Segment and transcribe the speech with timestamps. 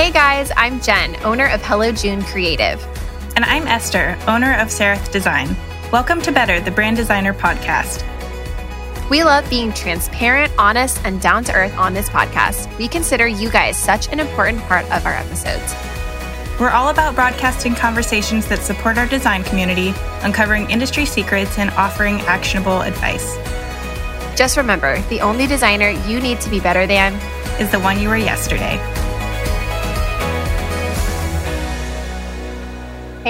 [0.00, 2.82] Hey guys, I'm Jen, owner of Hello June Creative.
[3.36, 5.54] And I'm Esther, owner of Serif Design.
[5.92, 8.02] Welcome to Better, the Brand Designer Podcast.
[9.10, 12.74] We love being transparent, honest, and down to earth on this podcast.
[12.78, 15.74] We consider you guys such an important part of our episodes.
[16.58, 22.22] We're all about broadcasting conversations that support our design community, uncovering industry secrets, and offering
[22.22, 23.36] actionable advice.
[24.34, 27.12] Just remember the only designer you need to be better than
[27.60, 28.78] is the one you were yesterday.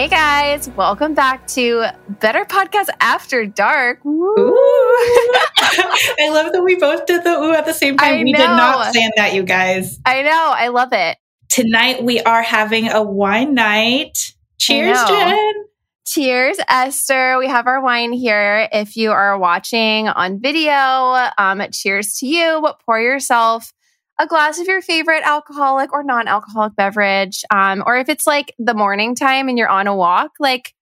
[0.00, 3.98] Hey guys, welcome back to Better Podcast After Dark.
[4.06, 4.08] I
[6.30, 8.14] love that we both did the ooh at the same time.
[8.14, 8.38] I we know.
[8.38, 9.98] did not plan that, you guys.
[10.06, 10.52] I know.
[10.56, 11.18] I love it.
[11.50, 14.16] Tonight we are having a wine night.
[14.56, 15.54] Cheers, Jen.
[16.06, 17.36] Cheers, Esther.
[17.38, 18.70] We have our wine here.
[18.72, 22.66] If you are watching on video, um, cheers to you.
[22.86, 23.70] Pour yourself
[24.20, 27.42] a glass of your favorite alcoholic or non-alcoholic beverage.
[27.50, 30.74] Um, or if it's like the morning time and you're on a walk, like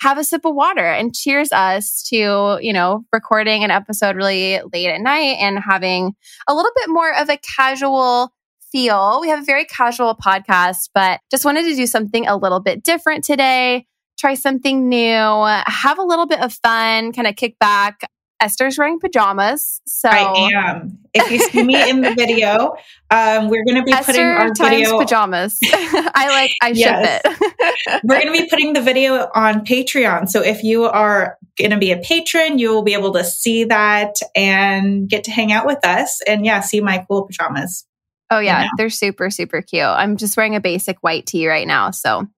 [0.00, 4.60] have a sip of water and cheers us to, you know, recording an episode really
[4.72, 6.14] late at night and having
[6.48, 8.32] a little bit more of a casual
[8.72, 9.20] feel.
[9.20, 12.82] We have a very casual podcast, but just wanted to do something a little bit
[12.82, 13.86] different today.
[14.18, 18.00] Try something new, have a little bit of fun, kind of kick back.
[18.40, 19.80] Esther's wearing pajamas.
[19.86, 20.98] So I am.
[21.12, 22.74] If you see me in the video,
[23.10, 25.58] um, we're going to be Esther putting our video pajamas.
[25.62, 26.52] I like.
[26.62, 27.22] I yes.
[27.22, 28.00] ship it.
[28.04, 30.28] we're going to be putting the video on Patreon.
[30.28, 33.64] So if you are going to be a patron, you will be able to see
[33.64, 36.20] that and get to hang out with us.
[36.26, 37.86] And yeah, see my cool pajamas.
[38.32, 39.82] Oh yeah, they're super super cute.
[39.82, 42.28] I'm just wearing a basic white tee right now, so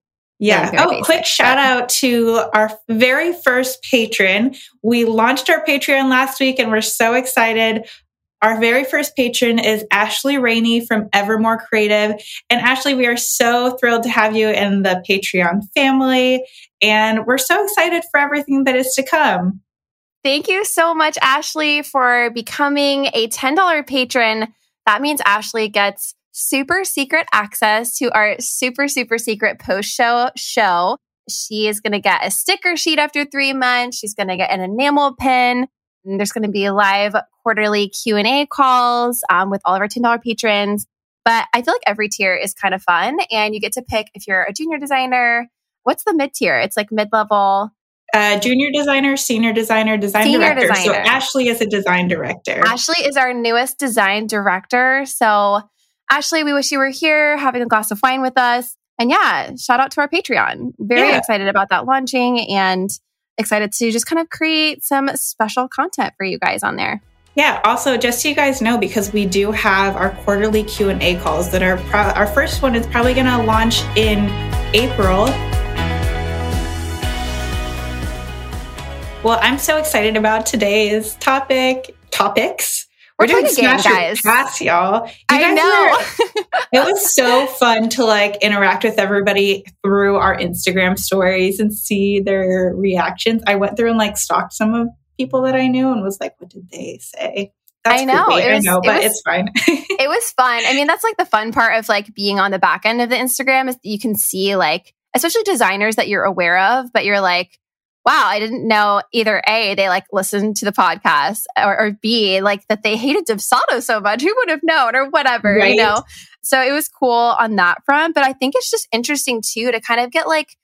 [0.43, 0.71] yeah.
[0.77, 4.55] Oh, quick shout out to our very first patron.
[4.81, 7.87] We launched our Patreon last week and we're so excited.
[8.41, 12.21] Our very first patron is Ashley Rainey from Evermore Creative.
[12.49, 16.43] And Ashley, we are so thrilled to have you in the Patreon family.
[16.81, 19.61] And we're so excited for everything that is to come.
[20.25, 24.53] Thank you so much, Ashley, for becoming a $10 patron.
[24.85, 30.97] That means Ashley gets super secret access to our super, super secret post show show.
[31.29, 33.97] She is going to get a sticker sheet after three months.
[33.97, 35.67] She's going to get an enamel pin.
[36.03, 40.21] And there's going to be live quarterly Q&A calls um, with all of our $10
[40.21, 40.85] patrons.
[41.23, 44.07] But I feel like every tier is kind of fun and you get to pick
[44.13, 45.47] if you're a junior designer.
[45.83, 46.59] What's the mid tier?
[46.59, 47.69] It's like mid level.
[48.13, 50.67] Uh, junior designer, senior designer, design senior director.
[50.67, 51.05] Designer.
[51.05, 52.61] So Ashley is a design director.
[52.65, 55.05] Ashley is our newest design director.
[55.05, 55.61] So
[56.09, 58.75] Ashley, we wish you were here having a glass of wine with us.
[58.99, 60.73] And yeah, shout out to our Patreon.
[60.79, 61.17] Very yeah.
[61.17, 62.89] excited about that launching and
[63.37, 67.01] excited to just kind of create some special content for you guys on there.
[67.35, 67.61] Yeah.
[67.63, 71.15] Also, just so you guys know, because we do have our quarterly Q and A
[71.15, 74.29] calls that are pro- our first one is probably going to launch in
[74.75, 75.25] April.
[79.23, 82.87] Well, I'm so excited about today's topic topics.
[83.19, 84.21] We're, We're doing Smash guys.
[84.21, 85.05] Pass, y'all.
[85.07, 86.43] You I know.
[86.73, 92.19] it was so fun to like interact with everybody through our Instagram stories and see
[92.19, 93.43] their reactions.
[93.45, 94.87] I went through and like stalked some of
[95.17, 97.53] people that I knew and was like, what did they say?
[97.83, 98.25] That's I know.
[98.29, 99.49] Was, I know, but it was, it's fine.
[99.57, 100.63] it was fun.
[100.65, 103.09] I mean, that's like the fun part of like being on the back end of
[103.09, 107.21] the Instagram is you can see like, especially designers that you're aware of, but you're
[107.21, 107.59] like,
[108.05, 112.41] wow, I didn't know either A, they like listened to the podcast or, or B,
[112.41, 114.21] like that they hated Dubsado so much.
[114.21, 115.71] Who would have known or whatever, right.
[115.71, 116.03] you know?
[116.41, 118.13] So it was cool on that front.
[118.13, 120.57] But I think it's just interesting too to kind of get like,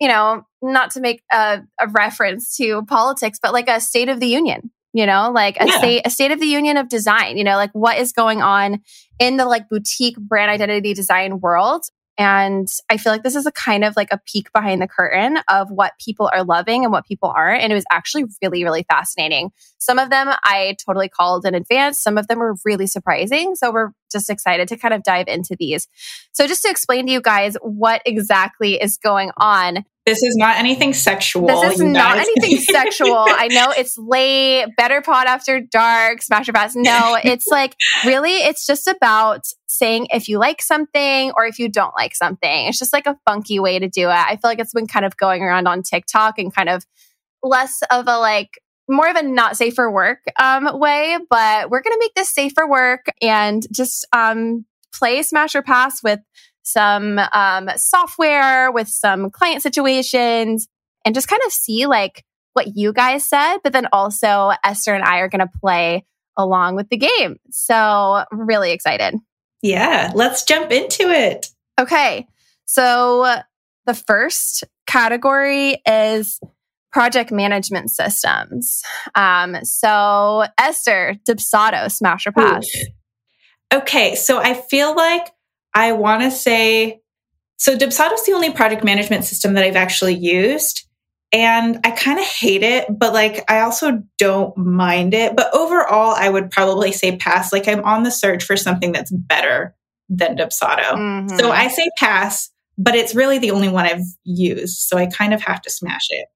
[0.00, 4.18] you know, not to make a, a reference to politics, but like a state of
[4.18, 5.78] the union, you know, like a yeah.
[5.78, 8.80] state, a state of the union of design, you know, like what is going on
[9.20, 11.84] in the like boutique brand identity design world
[12.20, 15.38] and I feel like this is a kind of like a peek behind the curtain
[15.48, 17.62] of what people are loving and what people aren't.
[17.62, 19.52] And it was actually really, really fascinating.
[19.78, 21.98] Some of them I totally called in advance.
[21.98, 23.56] Some of them were really surprising.
[23.56, 25.88] So we're just excited to kind of dive into these.
[26.32, 29.86] So just to explain to you guys what exactly is going on.
[30.06, 31.46] This is not anything sexual.
[31.46, 33.26] This is not anything sexual.
[33.28, 36.74] I know it's late, better pod after dark, smash or pass.
[36.74, 41.68] No, it's like really, it's just about saying if you like something or if you
[41.68, 42.66] don't like something.
[42.66, 44.12] It's just like a funky way to do it.
[44.12, 46.84] I feel like it's been kind of going around on TikTok and kind of
[47.42, 48.58] less of a like
[48.88, 52.30] more of a not safe for work um, way, but we're going to make this
[52.30, 56.20] safe for work and just um, play Smash or Pass with
[56.62, 60.68] some um, software, with some client situations,
[61.04, 63.58] and just kind of see like what you guys said.
[63.62, 66.04] But then also, Esther and I are going to play
[66.36, 67.36] along with the game.
[67.50, 69.14] So, really excited.
[69.62, 71.48] Yeah, let's jump into it.
[71.78, 72.26] Okay.
[72.64, 73.36] So
[73.86, 76.40] the first category is
[76.92, 78.82] project management systems.
[79.14, 82.68] Um, so Esther, Dubsado, smash or pass?
[83.72, 84.14] Okay.
[84.14, 85.28] So I feel like
[85.74, 87.00] I want to say,
[87.56, 90.86] so Dubsado is the only project management system that I've actually used.
[91.32, 95.36] And I kind of hate it, but like I also don't mind it.
[95.36, 97.52] But overall, I would probably say pass.
[97.52, 99.76] Like I'm on the search for something that's better
[100.08, 100.92] than Dubsado.
[100.92, 101.38] Mm-hmm.
[101.38, 104.78] So I say pass, but it's really the only one I've used.
[104.88, 106.26] So I kind of have to smash it.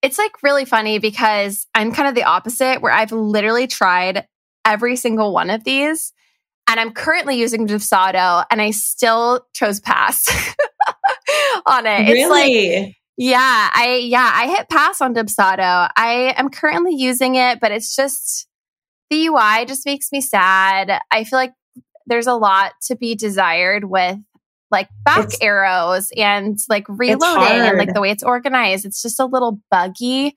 [0.00, 4.26] It's like really funny because I'm kind of the opposite where I've literally tried
[4.64, 6.13] every single one of these
[6.68, 10.26] and I'm currently using Dubsado and I still chose pass
[11.66, 12.08] on it.
[12.10, 12.20] Really?
[12.20, 15.88] It's like, yeah, I, yeah, I hit pass on Dubsado.
[15.96, 18.48] I am currently using it, but it's just
[19.10, 21.00] the UI just makes me sad.
[21.10, 21.52] I feel like
[22.06, 24.18] there's a lot to be desired with
[24.70, 28.84] like back it's, arrows and like reloading and like the way it's organized.
[28.84, 30.36] It's just a little buggy.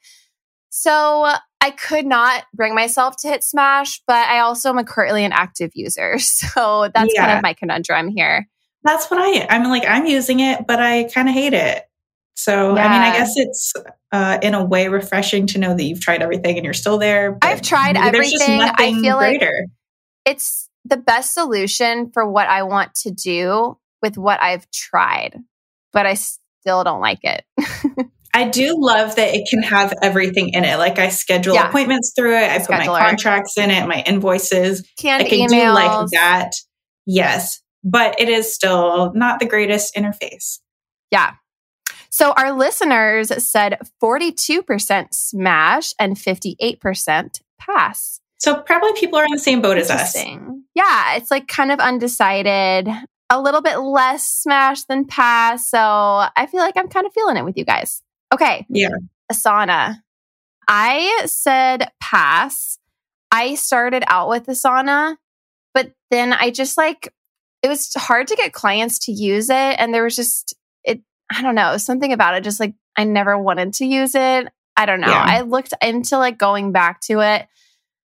[0.70, 5.26] So I could not bring myself to hit smash, but I also am a currently
[5.26, 6.18] an active user.
[6.28, 7.26] So that's yeah.
[7.26, 8.48] kind of my conundrum here.
[8.84, 11.84] That's what I I'm like I'm using it, but I kind of hate it.
[12.36, 12.86] So yeah.
[12.86, 13.74] I mean, I guess it's
[14.12, 17.38] uh, in a way refreshing to know that you've tried everything and you're still there.
[17.42, 18.62] I've tried everything.
[18.62, 19.46] I feel greater.
[19.46, 19.70] like
[20.26, 25.38] it's the best solution for what I want to do with what I've tried,
[25.92, 26.16] but I
[26.68, 27.46] still don't like it.
[28.34, 30.78] I do love that it can have everything in it.
[30.78, 31.70] Like I schedule yeah.
[31.70, 32.44] appointments through it.
[32.44, 32.66] I Scheduler.
[32.66, 34.88] put my contracts in it, my invoices.
[35.00, 35.50] Canned I can emails.
[35.50, 36.52] do like that.
[37.06, 37.62] Yes.
[37.84, 40.60] But it is still not the greatest interface.
[41.10, 41.36] Yeah.
[42.10, 48.20] So our listeners said 42% smash and 58% pass.
[48.40, 50.16] So probably people are in the same boat as us.
[50.76, 52.88] Yeah, it's like kind of undecided,
[53.30, 55.70] a little bit less smash than pass.
[55.70, 58.02] So I feel like I'm kind of feeling it with you guys.
[58.34, 58.66] Okay.
[58.70, 58.90] Yeah.
[59.32, 59.98] Asana.
[60.68, 62.78] I said pass.
[63.32, 65.18] I started out with Asana,
[65.74, 67.14] but then I just like
[67.64, 70.54] it was hard to get clients to use it and there was just
[70.84, 71.02] it
[71.32, 74.48] I don't know, something about it just like I never wanted to use it.
[74.78, 75.08] I don't know.
[75.08, 75.26] Yeah.
[75.26, 77.48] I looked into like going back to it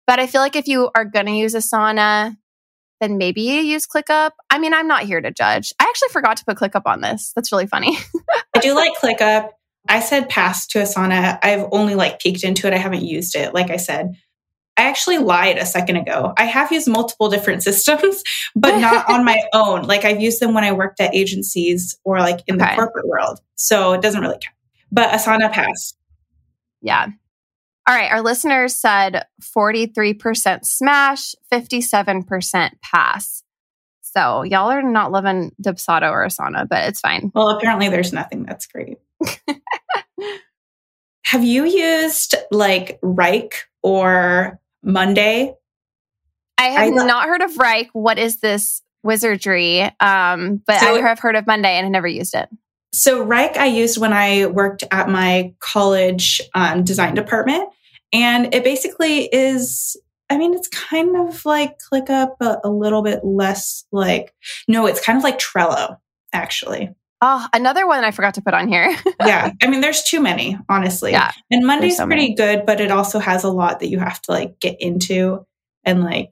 [0.07, 2.37] but I feel like if you are going to use Asana,
[2.99, 4.31] then maybe you use ClickUp.
[4.49, 5.73] I mean, I'm not here to judge.
[5.79, 7.31] I actually forgot to put ClickUp on this.
[7.35, 7.97] That's really funny.
[8.55, 9.49] I do like ClickUp.
[9.89, 11.39] I said pass to Asana.
[11.44, 12.73] I've only like peeked into it.
[12.73, 13.53] I haven't used it.
[13.53, 14.15] Like I said,
[14.77, 16.33] I actually lied a second ago.
[16.38, 18.23] I have used multiple different systems,
[18.55, 19.83] but not on my own.
[19.83, 22.71] Like I've used them when I worked at agencies or like in okay.
[22.71, 23.39] the corporate world.
[23.55, 24.55] So it doesn't really count.
[24.91, 25.93] But Asana pass.
[26.81, 27.07] Yeah.
[27.88, 33.44] All right, our listeners said 43% smash, 57% pass.
[34.01, 37.31] So y'all are not loving Dubsado or Asana, but it's fine.
[37.34, 38.98] Well, apparently there's nothing that's great.
[41.25, 43.54] Have you used like Wrike
[43.84, 45.54] or Monday?
[46.57, 47.89] I have I not heard of Wrike.
[47.94, 49.81] What is this wizardry?
[50.00, 52.50] Um, but so, I have heard of Monday and I never used it.
[52.94, 57.69] So Wrike I used when I worked at my college um, design department.
[58.13, 59.98] And it basically is,
[60.30, 64.34] I mean, it's kind of like ClickUp, but a little bit less like,
[64.67, 65.98] no, it's kind of like Trello,
[66.34, 66.96] actually.
[67.22, 68.96] Oh, another one I forgot to put on here.
[69.25, 69.51] yeah.
[69.62, 71.12] I mean, there's too many, honestly.
[71.12, 71.31] Yeah.
[71.50, 72.36] And Monday's so pretty many.
[72.36, 75.46] good, but it also has a lot that you have to like get into
[75.84, 76.31] and like,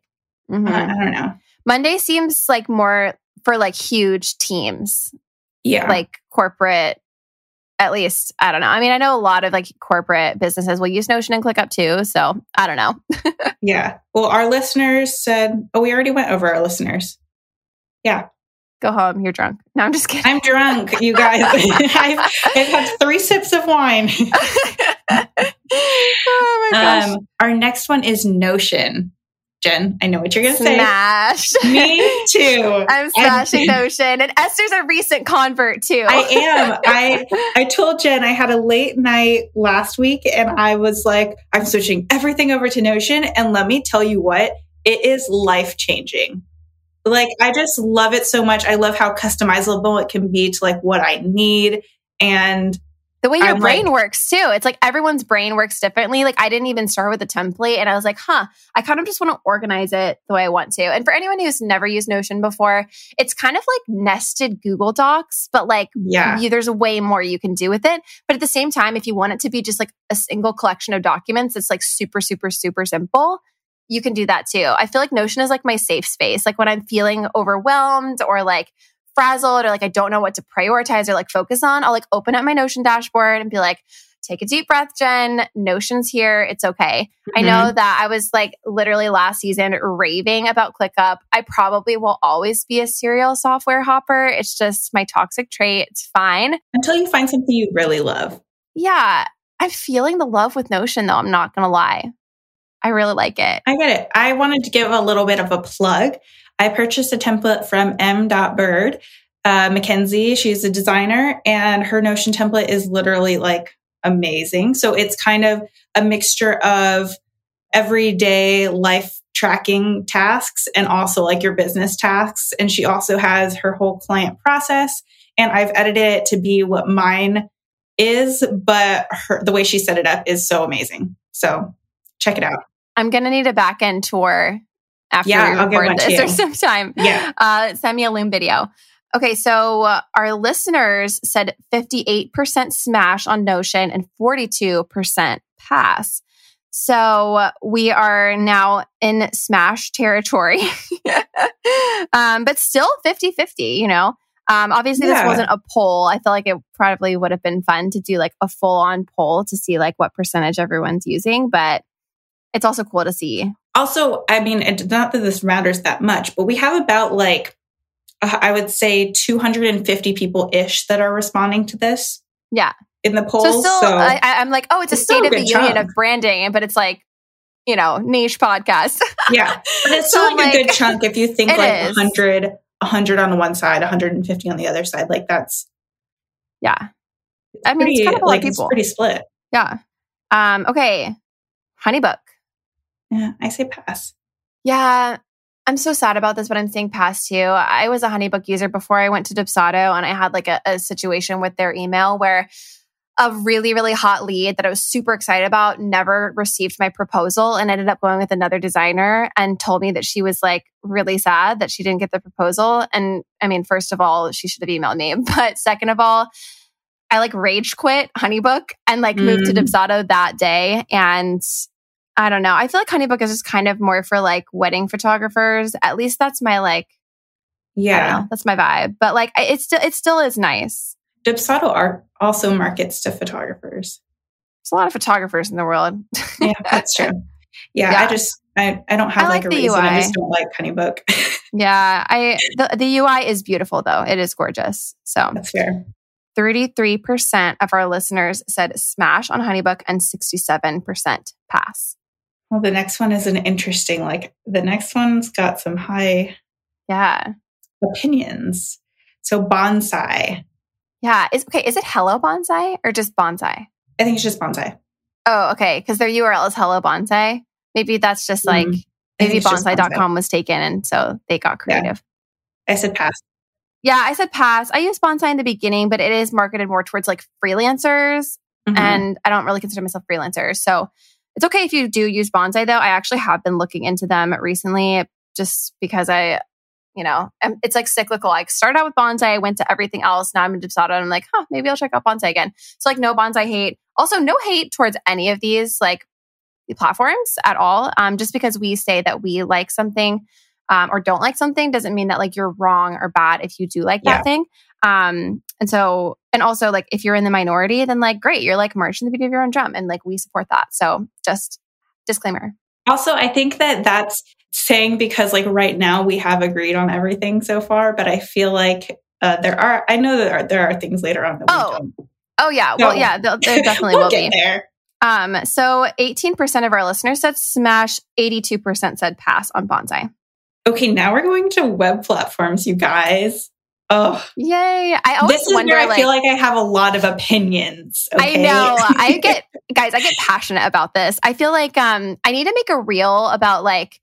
[0.50, 0.68] mm-hmm.
[0.68, 1.34] uh, I don't know.
[1.66, 5.14] Monday seems like more for like huge teams.
[5.64, 5.90] Yeah.
[5.90, 7.02] Like corporate
[7.80, 8.68] at least I don't know.
[8.68, 11.70] I mean, I know a lot of like corporate businesses will use Notion and ClickUp
[11.70, 12.04] too.
[12.06, 12.96] So I don't know.
[13.62, 14.00] yeah.
[14.14, 17.18] Well, our listeners said, oh, we already went over our listeners.
[18.04, 18.28] Yeah.
[18.82, 19.22] Go home.
[19.22, 19.62] You're drunk.
[19.74, 20.32] No, I'm just kidding.
[20.32, 21.42] I'm drunk, you guys.
[21.96, 22.20] I've,
[22.56, 24.10] I've, had three sips of wine.
[25.10, 25.26] oh
[26.62, 27.10] my gosh.
[27.10, 29.12] Um, our next one is Notion.
[29.66, 30.76] Jen, I know what you're going to say.
[30.76, 31.54] Smash.
[31.66, 32.86] Me too.
[32.88, 34.22] I'm smashing Notion.
[34.22, 36.06] And Esther's a recent convert too.
[36.08, 36.80] I am.
[36.86, 41.36] I I told Jen I had a late night last week and I was like,
[41.52, 43.24] I'm switching everything over to Notion.
[43.24, 44.52] And let me tell you what,
[44.84, 46.44] it is life changing.
[47.04, 48.66] Like, I just love it so much.
[48.66, 51.82] I love how customizable it can be to like what I need.
[52.20, 52.80] And
[53.26, 54.38] the way your I'm brain like, works too.
[54.40, 56.24] It's like everyone's brain works differently.
[56.24, 59.00] Like I didn't even start with a template and I was like, huh, I kind
[59.00, 60.84] of just want to organize it the way I want to.
[60.84, 62.86] And for anyone who's never used Notion before,
[63.18, 66.38] it's kind of like nested Google Docs, but like yeah.
[66.38, 68.00] You, there's way more you can do with it.
[68.28, 70.54] But at the same time, if you want it to be just like a single
[70.54, 73.40] collection of documents, it's like super, super, super simple.
[73.88, 74.72] You can do that too.
[74.78, 76.46] I feel like Notion is like my safe space.
[76.46, 78.72] Like when I'm feeling overwhelmed or like
[79.16, 82.06] frazzled or like I don't know what to prioritize or like focus on, I'll like
[82.12, 83.80] open up my Notion dashboard and be like,
[84.26, 85.48] take a deep breath, Jen.
[85.56, 86.42] Notion's here.
[86.44, 87.10] It's okay.
[87.30, 87.40] Mm-hmm.
[87.40, 91.18] I know that I was like literally last season raving about ClickUp.
[91.32, 94.26] I probably will always be a serial software hopper.
[94.26, 95.88] It's just my toxic trait.
[95.92, 96.60] It's fine.
[96.74, 98.42] Until you find something you really love.
[98.74, 99.26] Yeah.
[99.60, 101.16] I'm feeling the love with Notion though.
[101.16, 102.12] I'm not going to lie.
[102.84, 103.64] I really like it.
[103.66, 104.12] I get it.
[104.14, 106.18] I wanted to give a little bit of a plug.
[106.60, 109.00] I purchased a template from m.bird.
[109.44, 114.74] Uh, Mackenzie, she's a designer, and her Notion template is literally like amazing.
[114.74, 115.62] So it's kind of
[115.96, 117.12] a mixture of
[117.74, 122.54] everyday life tracking tasks and also like your business tasks.
[122.58, 125.04] And she also has her whole client process.
[125.38, 127.50] And I've edited it to be what mine
[127.98, 131.16] is, but her, the way she set it up is so amazing.
[131.32, 131.76] So
[132.20, 132.64] check it out.
[132.96, 134.60] I'm going to need a back end tour
[135.12, 136.94] after yeah, we record this or sometime.
[136.96, 137.32] Yeah.
[137.38, 138.70] Uh, send me a Loom video.
[139.16, 146.22] Okay, so uh, our listeners said 58% smash on Notion and 42% pass.
[146.72, 150.60] So we are now in smash territory,
[152.12, 154.16] um, but still 50 50, you know?
[154.50, 155.24] Um, obviously, yeah.
[155.24, 156.06] this wasn't a poll.
[156.06, 159.06] I feel like it probably would have been fun to do like a full on
[159.16, 161.84] poll to see like what percentage everyone's using, but
[162.54, 163.52] it's also cool to see.
[163.76, 167.58] Also, I mean, it, not that this matters that much, but we have about like
[168.22, 172.22] I would say 250 people ish that are responding to this.
[172.52, 172.74] Yeah.
[173.04, 173.44] In the polls.
[173.44, 175.68] So, still, so I, am like, oh, it's, it's a state of the chunk.
[175.68, 177.02] union of branding, but it's like,
[177.68, 179.00] you know, niche podcast.
[179.32, 179.62] yeah.
[179.84, 181.98] But it's still so like, a good chunk if you think like is.
[181.98, 185.10] 100, 100 on one side, 150 on the other side.
[185.10, 185.68] Like that's.
[186.62, 186.90] Yeah.
[187.66, 189.24] I mean, pretty, it's kind of like It's pretty split.
[189.52, 189.78] Yeah.
[190.32, 191.16] Um, okay.
[191.84, 192.18] Honeybook.
[193.16, 194.14] Yeah, I say pass.
[194.64, 195.18] Yeah,
[195.68, 197.44] I'm so sad about this, but I'm saying past you.
[197.44, 200.62] I was a Honeybook user before I went to Dubsado, and I had like a,
[200.66, 202.50] a situation with their email where
[203.18, 207.56] a really, really hot lead that I was super excited about never received my proposal
[207.56, 211.18] and ended up going with another designer and told me that she was like really
[211.18, 212.86] sad that she didn't get the proposal.
[212.92, 215.16] And I mean, first of all, she should have emailed me.
[215.36, 216.28] But second of all,
[217.10, 219.24] I like rage quit Honeybook and like mm.
[219.24, 219.60] moved to mm.
[219.60, 220.84] Dubsado that day.
[220.92, 221.42] And
[222.18, 222.56] I don't know.
[222.56, 225.76] I feel like Honeybook is just kind of more for like wedding photographers.
[225.82, 226.88] At least that's my like,
[227.76, 228.96] yeah, know, that's my vibe.
[229.00, 230.96] But like, it still it still is nice.
[231.26, 234.02] Dubsado art also markets to photographers.
[234.64, 236.02] There's a lot of photographers in the world.
[236.40, 237.12] yeah, that's true.
[237.74, 239.80] Yeah, yeah, I just I, I don't have I like, like a reason.
[239.80, 239.88] UI.
[239.88, 241.00] I just don't like Honeybook.
[241.54, 244.04] yeah, I the, the UI is beautiful though.
[244.04, 244.96] It is gorgeous.
[245.04, 245.86] So that's fair.
[246.38, 251.96] 33% of our listeners said smash on Honeybook and 67% pass.
[252.50, 256.38] Well, the next one is an interesting, like the next one's got some high
[256.88, 257.34] yeah
[257.84, 258.80] opinions.
[259.22, 260.46] So bonsai.
[261.02, 261.28] Yeah.
[261.32, 263.68] Is okay, is it hello bonsai or just bonsai?
[264.00, 264.78] I think it's just bonsai.
[265.26, 265.80] Oh, okay.
[265.80, 267.42] Because their URL is hello bonsai.
[267.74, 268.84] Maybe that's just like mm
[269.18, 270.14] maybe bonsai.com bonsai.
[270.14, 272.04] was taken and so they got creative.
[272.68, 272.74] Yeah.
[272.74, 273.14] I said pass.
[273.82, 274.70] Yeah, I said pass.
[274.72, 278.38] I used bonsai in the beginning, but it is marketed more towards like freelancers.
[278.68, 278.78] Mm-hmm.
[278.78, 280.54] And I don't really consider myself freelancer.
[280.54, 280.90] So
[281.36, 282.74] it's okay if you do use bonsai though.
[282.74, 285.04] I actually have been looking into them recently
[285.36, 286.42] just because I,
[286.96, 287.30] you know,
[287.62, 288.30] it's like cyclical.
[288.32, 290.34] I started out with bonsai, I went to everything else.
[290.34, 292.54] Now I'm in Dubsado and I'm like, huh, maybe I'll check out bonsai again.
[292.80, 293.78] So like no bonsai hate.
[293.98, 296.06] Also no hate towards any of these like
[296.74, 297.92] platforms at all.
[297.98, 300.26] Um, just because we say that we like something
[300.70, 303.68] um, or don't like something doesn't mean that like you're wrong or bad if you
[303.68, 304.46] do like that thing.
[304.82, 308.58] Um, and so, and also like if you're in the minority, then like great, you're
[308.58, 310.74] like marching the beat of your own drum, and like we support that.
[310.74, 311.62] So just
[312.06, 312.54] disclaimer.
[312.88, 317.42] Also, I think that that's saying because like right now we have agreed on everything
[317.42, 319.86] so far, but I feel like uh, there are.
[319.88, 321.70] I know that there are, there are things later on that oh.
[321.72, 322.10] we don't.
[322.38, 324.30] Oh yeah, well yeah, there, there definitely we'll will be.
[324.30, 324.66] There.
[325.02, 330.12] Um, so 18% of our listeners said smash, 82% said pass on bonsai.
[330.68, 333.52] Okay, now we're going to web platforms, you guys.
[333.90, 334.98] Oh, yay!
[335.06, 335.74] I always this is wonder.
[335.74, 338.10] Where I like, feel like I have a lot of opinions.
[338.14, 338.40] Okay?
[338.40, 338.76] I know.
[338.80, 339.94] I get guys.
[339.94, 341.20] I get passionate about this.
[341.22, 344.00] I feel like um, I need to make a reel about like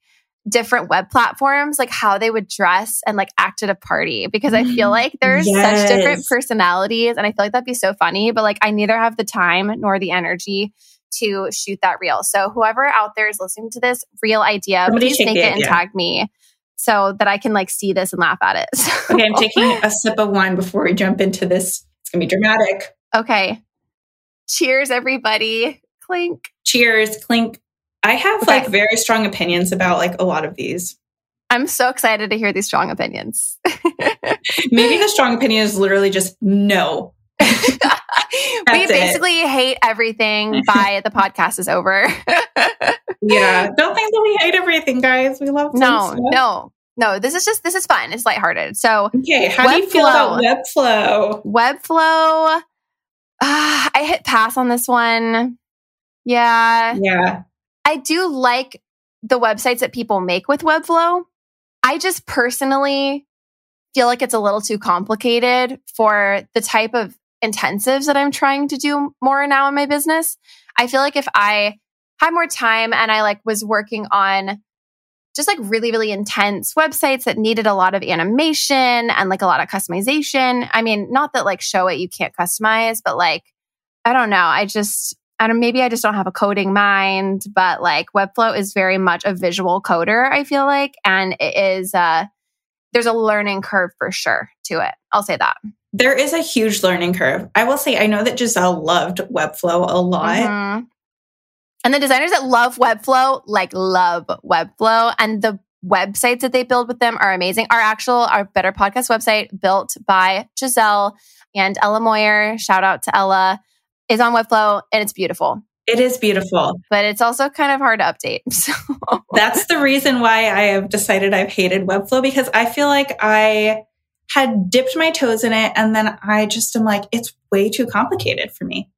[0.48, 4.52] different web platforms, like how they would dress and like act at a party, because
[4.52, 5.80] I feel like there's yes.
[5.80, 8.30] such different personalities, and I feel like that'd be so funny.
[8.30, 10.72] But like, I neither have the time nor the energy
[11.18, 12.22] to shoot that reel.
[12.22, 15.64] So whoever out there is listening to this real idea, Somebody please think it and
[15.64, 16.30] tag me
[16.82, 18.68] so that I can like see this and laugh at it.
[18.82, 19.14] So.
[19.14, 21.84] Okay, I'm taking a sip of wine before we jump into this.
[22.00, 22.96] It's gonna be dramatic.
[23.14, 23.62] Okay.
[24.48, 25.82] Cheers, everybody.
[26.00, 26.48] Clink.
[26.64, 27.60] Cheers, clink.
[28.02, 28.60] I have okay.
[28.60, 30.98] like very strong opinions about like a lot of these.
[31.50, 33.58] I'm so excited to hear these strong opinions.
[34.70, 37.14] Maybe the strong opinion is literally just no.
[37.40, 39.48] we basically it.
[39.48, 42.08] hate everything by the podcast is over.
[43.22, 43.70] Yeah.
[43.76, 45.40] Don't think that we hate everything, guys.
[45.40, 46.72] We love No, no.
[46.96, 48.12] No, this is just this is fun.
[48.12, 48.76] It's lighthearted.
[48.76, 51.42] So Okay, how do you feel about Webflow?
[51.44, 52.60] Webflow.
[53.40, 55.58] Uh, I hit pass on this one.
[56.24, 56.96] Yeah.
[57.00, 57.42] Yeah.
[57.84, 58.82] I do like
[59.22, 61.24] the websites that people make with Webflow.
[61.82, 63.26] I just personally
[63.94, 68.68] feel like it's a little too complicated for the type of intensives that I'm trying
[68.68, 70.36] to do more now in my business.
[70.76, 71.78] I feel like if I
[72.22, 74.62] had more time and I like was working on
[75.34, 78.76] just like really, really intense websites that needed a lot of animation
[79.10, 80.68] and like a lot of customization.
[80.72, 83.44] I mean, not that like Showit you can't customize, but like,
[84.04, 84.36] I don't know.
[84.36, 88.56] I just, I don't, maybe I just don't have a coding mind, but like Webflow
[88.56, 90.94] is very much a visual coder, I feel like.
[91.04, 92.26] And it is, uh,
[92.92, 94.94] there's a learning curve for sure to it.
[95.12, 95.56] I'll say that.
[95.94, 97.48] There is a huge learning curve.
[97.54, 100.36] I will say, I know that Giselle loved Webflow a lot.
[100.36, 100.84] Mm-hmm.
[101.84, 105.14] And the designers that love Webflow, like love Webflow.
[105.18, 107.66] And the websites that they build with them are amazing.
[107.70, 111.16] Our actual, our Better Podcast website built by Giselle
[111.54, 113.60] and Ella Moyer, shout out to Ella,
[114.08, 115.62] is on Webflow and it's beautiful.
[115.86, 116.80] It is beautiful.
[116.90, 118.42] But it's also kind of hard to update.
[118.52, 118.72] So.
[119.34, 123.82] That's the reason why I have decided I've hated Webflow because I feel like I
[124.30, 127.86] had dipped my toes in it and then I just am like, it's way too
[127.86, 128.88] complicated for me.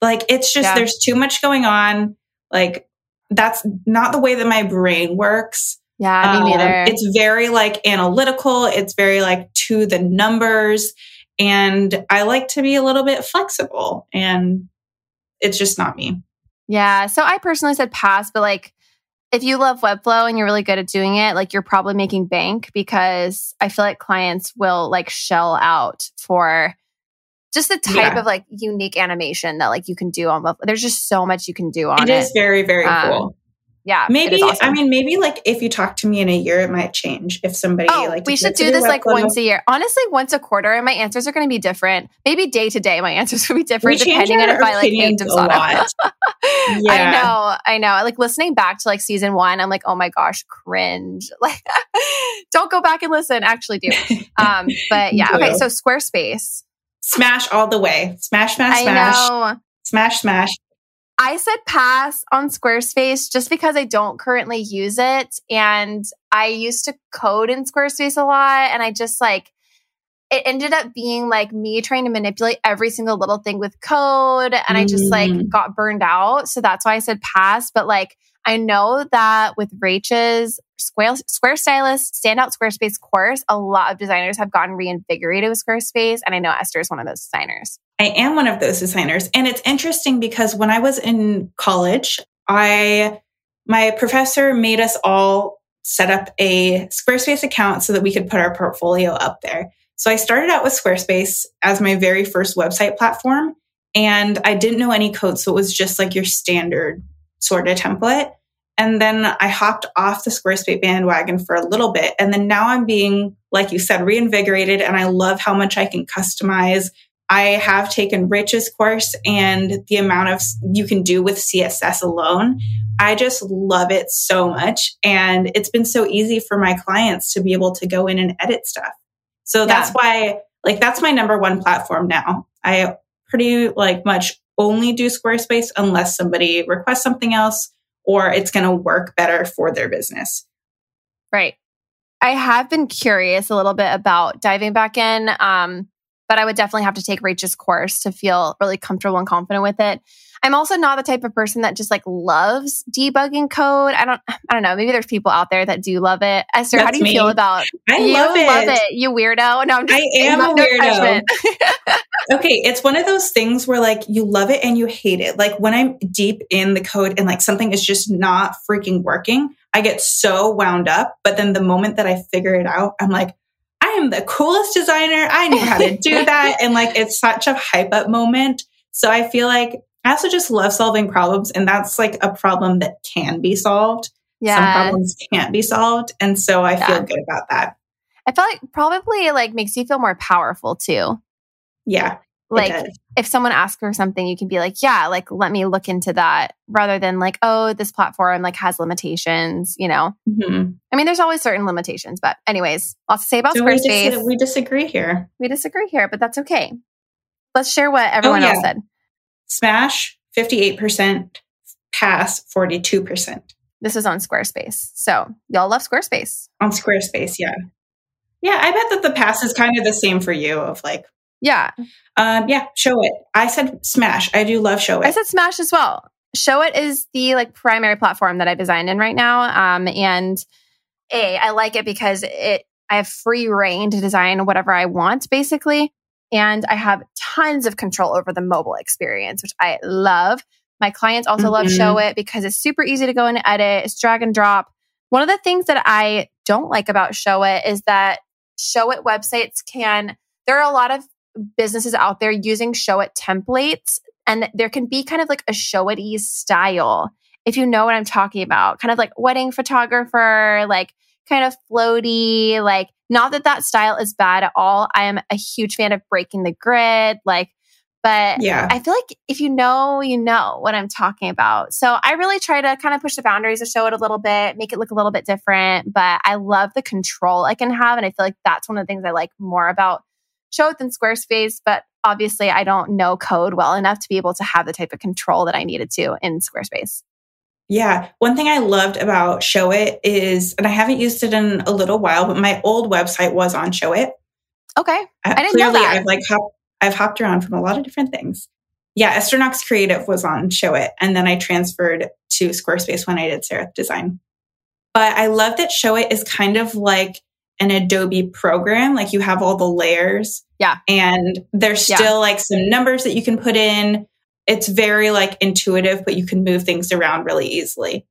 [0.00, 0.74] Like, it's just, yeah.
[0.74, 2.16] there's too much going on.
[2.52, 2.88] Like
[3.30, 5.78] that's not the way that my brain works.
[5.98, 6.82] Yeah, me neither.
[6.82, 8.66] Um, it's very like analytical.
[8.66, 10.92] It's very like to the numbers.
[11.38, 14.68] And I like to be a little bit flexible and
[15.40, 16.22] it's just not me.
[16.68, 17.06] Yeah.
[17.06, 18.72] So I personally said pass, but like
[19.32, 22.26] if you love Webflow and you're really good at doing it, like you're probably making
[22.26, 26.74] bank because I feel like clients will like shell out for
[27.52, 28.18] just the type yeah.
[28.18, 31.54] of like unique animation that like you can do on there's just so much you
[31.54, 32.08] can do on it.
[32.08, 33.36] It is very, very um, cool.
[33.84, 34.06] Yeah.
[34.08, 34.68] Maybe, awesome.
[34.68, 37.40] I mean, maybe like if you talk to me in a year, it might change.
[37.42, 39.62] If somebody oh, like, we should do this like once a year.
[39.66, 42.08] Honestly, once a quarter, and my answers are going to be different.
[42.24, 45.18] Maybe day to day, my answers will be different depending on if I like hate
[45.18, 45.48] Dubsado.
[46.78, 46.92] yeah.
[46.92, 47.56] I know.
[47.66, 48.04] I know.
[48.04, 51.30] Like listening back to like season one, I'm like, oh my gosh, cringe.
[51.40, 51.66] Like,
[52.52, 53.42] don't go back and listen.
[53.42, 53.90] Actually, do.
[54.38, 55.30] Um, but yeah.
[55.34, 55.54] Okay.
[55.54, 56.62] So Squarespace.
[57.02, 58.16] Smash all the way.
[58.20, 59.58] Smash, smash, smash.
[59.84, 60.50] Smash, smash.
[61.18, 65.34] I said pass on Squarespace just because I don't currently use it.
[65.50, 68.70] And I used to code in Squarespace a lot.
[68.72, 69.52] And I just like,
[70.32, 74.54] it ended up being like me trying to manipulate every single little thing with code.
[74.66, 75.48] And I just like mm.
[75.50, 76.48] got burned out.
[76.48, 77.70] So that's why I said pass.
[77.70, 78.16] But like,
[78.46, 84.38] I know that with Rachel's Square, Square Stylist Standout Squarespace course, a lot of designers
[84.38, 86.20] have gotten reinvigorated with Squarespace.
[86.24, 87.78] And I know Esther is one of those designers.
[88.00, 89.28] I am one of those designers.
[89.34, 92.18] And it's interesting because when I was in college,
[92.48, 93.20] I,
[93.66, 98.40] my professor made us all set up a Squarespace account so that we could put
[98.40, 99.70] our portfolio up there.
[99.96, 103.54] So I started out with Squarespace as my very first website platform.
[103.94, 105.38] And I didn't know any code.
[105.38, 107.02] So it was just like your standard
[107.40, 108.32] sort of template.
[108.78, 112.14] And then I hopped off the Squarespace bandwagon for a little bit.
[112.18, 114.80] And then now I'm being, like you said, reinvigorated.
[114.80, 116.88] And I love how much I can customize.
[117.28, 122.60] I have taken Rich's course and the amount of you can do with CSS alone.
[122.98, 124.94] I just love it so much.
[125.02, 128.36] And it's been so easy for my clients to be able to go in and
[128.40, 128.92] edit stuff.
[129.52, 129.66] So yeah.
[129.66, 132.46] that's why, like, that's my number one platform now.
[132.64, 132.96] I
[133.28, 137.70] pretty like much only do Squarespace unless somebody requests something else
[138.04, 140.46] or it's going to work better for their business.
[141.30, 141.56] Right.
[142.22, 145.86] I have been curious a little bit about diving back in, um,
[146.30, 149.62] but I would definitely have to take Rachel's course to feel really comfortable and confident
[149.62, 150.00] with it.
[150.42, 153.94] I'm also not the type of person that just like loves debugging code.
[153.94, 154.74] I don't, I don't know.
[154.74, 156.44] Maybe there's people out there that do love it.
[156.52, 157.12] Esther, That's how do you me.
[157.12, 157.64] feel about?
[157.88, 158.46] I you love it.
[158.46, 158.92] Love it.
[158.92, 159.66] You weirdo.
[159.66, 161.22] No, I'm just, I am a weirdo.
[162.32, 165.38] okay, it's one of those things where like you love it and you hate it.
[165.38, 169.54] Like when I'm deep in the code and like something is just not freaking working,
[169.72, 171.18] I get so wound up.
[171.22, 173.34] But then the moment that I figure it out, I'm like,
[173.80, 175.28] I am the coolest designer.
[175.30, 176.58] I know how to do that.
[176.62, 178.62] and like it's such a hype up moment.
[178.92, 181.50] So I feel like I also just love solving problems.
[181.50, 184.10] And that's like a problem that can be solved.
[184.40, 184.56] Yeah.
[184.56, 186.12] Some problems can't be solved.
[186.20, 186.86] And so I yeah.
[186.86, 187.76] feel good about that.
[188.26, 191.20] I feel like probably like makes you feel more powerful too.
[191.86, 192.18] Yeah.
[192.50, 192.86] like
[193.16, 196.12] if someone asks for something, you can be like, yeah, like let me look into
[196.12, 200.14] that rather than like, oh, this platform like has limitations, you know?
[200.28, 200.72] Mm-hmm.
[200.92, 203.84] I mean, there's always certain limitations, but anyways, lots to say about so Squarespace.
[203.84, 205.30] We, dis- we, disagree here.
[205.38, 206.72] We disagree here, but that's okay.
[207.54, 208.52] Let's share what everyone oh, yeah.
[208.52, 208.76] else said.
[209.52, 211.36] Smash, 58%,
[211.92, 213.42] pass, 42%.
[213.82, 214.90] This is on Squarespace.
[214.94, 216.48] So y'all love Squarespace.
[216.60, 217.54] On Squarespace, yeah.
[218.40, 221.04] Yeah, I bet that the pass is kind of the same for you of like
[221.40, 221.70] yeah.
[222.16, 223.10] Um, yeah, Showit.
[223.34, 224.32] I said Smash.
[224.32, 225.04] I do love Showit.
[225.04, 226.08] I said Smash as well.
[226.36, 229.74] Showit is the like primary platform that I designed in right now.
[229.74, 230.42] Um, and
[231.12, 235.28] A, I like it because it I have free reign to design whatever I want,
[235.30, 235.92] basically.
[236.32, 237.02] And I have
[237.34, 240.42] tons of control over the mobile experience, which I love.
[240.80, 241.52] My clients also mm-hmm.
[241.52, 243.84] love Showit because it's super easy to go and edit.
[243.84, 244.72] It's drag and drop.
[245.10, 248.20] One of the things that I don't like about Showit is that
[248.58, 250.16] Showit websites can,
[250.46, 251.04] there are a lot of
[251.56, 255.84] businesses out there using Showit templates, and there can be kind of like a Show
[255.84, 257.10] Showit style,
[257.44, 260.92] if you know what I'm talking about, kind of like wedding photographer, like
[261.28, 264.88] kind of floaty, like not that that style is bad at all.
[264.94, 267.50] I am a huge fan of breaking the grid, like
[268.02, 268.66] but yeah.
[268.68, 271.72] I feel like if you know, you know what I'm talking about.
[271.72, 274.56] So I really try to kind of push the boundaries of Showit a little bit,
[274.56, 275.92] make it look a little bit different.
[275.92, 277.98] But I love the control I can have.
[277.98, 280.02] And I feel like that's one of the things I like more about
[280.52, 281.60] Showit than Squarespace.
[281.64, 284.92] But obviously, I don't know code well enough to be able to have the type
[284.92, 287.02] of control that I needed to in Squarespace.
[287.72, 288.10] Yeah.
[288.18, 291.98] One thing I loved about Showit is, and I haven't used it in a little
[291.98, 294.10] while, but my old website was on Showit.
[294.78, 295.06] Okay.
[295.24, 295.96] I didn't Clearly, know that.
[295.96, 298.46] I've like hopped I've hopped around from a lot of different things.
[298.94, 303.42] Yeah, Esthernox Creative was on Showit, and then I transferred to Squarespace when I did
[303.42, 304.20] Serif Design.
[304.92, 307.22] But I love that Showit is kind of like
[307.58, 308.94] an Adobe program.
[308.94, 310.44] Like you have all the layers.
[310.58, 310.76] Yeah.
[310.88, 312.10] And there's still yeah.
[312.12, 314.06] like some numbers that you can put in.
[314.46, 318.06] It's very like intuitive, but you can move things around really easily.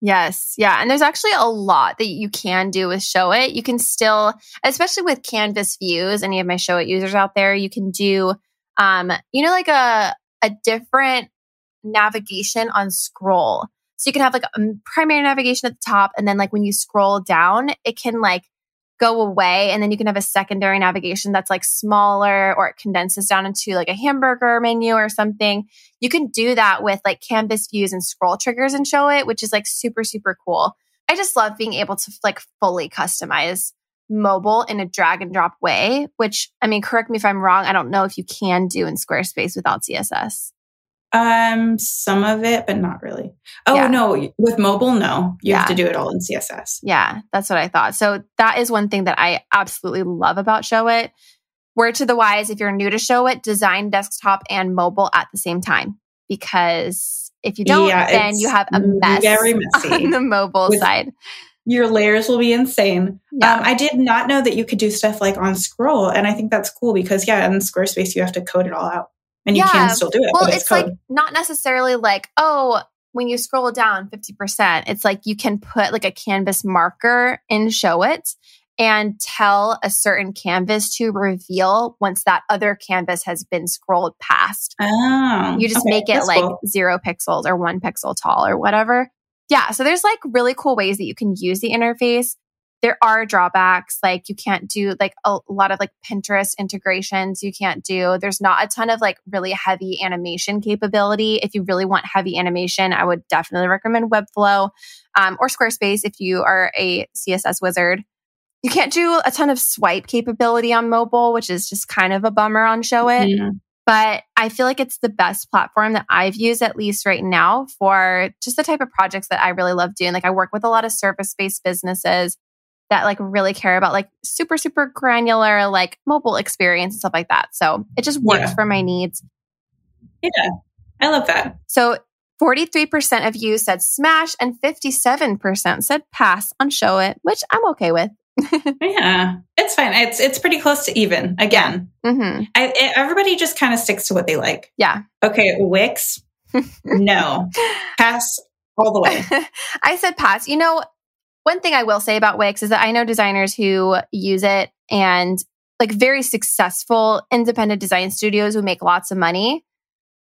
[0.00, 0.54] Yes.
[0.58, 0.80] Yeah.
[0.80, 3.54] And there's actually a lot that you can do with Showit.
[3.54, 7.70] You can still, especially with Canvas views, any of my Showit users out there, you
[7.70, 8.34] can do,
[8.76, 11.30] um, you know, like a, a different
[11.82, 13.66] navigation on scroll.
[13.96, 16.12] So you can have like a primary navigation at the top.
[16.18, 18.42] And then like when you scroll down, it can like
[19.00, 22.76] go away and then you can have a secondary navigation that's like smaller or it
[22.76, 25.64] condenses down into like a hamburger menu or something.
[26.00, 29.52] You can do that with like canvas views and scroll triggers and Showit, which is
[29.52, 30.76] like super, super cool.
[31.08, 33.72] I just love being able to like fully customize
[34.08, 37.64] mobile in a drag and drop way, which I mean, correct me if I'm wrong.
[37.64, 40.52] I don't know if you can do in Squarespace without CSS.
[41.14, 43.32] Um, some of it, but not really.
[43.66, 43.86] Oh yeah.
[43.86, 45.36] no, with mobile, no.
[45.42, 45.58] You yeah.
[45.60, 46.80] have to do it all in CSS.
[46.82, 47.94] Yeah, that's what I thought.
[47.94, 51.10] So that is one thing that I absolutely love about Showit.
[51.76, 55.38] Word to the wise, if you're new to Showit, design desktop and mobile at the
[55.38, 56.00] same time.
[56.28, 60.68] Because if you don't, yeah, then you have a mess very messy on the mobile
[60.70, 61.12] with, side.
[61.64, 63.20] Your layers will be insane.
[63.30, 63.54] Yeah.
[63.54, 66.10] Um, I did not know that you could do stuff like on scroll.
[66.10, 68.90] And I think that's cool because, yeah, in Squarespace, you have to code it all
[68.90, 69.10] out
[69.46, 69.64] and yeah.
[69.64, 70.30] you can still do it.
[70.32, 75.20] Well, it's, it's like not necessarily like, oh, when you scroll down 50%, it's like
[75.24, 78.34] you can put like a canvas marker in Showit
[78.76, 84.74] and tell a certain canvas to reveal once that other canvas has been scrolled past.
[84.80, 86.58] Oh, you just okay, make it like cool.
[86.66, 89.10] zero pixels or one pixel tall or whatever.
[89.48, 89.70] Yeah.
[89.70, 92.34] So there's like really cool ways that you can use the interface
[92.84, 97.50] there are drawbacks like you can't do like a lot of like pinterest integrations you
[97.50, 98.18] can't do.
[98.20, 101.36] There's not a ton of like really heavy animation capability.
[101.36, 104.68] If you really want heavy animation i would definitely recommend webflow
[105.18, 108.04] um, or squarespace if you are a css wizard.
[108.62, 112.24] You can't do a ton of swipe capability on mobile which is just kind of
[112.24, 113.56] a bummer on Showit mm-hmm.
[113.86, 117.66] but i feel like it's the best platform that i've used at least right now
[117.78, 120.12] for just the type of projects that i really love doing.
[120.12, 122.38] Like i work with a lot of service based businesses
[122.90, 127.28] that like really care about like super, super granular, like mobile experience and stuff like
[127.28, 127.54] that.
[127.54, 128.54] So it just works yeah.
[128.54, 129.22] for my needs.
[130.22, 130.50] Yeah.
[131.00, 131.58] I love that.
[131.66, 131.98] So
[132.42, 138.10] 43% of you said smash and 57% said pass on Showit, which I'm okay with.
[138.80, 139.92] yeah, it's fine.
[139.94, 141.92] It's it's pretty close to even again.
[142.04, 142.42] Mm-hmm.
[142.56, 144.72] I, it, everybody just kind of sticks to what they like.
[144.76, 145.02] Yeah.
[145.22, 146.20] Okay, Wix.
[146.84, 147.48] no,
[147.96, 148.40] pass
[148.76, 149.22] all the way.
[149.84, 150.48] I said pass.
[150.48, 150.82] You know,
[151.44, 154.70] one thing I will say about Wix is that I know designers who use it
[154.90, 155.38] and
[155.78, 159.64] like very successful independent design studios who make lots of money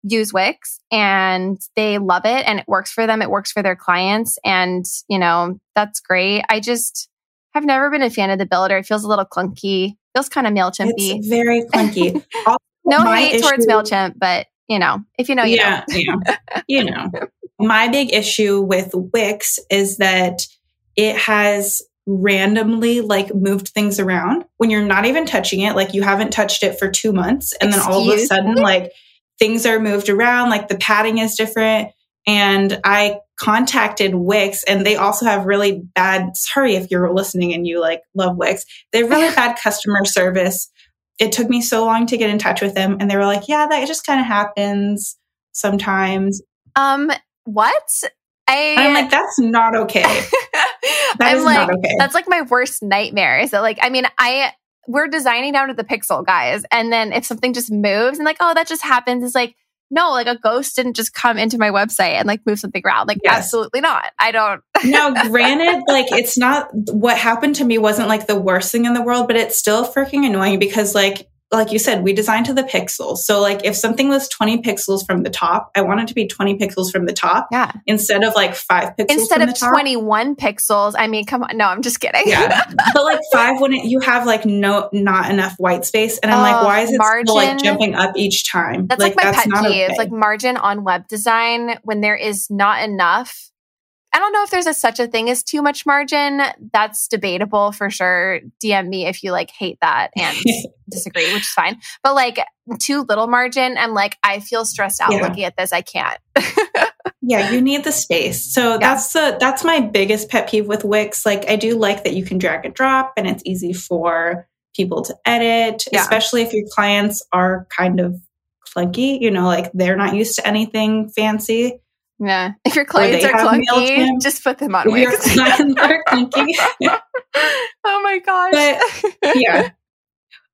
[0.03, 3.21] use Wix and they love it and it works for them.
[3.21, 4.39] It works for their clients.
[4.43, 6.43] And, you know, that's great.
[6.49, 7.07] I just
[7.53, 8.77] have never been a fan of the builder.
[8.77, 10.93] It feels a little clunky, feels kind of MailChimpy.
[10.97, 12.25] It's very clunky.
[12.85, 15.97] no hate issue, towards Mailchimp, but you know, if you know, you yeah, know.
[15.97, 17.11] yeah, you know.
[17.59, 20.47] My big issue with Wix is that
[20.95, 25.75] it has randomly like moved things around when you're not even touching it.
[25.75, 28.53] Like you haven't touched it for two months, and Excuse then all of a sudden,
[28.55, 28.61] me?
[28.61, 28.91] like
[29.39, 30.49] things are moved around.
[30.49, 31.91] Like the padding is different.
[32.27, 37.65] And I contacted Wix and they also have really bad, sorry if you're listening and
[37.65, 40.69] you like love Wix, they have really bad customer service
[41.21, 43.47] it took me so long to get in touch with them and they were like
[43.47, 45.17] yeah that just kind of happens
[45.53, 46.41] sometimes
[46.75, 47.11] um
[47.45, 48.03] what
[48.51, 51.95] I, i'm like that's not okay that i'm like okay.
[51.97, 54.51] that's like my worst nightmare is that like i mean i
[54.87, 58.37] we're designing down to the pixel guys and then if something just moves and like
[58.39, 59.55] oh that just happens it's like
[59.91, 63.07] no, like a ghost didn't just come into my website and like move something around.
[63.07, 63.37] Like, yes.
[63.37, 64.11] absolutely not.
[64.17, 64.63] I don't.
[64.85, 68.93] now, granted, like it's not what happened to me wasn't like the worst thing in
[68.93, 72.53] the world, but it's still freaking annoying because like like you said, we designed to
[72.53, 73.17] the pixels.
[73.19, 76.25] So like if something was 20 pixels from the top, I want it to be
[76.25, 77.47] 20 pixels from the top.
[77.51, 77.71] Yeah.
[77.85, 79.11] Instead of like five pixels.
[79.11, 80.93] Instead of 21 pixels.
[80.97, 81.57] I mean, come on.
[81.57, 82.23] No, I'm just kidding.
[82.25, 82.63] Yeah.
[82.93, 86.17] but like five when it, you have like no, not enough white space.
[86.19, 88.87] And I'm uh, like, why is it margin, still like jumping up each time?
[88.87, 89.89] That's like, like my that's pet peeve.
[89.89, 89.97] Okay.
[89.97, 93.50] Like margin on web design when there is not enough
[94.13, 96.41] I don't know if there's a such a thing as too much margin.
[96.73, 98.41] That's debatable for sure.
[98.63, 100.37] DM me if you like hate that and
[100.89, 101.79] disagree, which is fine.
[102.03, 102.39] But like
[102.79, 105.21] too little margin, I'm like, I feel stressed out yeah.
[105.21, 105.71] looking at this.
[105.71, 106.17] I can't.
[107.21, 108.53] yeah, you need the space.
[108.53, 108.77] So yeah.
[108.77, 111.25] that's the that's my biggest pet peeve with Wix.
[111.25, 115.03] Like I do like that you can drag and drop and it's easy for people
[115.03, 116.01] to edit, yeah.
[116.01, 118.21] especially if your clients are kind of
[118.75, 121.79] clunky, you know, like they're not used to anything fancy.
[122.23, 122.53] Yeah.
[122.63, 125.35] If your clients are clunky, just put them on Wix.
[125.35, 126.53] Your clients are clunky.
[127.83, 128.53] oh my gosh.
[128.53, 129.69] But yeah.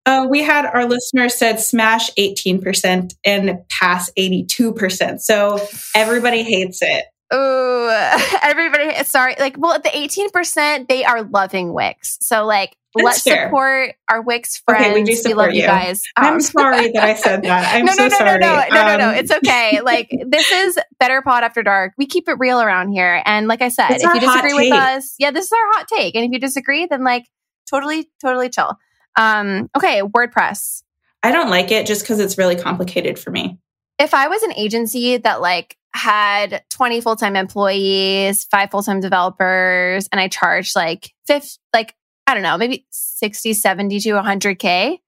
[0.06, 5.19] Uh, we had our listener said smash 18% and pass 82%.
[5.19, 5.60] So
[5.93, 7.03] everybody hates it.
[7.30, 9.36] Oh, everybody, sorry.
[9.40, 12.18] Like, well, at the 18%, they are loving Wix.
[12.22, 13.48] So, like, that's let's fair.
[13.48, 14.86] support our Wix friends.
[14.86, 16.02] Okay, we do support we love you, you guys.
[16.16, 17.76] Um, I'm sorry that I said that.
[17.76, 18.40] I'm no, so no, no, sorry.
[18.40, 19.10] No, no, no, um, no, no.
[19.12, 19.82] It's okay.
[19.88, 21.94] Like, this is Better Pod After Dark.
[21.98, 23.22] We keep it real around here.
[23.26, 26.16] And like I said, if you disagree with us, yeah, this is our hot take.
[26.16, 27.26] And if you disagree, then like,
[27.70, 28.78] totally, totally chill.
[29.18, 30.84] Um, okay, WordPress.
[31.24, 33.60] I don't like it just because it's really complicated for me.
[34.00, 40.22] If I was an agency that like had 20 full-time employees, five full-time developers, and
[40.22, 45.00] I charged like fifth, like, I don't know, maybe 60, 70 to 100K.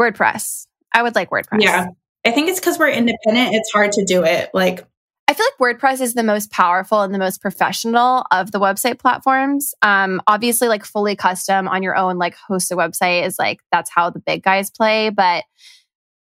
[0.00, 0.66] WordPress.
[0.92, 1.62] I would like WordPress.
[1.62, 1.88] Yeah.
[2.24, 3.54] I think it's because we're independent.
[3.54, 4.50] It's hard to do it.
[4.52, 4.86] Like,
[5.28, 8.98] I feel like WordPress is the most powerful and the most professional of the website
[8.98, 9.74] platforms.
[9.80, 13.90] Um, obviously, like fully custom on your own, like host a website is like that's
[13.94, 15.10] how the big guys play.
[15.10, 15.44] But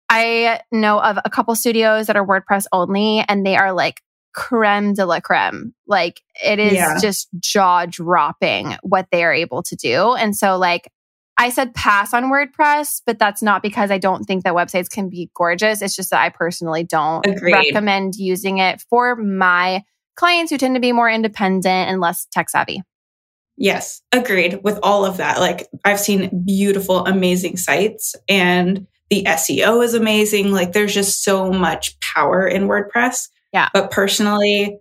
[0.09, 4.01] I know of a couple studios that are WordPress only, and they are like
[4.33, 5.73] creme de la creme.
[5.87, 6.97] Like it is yeah.
[6.99, 10.13] just jaw dropping what they are able to do.
[10.13, 10.91] And so, like,
[11.37, 15.09] I said pass on WordPress, but that's not because I don't think that websites can
[15.09, 15.81] be gorgeous.
[15.81, 17.53] It's just that I personally don't Agreed.
[17.53, 19.83] recommend using it for my
[20.17, 22.81] clients who tend to be more independent and less tech savvy.
[23.55, 25.39] Yes, agreed with all of that.
[25.39, 30.51] Like, I've seen beautiful, amazing sites and the SEO is amazing.
[30.51, 33.29] Like there's just so much power in WordPress.
[33.51, 33.69] Yeah.
[33.73, 34.79] But personally,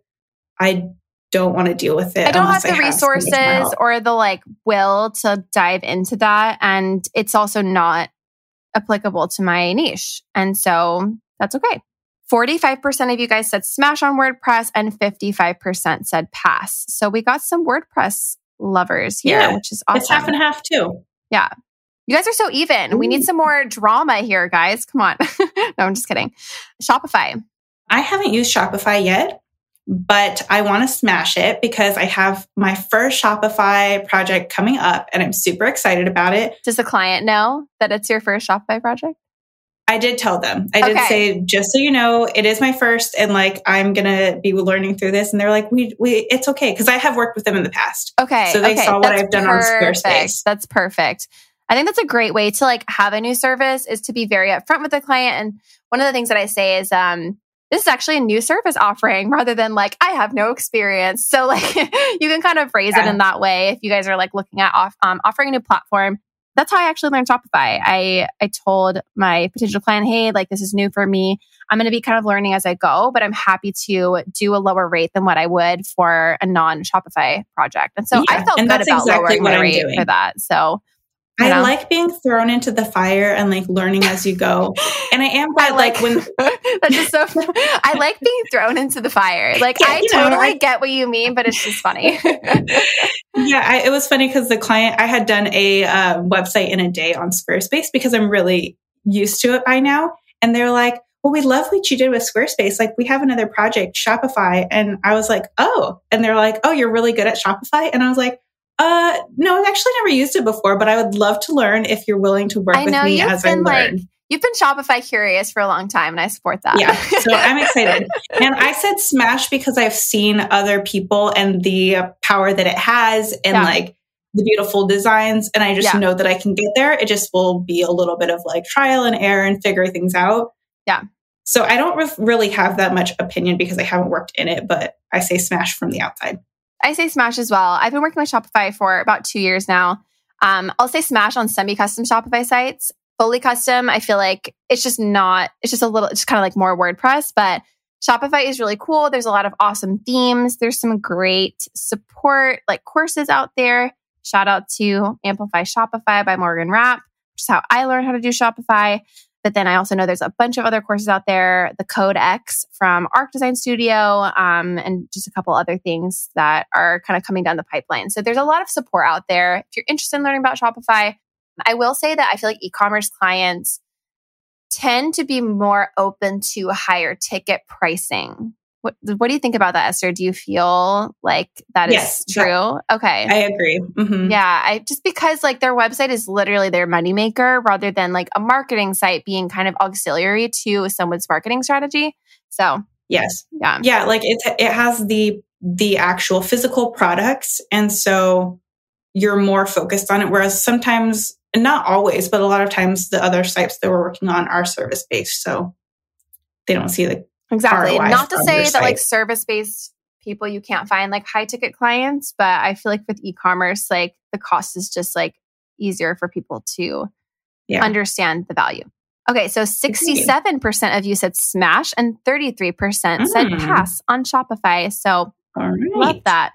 [0.60, 0.88] I
[1.30, 2.26] don't want to deal with it.
[2.26, 6.58] I don't have the I resources or the like will to dive into that.
[6.60, 8.10] And it's also not
[8.74, 10.22] applicable to my niche.
[10.34, 11.80] And so that's okay.
[12.32, 16.84] 45% of you guys said smash on WordPress and 55% said pass.
[16.88, 20.00] So we got some WordPress lovers here, yeah, which is awesome.
[20.00, 21.04] It's half and half too.
[21.30, 21.48] Yeah.
[22.08, 22.94] You guys are so even.
[22.94, 22.96] Ooh.
[22.96, 24.86] We need some more drama here, guys.
[24.86, 25.16] Come on.
[25.56, 26.32] no, I'm just kidding.
[26.82, 27.42] Shopify.
[27.90, 29.42] I haven't used Shopify yet,
[29.86, 35.10] but I want to smash it because I have my first Shopify project coming up
[35.12, 36.56] and I'm super excited about it.
[36.64, 39.16] Does the client know that it's your first Shopify project?
[39.86, 40.68] I did tell them.
[40.74, 44.38] I did say, just so you know, it is my first, and like I'm gonna
[44.42, 45.32] be learning through this.
[45.32, 47.70] And they're like, we, we, it's okay because I have worked with them in the
[47.70, 48.12] past.
[48.20, 48.84] Okay, so they okay.
[48.84, 50.06] saw what That's I've done perfect.
[50.06, 50.42] on Squarespace.
[50.42, 51.28] That's perfect.
[51.68, 54.26] I think that's a great way to like have a new service is to be
[54.26, 55.36] very upfront with the client.
[55.36, 57.38] And one of the things that I say is, um,
[57.70, 61.26] this is actually a new service offering rather than like, I have no experience.
[61.26, 63.06] So like you can kind of phrase yeah.
[63.06, 63.70] it in that way.
[63.70, 66.18] If you guys are like looking at off, um, offering a new platform,
[66.56, 67.80] that's how I actually learned Shopify.
[67.80, 71.38] I, I told my potential client, Hey, like this is new for me.
[71.70, 74.56] I'm going to be kind of learning as I go, but I'm happy to do
[74.56, 77.92] a lower rate than what I would for a non Shopify project.
[77.96, 80.40] And so yeah, I felt good about exactly lowering my rate for that.
[80.40, 80.82] So
[81.40, 81.62] I know?
[81.62, 84.74] like being thrown into the fire and like learning as you go.
[85.12, 87.26] And I am glad, like, when that's just so.
[87.28, 89.56] I like being thrown into the fire.
[89.58, 92.18] Like, yeah, I totally know, I, get what you mean, but it's just funny.
[92.24, 96.80] yeah, I, it was funny because the client I had done a uh, website in
[96.80, 101.00] a day on Squarespace because I'm really used to it by now, and they're like,
[101.22, 102.78] well, we love what you did with Squarespace.
[102.78, 104.66] Like, we have another project, Shopify.
[104.70, 106.00] And I was like, oh.
[106.10, 107.90] And they're like, oh, you're really good at Shopify?
[107.92, 108.40] And I was like,
[108.78, 112.06] uh, no, I've actually never used it before, but I would love to learn if
[112.06, 113.64] you're willing to work I with me as I learn.
[113.64, 116.78] Like, you've been Shopify curious for a long time, and I support that.
[116.78, 118.08] Yeah, so I'm excited.
[118.40, 123.32] and I said Smash because I've seen other people and the power that it has,
[123.44, 123.64] and yeah.
[123.64, 123.96] like
[124.34, 125.98] the beautiful designs, and I just yeah.
[125.98, 126.92] know that I can get there.
[126.92, 130.14] It just will be a little bit of like trial and error and figure things
[130.14, 130.52] out.
[130.86, 131.02] Yeah.
[131.42, 134.68] So I don't re- really have that much opinion because I haven't worked in it,
[134.68, 136.38] but I say Smash from the outside.
[136.82, 137.78] I say Smash as well.
[137.80, 140.02] I've been working with Shopify for about two years now.
[140.42, 142.92] Um, I'll say Smash on semi-custom Shopify sites.
[143.18, 145.50] Fully custom, I feel like it's just not.
[145.60, 146.08] It's just a little.
[146.08, 147.62] It's kind of like more WordPress, but
[148.00, 149.10] Shopify is really cool.
[149.10, 150.58] There's a lot of awesome themes.
[150.58, 153.92] There's some great support, like courses out there.
[154.22, 157.00] Shout out to Amplify Shopify by Morgan Rapp,
[157.32, 159.00] which is how I learned how to do Shopify.
[159.44, 162.16] But then I also know there's a bunch of other courses out there, the Code
[162.16, 167.16] X from Arc Design Studio, um, and just a couple other things that are kind
[167.16, 168.10] of coming down the pipeline.
[168.10, 169.58] So there's a lot of support out there.
[169.58, 171.14] If you're interested in learning about Shopify,
[171.64, 173.80] I will say that I feel like e-commerce clients
[174.70, 179.74] tend to be more open to higher ticket pricing what, what do you think about
[179.74, 180.12] that, Esther?
[180.12, 182.44] Do you feel like that yes, is true?
[182.44, 183.26] That, okay.
[183.28, 183.80] I agree.
[183.80, 184.30] Mm-hmm.
[184.30, 184.62] Yeah.
[184.64, 188.94] I just because like their website is literally their moneymaker rather than like a marketing
[188.94, 192.16] site being kind of auxiliary to someone's marketing strategy.
[192.50, 193.46] So yes.
[193.50, 193.80] Yeah.
[193.82, 194.04] Yeah.
[194.04, 197.60] Like it, it has the, the actual physical products.
[197.72, 198.60] And so
[199.12, 200.30] you're more focused on it.
[200.30, 204.28] Whereas sometimes, not always, but a lot of times the other sites that we're working
[204.28, 205.42] on are service based.
[205.42, 205.74] So
[206.66, 207.98] they don't see the Exactly.
[207.98, 211.74] ROI Not to say that like service based people you can't find like high ticket
[211.74, 215.34] clients, but I feel like with e commerce, like the cost is just like
[215.78, 217.06] easier for people to
[217.66, 217.84] yeah.
[217.84, 218.84] understand the value.
[219.30, 223.26] Okay, so 67% of you said smash and 33% mm.
[223.26, 224.90] said pass on Shopify.
[224.92, 225.72] So right.
[225.94, 226.52] love that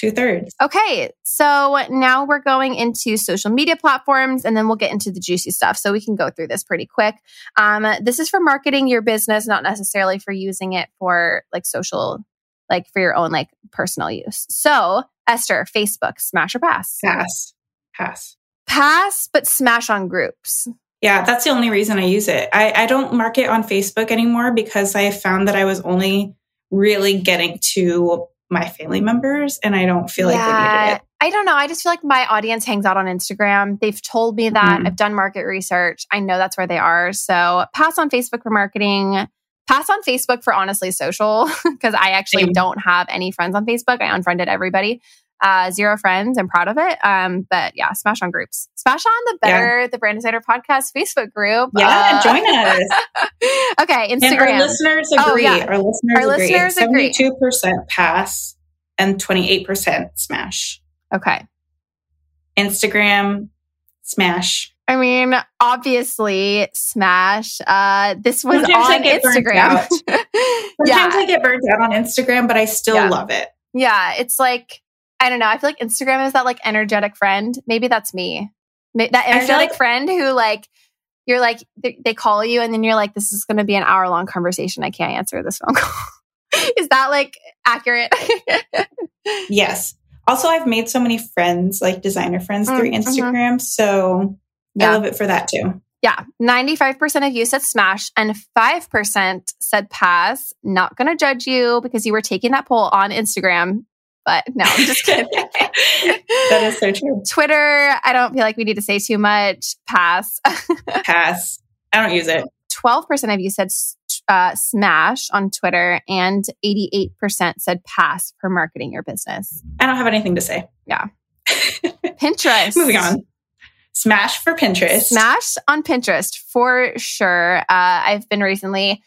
[0.00, 0.54] two thirds.
[0.62, 1.12] Okay.
[1.24, 5.50] So now we're going into social media platforms and then we'll get into the juicy
[5.50, 5.76] stuff.
[5.76, 7.16] So we can go through this pretty quick.
[7.56, 12.24] Um, this is for marketing your business, not necessarily for using it for like social,
[12.70, 14.46] like for your own like personal use.
[14.48, 16.98] So Esther, Facebook, smash or pass?
[17.04, 17.54] Pass.
[17.94, 18.36] Pass.
[18.66, 20.66] Pass, but smash on groups.
[21.02, 22.48] Yeah, that's the only reason I use it.
[22.52, 26.34] I, I don't market on Facebook anymore because I found that I was only
[26.70, 31.02] really getting to my family members and I don't feel yeah, like they needed it.
[31.22, 31.54] I don't know.
[31.54, 33.78] I just feel like my audience hangs out on Instagram.
[33.78, 34.78] They've told me that.
[34.78, 34.86] Mm-hmm.
[34.86, 36.06] I've done market research.
[36.10, 37.12] I know that's where they are.
[37.12, 39.28] So pass on Facebook for marketing.
[39.68, 42.52] Pass on Facebook for honestly social because I actually Same.
[42.52, 44.00] don't have any friends on Facebook.
[44.00, 45.00] I unfriended everybody
[45.42, 46.38] uh, zero friends.
[46.38, 46.98] I'm proud of it.
[47.04, 48.68] Um, but yeah, smash on groups.
[48.74, 49.86] Smash on the Better, yeah.
[49.86, 51.70] the Brand Designer Podcast Facebook group.
[51.76, 52.82] Yeah, uh, join us.
[53.82, 54.22] okay, Instagram.
[54.22, 55.46] And our listeners agree.
[55.46, 55.66] Oh, yeah.
[55.66, 56.54] Our listeners our agree.
[56.54, 57.12] Listeners agree.
[57.12, 58.56] 72% pass
[58.98, 60.82] and 28% smash.
[61.14, 61.46] Okay.
[62.56, 63.48] Instagram,
[64.02, 64.74] smash.
[64.86, 67.60] I mean, obviously, smash.
[67.64, 69.86] Uh, this was Sometimes on Instagram.
[69.88, 70.28] Sometimes
[70.84, 71.10] yeah.
[71.12, 73.08] I get burnt out on Instagram, but I still yeah.
[73.08, 73.48] love it.
[73.72, 74.82] Yeah, it's like
[75.20, 75.48] I don't know.
[75.48, 77.54] I feel like Instagram is that like energetic friend.
[77.66, 78.50] Maybe that's me.
[78.94, 80.66] That energetic like- friend who like
[81.26, 83.84] you're like they call you and then you're like this is going to be an
[83.84, 84.82] hour long conversation.
[84.82, 85.92] I can't answer this phone call.
[86.76, 88.12] is that like accurate?
[89.48, 89.94] yes.
[90.26, 93.08] Also, I've made so many friends, like designer friends mm, through mm-hmm.
[93.08, 93.32] Instagram.
[93.32, 93.58] Mm-hmm.
[93.58, 94.38] So
[94.74, 94.90] yeah.
[94.90, 95.80] I love it for that too.
[96.02, 96.24] Yeah.
[96.40, 100.52] 95% of you said smash and 5% said pass.
[100.62, 103.84] Not going to judge you because you were taking that poll on Instagram.
[104.24, 105.26] But no, I'm just kidding.
[105.32, 107.22] that is so true.
[107.28, 109.76] Twitter, I don't feel like we need to say too much.
[109.88, 110.40] Pass.
[111.04, 111.60] Pass.
[111.92, 112.44] I don't use it.
[112.84, 113.68] 12% of you said
[114.28, 119.62] uh, smash on Twitter, and 88% said pass for marketing your business.
[119.80, 120.68] I don't have anything to say.
[120.86, 121.06] Yeah.
[121.48, 122.76] Pinterest.
[122.76, 123.26] Moving on.
[123.92, 125.02] Smash for Pinterest.
[125.02, 127.58] Smash on Pinterest for sure.
[127.58, 129.02] Uh, I've been recently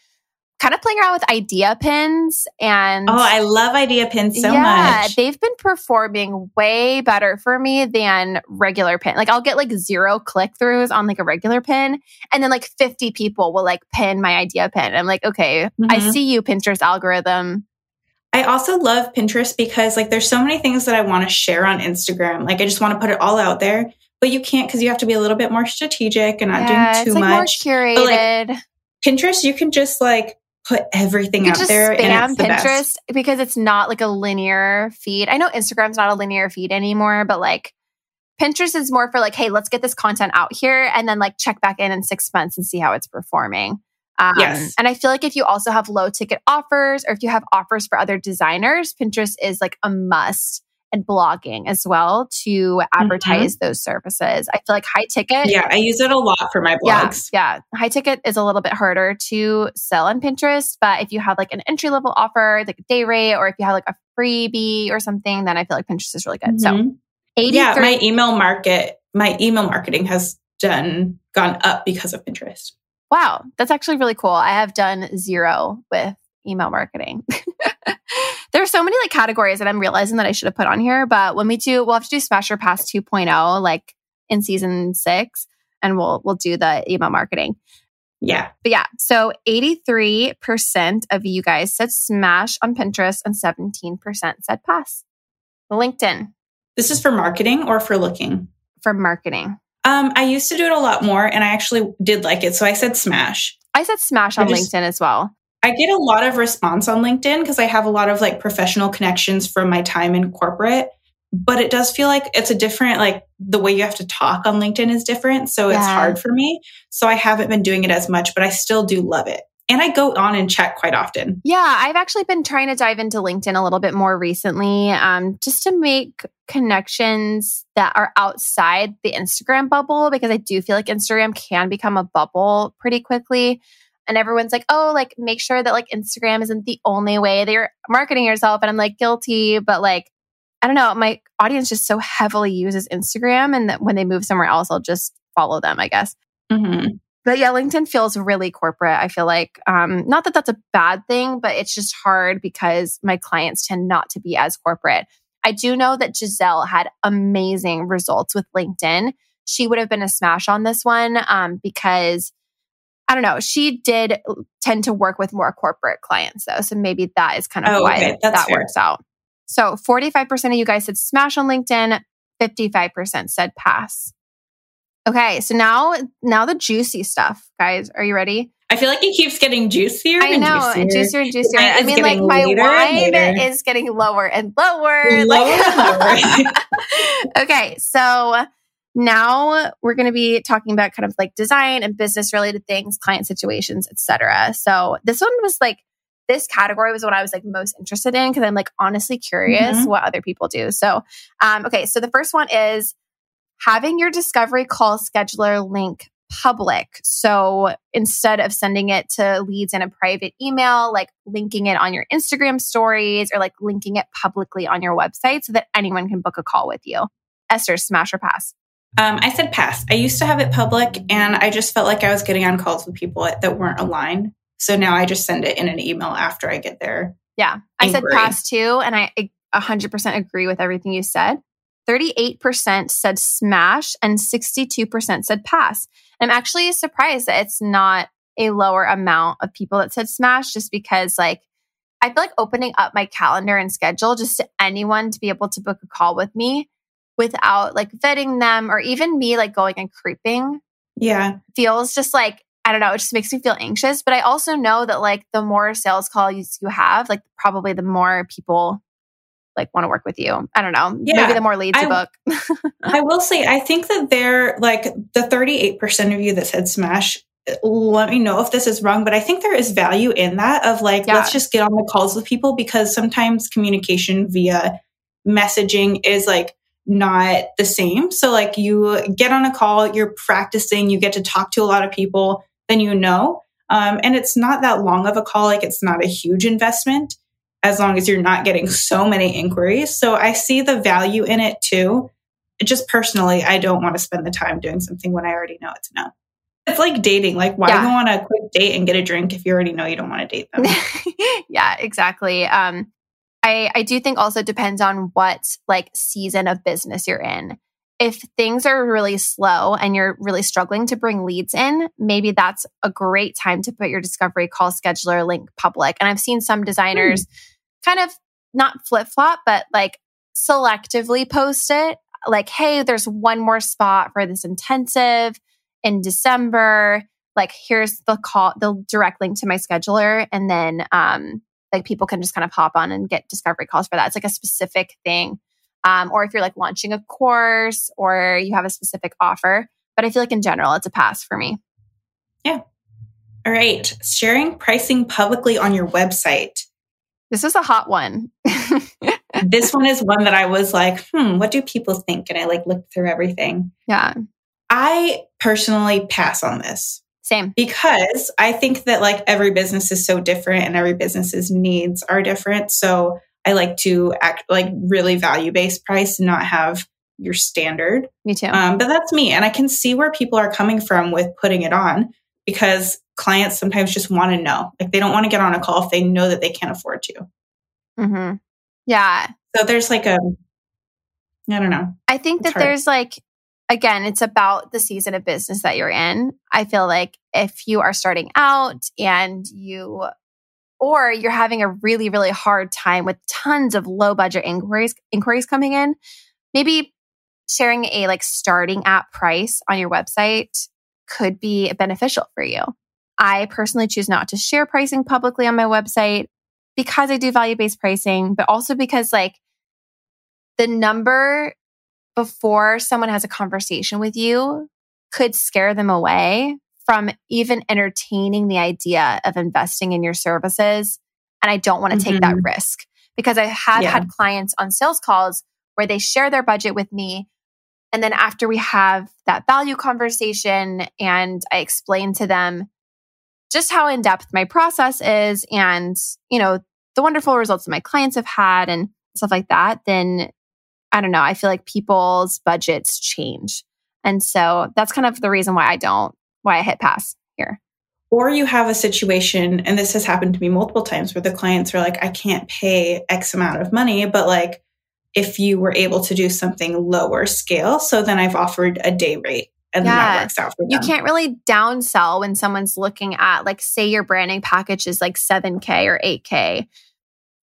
[0.60, 5.02] kind of playing around with idea pins and oh i love idea pins so yeah,
[5.02, 9.72] much they've been performing way better for me than regular pin like i'll get like
[9.72, 12.00] zero click throughs on like a regular pin
[12.32, 15.90] and then like 50 people will like pin my idea pin i'm like okay mm-hmm.
[15.90, 17.66] i see you pinterest algorithm
[18.34, 21.64] I also love Pinterest because like there's so many things that I want to share
[21.64, 22.44] on Instagram.
[22.44, 23.92] Like I just want to put it all out there.
[24.20, 26.68] but you can't because you have to be a little bit more strategic and not
[26.68, 27.64] yeah, doing too like much.
[27.64, 28.48] More curated.
[28.48, 28.58] Like,
[29.06, 30.36] Pinterest, you can just like
[30.66, 33.00] put everything out there and Pinterest best.
[33.12, 35.28] because it's not like a linear feed.
[35.28, 37.72] I know Instagram's not a linear feed anymore, but like
[38.40, 41.36] Pinterest is more for like, hey, let's get this content out here and then like
[41.38, 43.78] check back in in six months and see how it's performing.
[44.18, 44.74] Um, yes.
[44.78, 47.44] And I feel like if you also have low ticket offers or if you have
[47.52, 50.63] offers for other designers, Pinterest is like a must
[50.94, 53.66] and blogging as well to advertise mm-hmm.
[53.66, 54.48] those services.
[54.54, 55.50] I feel like high ticket.
[55.50, 57.30] Yeah, I use it a lot for my blogs.
[57.32, 57.78] Yeah, yeah.
[57.78, 61.36] High ticket is a little bit harder to sell on Pinterest, but if you have
[61.36, 63.94] like an entry level offer, like a day rate, or if you have like a
[64.18, 66.58] freebie or something, then I feel like Pinterest is really good.
[66.58, 66.88] Mm-hmm.
[67.36, 72.24] So 83- yeah, my email market, my email marketing has done gone up because of
[72.24, 72.72] Pinterest.
[73.10, 74.30] Wow, that's actually really cool.
[74.30, 76.14] I have done zero with
[76.46, 77.24] email marketing.
[78.54, 81.06] There's so many like categories that I'm realizing that I should have put on here,
[81.06, 83.94] but when we do, we'll have to do Smash or Pass 2.0 like
[84.30, 85.46] in season six,
[85.82, 87.56] and we'll we'll do the email marketing.
[88.20, 88.50] Yeah.
[88.62, 93.98] But yeah, so 83% of you guys said smash on Pinterest and 17%
[94.40, 95.04] said pass.
[95.70, 96.32] LinkedIn.
[96.76, 98.48] This is for marketing or for looking?
[98.82, 99.58] For marketing.
[99.84, 102.54] Um, I used to do it a lot more and I actually did like it.
[102.54, 103.58] So I said smash.
[103.74, 105.34] I said smash on just, LinkedIn as well.
[105.64, 108.38] I get a lot of response on LinkedIn because I have a lot of like
[108.38, 110.90] professional connections from my time in corporate.
[111.32, 114.46] But it does feel like it's a different, like the way you have to talk
[114.46, 115.48] on LinkedIn is different.
[115.48, 115.78] So yeah.
[115.78, 116.60] it's hard for me.
[116.90, 119.40] So I haven't been doing it as much, but I still do love it.
[119.68, 121.40] And I go on and check quite often.
[121.42, 125.38] Yeah, I've actually been trying to dive into LinkedIn a little bit more recently, um,
[125.42, 130.86] just to make connections that are outside the Instagram bubble, because I do feel like
[130.86, 133.62] Instagram can become a bubble pretty quickly.
[134.06, 137.52] And everyone's like, oh, like make sure that like Instagram isn't the only way that
[137.52, 138.60] you're marketing yourself.
[138.62, 140.10] And I'm like, guilty, but like,
[140.62, 143.54] I don't know, my audience just so heavily uses Instagram.
[143.54, 146.14] And that when they move somewhere else, I'll just follow them, I guess.
[146.50, 146.88] Mm-hmm.
[147.24, 148.98] But yeah, LinkedIn feels really corporate.
[148.98, 152.98] I feel like, um, not that that's a bad thing, but it's just hard because
[153.02, 155.06] my clients tend not to be as corporate.
[155.42, 159.12] I do know that Giselle had amazing results with LinkedIn.
[159.46, 162.32] She would have been a smash on this one um, because
[163.08, 163.40] I don't know.
[163.40, 164.20] She did
[164.62, 166.60] tend to work with more corporate clients though.
[166.62, 168.18] So maybe that is kind of oh, why okay.
[168.22, 168.56] that fair.
[168.56, 169.04] works out.
[169.46, 172.00] So 45% of you guys said smash on LinkedIn,
[172.40, 174.12] 55% said pass.
[175.06, 177.90] Okay, so now now the juicy stuff, guys.
[177.90, 178.52] Are you ready?
[178.70, 180.18] I feel like it keeps getting juicier.
[180.22, 180.90] I know, juicier.
[180.90, 181.60] juicier and juicier.
[181.60, 185.24] I mean, like my wine is getting lower and lower.
[185.24, 186.52] lower, like, lower.
[187.40, 188.46] okay, so
[188.94, 192.98] now we're going to be talking about kind of like design and business related things,
[192.98, 194.54] client situations, etc.
[194.54, 195.78] So this one was like
[196.28, 199.76] this category was what I was like most interested in because I'm like honestly curious
[199.76, 199.88] mm-hmm.
[199.88, 200.70] what other people do.
[200.70, 201.02] So,
[201.42, 202.94] um, okay, so the first one is
[203.60, 206.08] having your discovery call scheduler link
[206.42, 206.88] public.
[207.02, 211.92] So instead of sending it to leads in a private email, like linking it on
[211.94, 216.20] your Instagram stories or like linking it publicly on your website so that anyone can
[216.20, 217.06] book a call with you.
[217.50, 218.54] Esther, smash or pass?
[218.96, 219.84] Um, I said pass.
[219.90, 222.58] I used to have it public and I just felt like I was getting on
[222.58, 224.32] calls with people that weren't aligned.
[224.58, 227.16] So now I just send it in an email after I get there.
[227.36, 227.58] Yeah.
[227.80, 228.80] I said pass too.
[228.84, 229.12] And I
[229.54, 231.38] 100% agree with everything you said.
[231.88, 235.88] 38% said smash and 62% said pass.
[236.20, 240.70] I'm actually surprised that it's not a lower amount of people that said smash just
[240.70, 241.42] because like
[242.00, 245.48] I feel like opening up my calendar and schedule just to anyone to be able
[245.50, 246.68] to book a call with me
[247.16, 250.60] without like vetting them or even me like going and creeping.
[250.96, 251.38] Yeah.
[251.56, 254.02] Feels just like, I don't know, it just makes me feel anxious.
[254.02, 257.82] But I also know that like the more sales calls you have, like probably the
[257.82, 258.82] more people
[259.56, 260.48] like want to work with you.
[260.54, 260.98] I don't know.
[261.04, 262.08] Yeah, Maybe the more leads you book.
[262.82, 267.18] I will say, I think that they're like the 38% of you that said smash.
[267.62, 270.64] Let me know if this is wrong, but I think there is value in that
[270.64, 271.14] of like, yeah.
[271.14, 274.80] let's just get on the calls with people because sometimes communication via
[275.28, 276.54] messaging is like
[276.86, 278.10] not the same.
[278.10, 281.64] So, like, you get on a call, you're practicing, you get to talk to a
[281.64, 283.42] lot of people, then you know.
[283.70, 287.16] Um, and it's not that long of a call, like, it's not a huge investment
[287.62, 289.96] as long as you're not getting so many inquiries.
[289.96, 292.10] So, I see the value in it too.
[292.62, 295.72] Just personally, I don't want to spend the time doing something when I already know
[295.74, 296.10] it's no.
[296.66, 297.36] It's like dating.
[297.36, 297.82] Like, why yeah.
[297.82, 300.08] go on a quick date and get a drink if you already know you don't
[300.08, 300.64] want to date them?
[301.48, 302.46] yeah, exactly.
[302.46, 302.90] Um,
[303.44, 307.58] I, I do think also depends on what like season of business you're in.
[308.00, 312.66] If things are really slow and you're really struggling to bring leads in, maybe that's
[312.82, 315.96] a great time to put your discovery call scheduler link public.
[316.00, 317.28] And I've seen some designers mm.
[317.84, 318.10] kind of
[318.54, 320.00] not flip flop, but like
[320.34, 325.38] selectively post it like, hey, there's one more spot for this intensive
[325.82, 327.02] in December.
[327.36, 330.26] Like, here's the call, the direct link to my scheduler.
[330.32, 331.42] And then, um,
[331.74, 334.06] like people can just kind of hop on and get discovery calls for that.
[334.06, 335.38] It's like a specific thing.
[335.82, 339.68] Um, or if you're like launching a course or you have a specific offer.
[339.96, 341.58] But I feel like in general, it's a pass for me.
[342.44, 342.60] Yeah.
[343.44, 343.94] All right.
[344.02, 346.60] Sharing pricing publicly on your website.
[347.30, 348.30] This is a hot one.
[349.44, 352.30] this one is one that I was like, hmm, what do people think?
[352.30, 353.72] And I like looked through everything.
[353.86, 354.14] Yeah.
[354.70, 357.02] I personally pass on this.
[357.24, 357.54] Same.
[357.56, 362.22] Because I think that like every business is so different and every business's needs are
[362.22, 362.70] different.
[362.70, 368.08] So I like to act like really value based price and not have your standard.
[368.26, 368.46] Me too.
[368.46, 369.32] Um, but that's me.
[369.32, 372.12] And I can see where people are coming from with putting it on
[372.44, 374.72] because clients sometimes just want to know.
[374.78, 376.76] Like they don't want to get on a call if they know that they can't
[376.76, 377.26] afford to.
[377.98, 378.36] Mm-hmm.
[378.86, 379.28] Yeah.
[379.56, 380.18] So there's like a,
[381.50, 381.94] I don't know.
[382.06, 382.66] I think it's that hard.
[382.66, 383.14] there's like,
[383.68, 386.32] again, it's about the season of business that you're in.
[386.52, 390.04] I feel like if you are starting out and you,
[390.80, 395.46] or you're having a really, really hard time with tons of low budget inquiries, inquiries
[395.46, 395.94] coming in,
[396.52, 396.94] maybe
[397.48, 400.68] sharing a like starting at price on your website
[401.08, 402.62] could be beneficial for you.
[403.18, 406.26] I personally choose not to share pricing publicly on my website
[406.76, 409.36] because I do value based pricing, but also because like
[410.58, 411.54] the number
[412.16, 414.68] before someone has a conversation with you
[415.12, 416.56] could scare them away
[416.86, 420.98] from even entertaining the idea of investing in your services.
[421.42, 422.10] And I don't want to mm-hmm.
[422.10, 422.46] take that mm-hmm.
[422.46, 422.80] risk
[423.16, 423.90] because I have yeah.
[423.90, 425.42] had clients on sales calls
[425.76, 427.28] where they share their budget with me.
[427.92, 432.68] And then after we have that value conversation and I explain to them
[433.52, 435.96] just how in depth my process is and,
[436.28, 436.58] you know,
[436.96, 440.30] the wonderful results that my clients have had and stuff like that, then
[440.94, 443.64] I don't know, I feel like people's budgets change.
[444.04, 447.60] And so that's kind of the reason why I don't, why I hit pass here.
[448.10, 451.32] Or you have a situation, and this has happened to me multiple times where the
[451.32, 454.62] clients are like, I can't pay X amount of money, but like
[455.14, 459.16] if you were able to do something lower scale, so then I've offered a day
[459.16, 459.96] rate and yeah.
[459.96, 460.70] that works out for them.
[460.70, 465.16] You can't really downsell when someone's looking at like say your branding package is like
[465.16, 466.68] 7k or 8k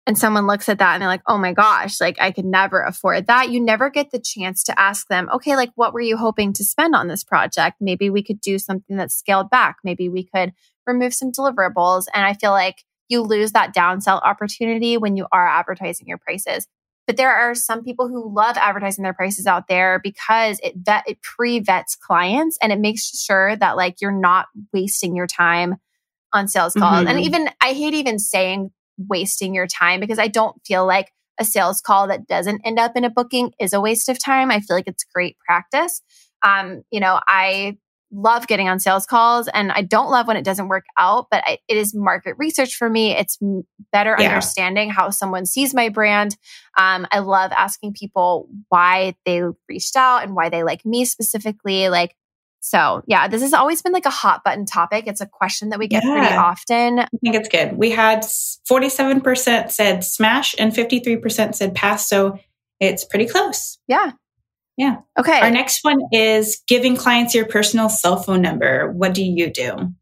[0.07, 2.83] and someone looks at that and they're like, "Oh my gosh, like I could never
[2.83, 6.17] afford that." You never get the chance to ask them, "Okay, like what were you
[6.17, 7.79] hoping to spend on this project?
[7.81, 9.77] Maybe we could do something that's scaled back.
[9.85, 10.53] Maybe we could
[10.87, 15.47] remove some deliverables." And I feel like you lose that downsell opportunity when you are
[15.47, 16.67] advertising your prices.
[17.07, 21.05] But there are some people who love advertising their prices out there because it vet,
[21.07, 25.77] it pre-vets clients and it makes sure that like you're not wasting your time
[26.33, 27.01] on sales calls.
[27.01, 27.09] Mm-hmm.
[27.09, 31.45] And even I hate even saying wasting your time because I don't feel like a
[31.45, 34.51] sales call that doesn't end up in a booking is a waste of time.
[34.51, 36.03] I feel like it's great practice.
[36.43, 37.77] Um, you know, I
[38.13, 41.43] love getting on sales calls and I don't love when it doesn't work out, but
[41.47, 43.13] I, it is market research for me.
[43.13, 43.39] It's
[43.93, 44.29] better yeah.
[44.29, 46.37] understanding how someone sees my brand.
[46.79, 51.89] Um, I love asking people why they reached out and why they like me specifically.
[51.89, 52.15] Like,
[52.67, 55.05] so yeah, this has always been like a hot button topic.
[55.07, 56.13] It's a question that we get yeah.
[56.13, 56.99] pretty often.
[56.99, 57.77] I think it's good.
[57.77, 62.09] We had 47% said smash and 53% said pass.
[62.09, 62.41] So
[62.81, 63.79] it's pretty close.
[63.87, 64.11] Yeah.
[64.77, 64.97] Yeah.
[65.17, 65.39] Okay.
[65.41, 68.91] Our next one is giving clients your personal cell phone number.
[68.91, 69.95] What do you do?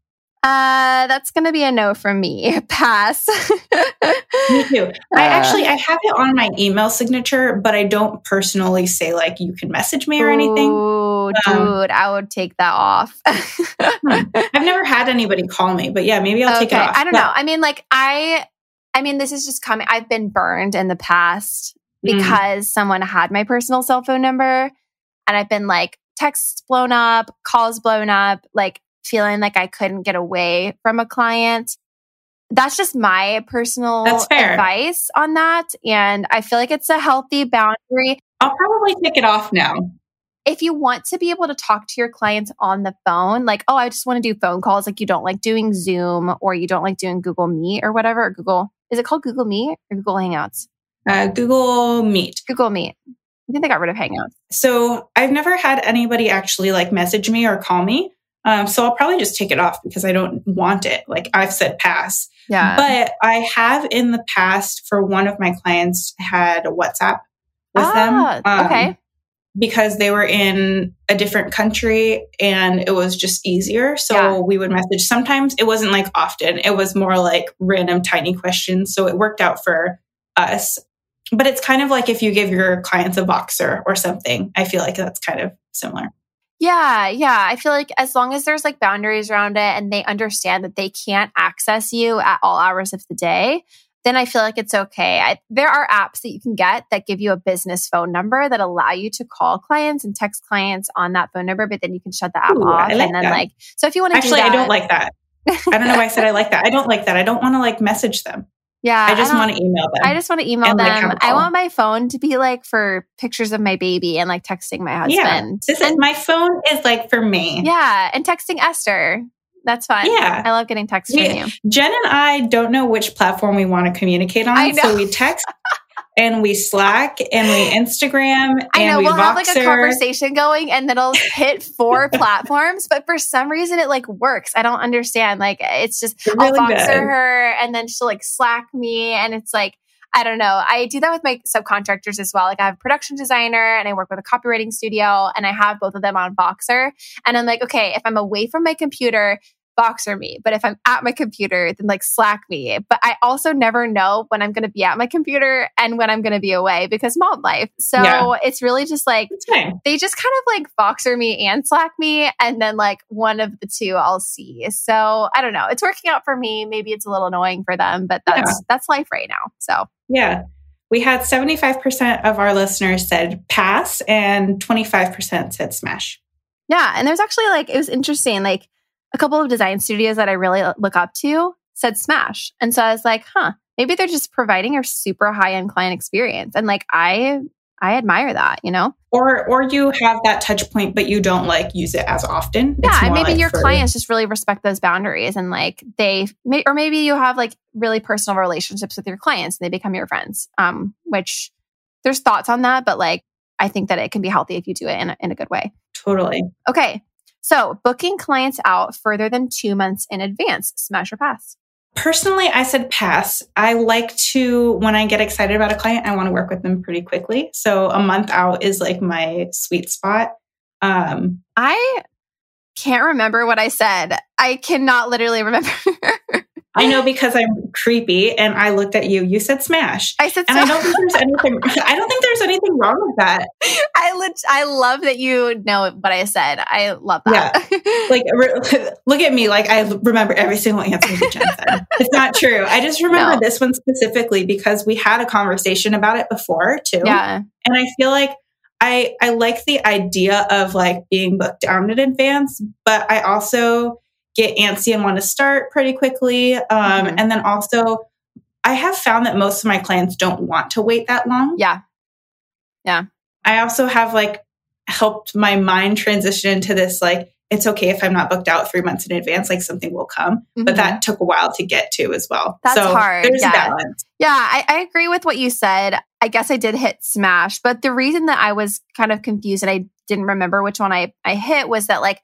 [0.45, 2.59] Uh, that's going to be a no from me.
[2.69, 3.27] Pass.
[3.27, 4.91] me too.
[5.15, 9.13] I uh, actually I have it on my email signature, but I don't personally say
[9.13, 10.69] like you can message me or anything.
[10.71, 13.19] Oh, dude, I would take that off.
[13.27, 14.23] Hmm.
[14.35, 16.65] I've never had anybody call me, but yeah, maybe I'll okay.
[16.65, 16.95] take it off.
[16.95, 17.31] I don't but, know.
[17.33, 18.45] I mean, like I,
[18.93, 19.87] I mean, this is just coming.
[19.89, 21.75] I've been burned in the past
[22.05, 22.17] Mm.
[22.17, 24.71] because someone had my personal cell phone number
[25.27, 30.03] and I've been like texts blown up, calls blown up, like feeling like I couldn't
[30.03, 31.77] get away from a client.
[32.51, 35.67] That's just my personal advice on that.
[35.83, 38.19] And I feel like it's a healthy boundary.
[38.39, 39.73] I'll probably take it off now.
[40.45, 43.63] If you want to be able to talk to your clients on the phone, like,
[43.67, 46.53] oh, I just want to do phone calls, like you don't like doing Zoom or
[46.53, 49.79] you don't like doing Google Meet or whatever, or Google, is it called Google Meet
[49.89, 50.67] or Google Hangouts?
[51.09, 52.43] Uh, Google Meet.
[52.47, 52.95] Google Meet.
[53.07, 54.33] I think they got rid of Hangouts.
[54.51, 58.11] So I've never had anybody actually like message me or call me.
[58.45, 61.03] Um, so I'll probably just take it off because I don't want it.
[61.07, 62.29] Like I've said pass.
[62.47, 62.75] Yeah.
[62.75, 67.19] But I have in the past for one of my clients had a WhatsApp
[67.73, 68.41] with ah, them.
[68.45, 68.99] Um, okay.
[69.57, 73.97] Because they were in a different country and it was just easier.
[73.97, 74.39] So yeah.
[74.39, 75.01] we would message.
[75.01, 78.93] Sometimes it wasn't like often, it was more like random tiny questions.
[78.93, 79.99] So it worked out for
[80.35, 80.77] us.
[81.31, 84.51] but it's kind of like if you give your clients a Voxer or something.
[84.55, 86.09] I feel like that's kind of similar.
[86.59, 87.47] Yeah, yeah.
[87.49, 90.75] I feel like as long as there's like boundaries around it and they understand that
[90.75, 93.63] they can't access you at all hours of the day,
[94.05, 95.19] then I feel like it's okay.
[95.19, 98.47] I, there are apps that you can get that give you a business phone number
[98.47, 101.93] that allow you to call clients and text clients on that phone number, but then
[101.93, 102.89] you can shut the app Ooh, off.
[102.89, 103.31] Like and then, that.
[103.31, 105.13] like, so if you want to actually, I don't like that.
[105.47, 106.65] I don't know why I said I like that.
[106.65, 107.17] I don't like that.
[107.17, 108.47] I don't want to like message them.
[108.85, 109.03] Yeah.
[109.03, 110.03] I just want to email them.
[110.03, 111.09] I just want to email them.
[111.09, 114.43] Like I want my phone to be like for pictures of my baby and like
[114.43, 115.11] texting my husband.
[115.17, 115.51] Yeah.
[115.67, 117.63] This is my phone is like for me.
[117.65, 118.11] Yeah.
[118.13, 119.25] And texting Esther.
[119.63, 120.05] That's fun.
[120.05, 120.43] Yeah.
[120.45, 121.45] I love getting texts we, from you.
[121.67, 124.75] Jen and I don't know which platform we want to communicate on.
[124.75, 125.43] So we text
[126.17, 128.65] and we Slack and we Instagram.
[128.73, 129.17] I know we we'll Voxer.
[129.17, 132.87] have like a conversation going, and then it'll hit four platforms.
[132.89, 134.53] But for some reason, it like works.
[134.55, 135.39] I don't understand.
[135.39, 139.53] Like it's just really I'll Voxer her, and then she'll like Slack me, and it's
[139.53, 139.75] like.
[140.17, 140.63] I don't know.
[140.65, 142.45] I do that with my subcontractors as well.
[142.45, 145.51] Like I have a production designer and I work with a copywriting studio and I
[145.51, 146.91] have both of them on Voxer.
[147.25, 149.41] And I'm like, okay, if I'm away from my computer,
[149.79, 150.39] Voxer me.
[150.43, 152.79] But if I'm at my computer, then like Slack me.
[152.89, 156.09] But I also never know when I'm going to be at my computer and when
[156.09, 157.69] I'm going to be away because mom life.
[157.79, 158.35] So yeah.
[158.43, 159.29] it's really just like
[159.85, 162.31] they just kind of like Voxer me and Slack me.
[162.39, 164.67] And then like one of the two I'll see.
[164.69, 165.67] So I don't know.
[165.69, 166.65] It's working out for me.
[166.65, 168.65] Maybe it's a little annoying for them, but that's yeah.
[168.69, 169.51] that's life right now.
[169.59, 170.43] So yeah.
[170.91, 176.21] We had 75% of our listeners said pass and 25% said smash.
[176.69, 176.93] Yeah.
[176.95, 178.43] And there's actually like, it was interesting.
[178.43, 178.67] Like,
[179.15, 182.51] a couple of design studios that I really look up to said smash.
[182.59, 185.93] And so I was like, huh, maybe they're just providing a super high end client
[185.93, 186.53] experience.
[186.53, 187.39] And like, I,
[187.81, 188.93] I admire that, you know?
[189.11, 192.77] Or, or you have that touch point, but you don't like use it as often.
[192.83, 192.99] Yeah.
[193.03, 193.61] And maybe like your for...
[193.61, 197.55] clients just really respect those boundaries and like they, may, or maybe you have like
[197.73, 200.49] really personal relationships with your clients and they become your friends.
[200.57, 201.51] Um, which
[202.03, 203.23] there's thoughts on that, but like,
[203.59, 205.35] I think that it can be healthy if you do it in a, in a
[205.35, 205.71] good way.
[205.93, 206.43] Totally.
[206.69, 207.01] Okay.
[207.45, 211.57] So, booking clients out further than two months in advance, smash or pass?
[211.95, 213.43] Personally, I said pass.
[213.55, 216.63] I like to, when I get excited about a client, I want to work with
[216.63, 217.51] them pretty quickly.
[217.53, 220.31] So, a month out is like my sweet spot.
[220.81, 222.01] Um, I
[222.75, 224.17] can't remember what I said.
[224.39, 225.69] I cannot literally remember.
[226.75, 229.23] I know because I'm creepy and I looked at you.
[229.23, 230.15] You said smash.
[230.19, 233.15] I said and I don't think there's anything I don't think there's anything wrong with
[233.17, 233.47] that.
[233.95, 236.59] I lit- I love that you know what I said.
[236.59, 237.67] I love that.
[237.71, 238.07] Yeah.
[238.09, 241.85] like re- look at me like I remember every single answer that Jen said.
[241.99, 242.65] it's not true.
[242.65, 243.39] I just remember no.
[243.41, 247.01] this one specifically because we had a conversation about it before too.
[247.05, 247.41] Yeah.
[247.67, 248.31] And I feel like
[248.81, 254.01] I I like the idea of like being booked down in advance, but I also
[254.35, 256.55] get antsy and want to start pretty quickly.
[256.55, 257.15] Um, mm-hmm.
[257.17, 258.07] And then also,
[258.63, 261.55] I have found that most of my clients don't want to wait that long.
[261.57, 261.81] Yeah.
[262.83, 263.05] Yeah.
[263.43, 264.43] I also have like
[264.87, 268.81] helped my mind transition into this like, it's okay if I'm not booked out three
[268.81, 270.39] months in advance, like something will come.
[270.39, 270.63] Mm-hmm.
[270.63, 272.59] But that took a while to get to as well.
[272.63, 273.23] That's so hard.
[273.23, 273.51] There's yeah.
[273.51, 274.03] balance.
[274.17, 275.99] Yeah, I, I agree with what you said.
[276.21, 279.61] I guess I did hit smash, but the reason that I was kind of confused
[279.61, 282.19] and I didn't remember which one I, I hit was that like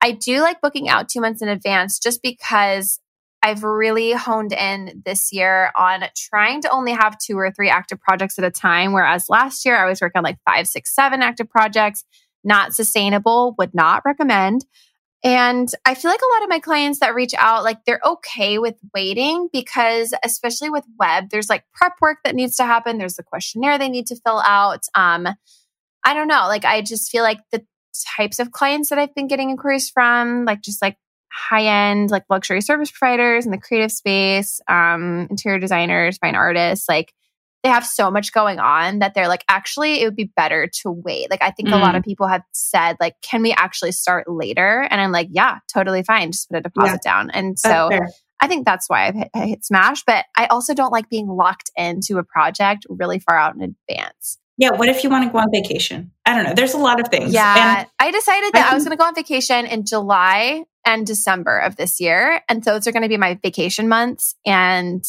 [0.00, 3.00] I do like booking out two months in advance just because
[3.42, 8.00] I've really honed in this year on trying to only have two or three active
[8.00, 8.92] projects at a time.
[8.92, 12.04] Whereas last year I was working on like five, six, seven active projects.
[12.44, 14.64] Not sustainable, would not recommend.
[15.24, 18.58] And I feel like a lot of my clients that reach out, like they're okay
[18.58, 22.98] with waiting because, especially with web, there's like prep work that needs to happen.
[22.98, 24.84] There's the questionnaire they need to fill out.
[24.94, 25.26] Um,
[26.04, 26.46] I don't know.
[26.46, 27.64] Like, I just feel like the
[28.16, 30.96] types of clients that I've been getting inquiries from, like just like
[31.30, 36.88] high end, like luxury service providers in the creative space, um, interior designers, fine artists,
[36.88, 37.12] like
[37.62, 40.90] they have so much going on that they're like, actually, it would be better to
[40.90, 41.28] wait.
[41.30, 41.74] Like, I think mm.
[41.74, 42.06] a lot of mm.
[42.06, 44.86] people have said, like, can we actually start later?
[44.88, 46.30] And I'm like, yeah, totally fine.
[46.30, 47.12] Just put a deposit yeah.
[47.12, 47.30] down.
[47.30, 47.90] And so
[48.40, 50.04] I think that's why I've hit, I hit smash.
[50.06, 54.38] But I also don't like being locked into a project really far out in advance.
[54.58, 54.72] Yeah.
[54.72, 56.10] What if you want to go on vacation?
[56.26, 56.54] I don't know.
[56.54, 57.32] There's a lot of things.
[57.32, 57.80] Yeah.
[57.80, 61.06] And I decided that I, I was going to go on vacation in July and
[61.06, 62.42] December of this year.
[62.48, 64.34] And so those are going to be my vacation months.
[64.44, 65.04] And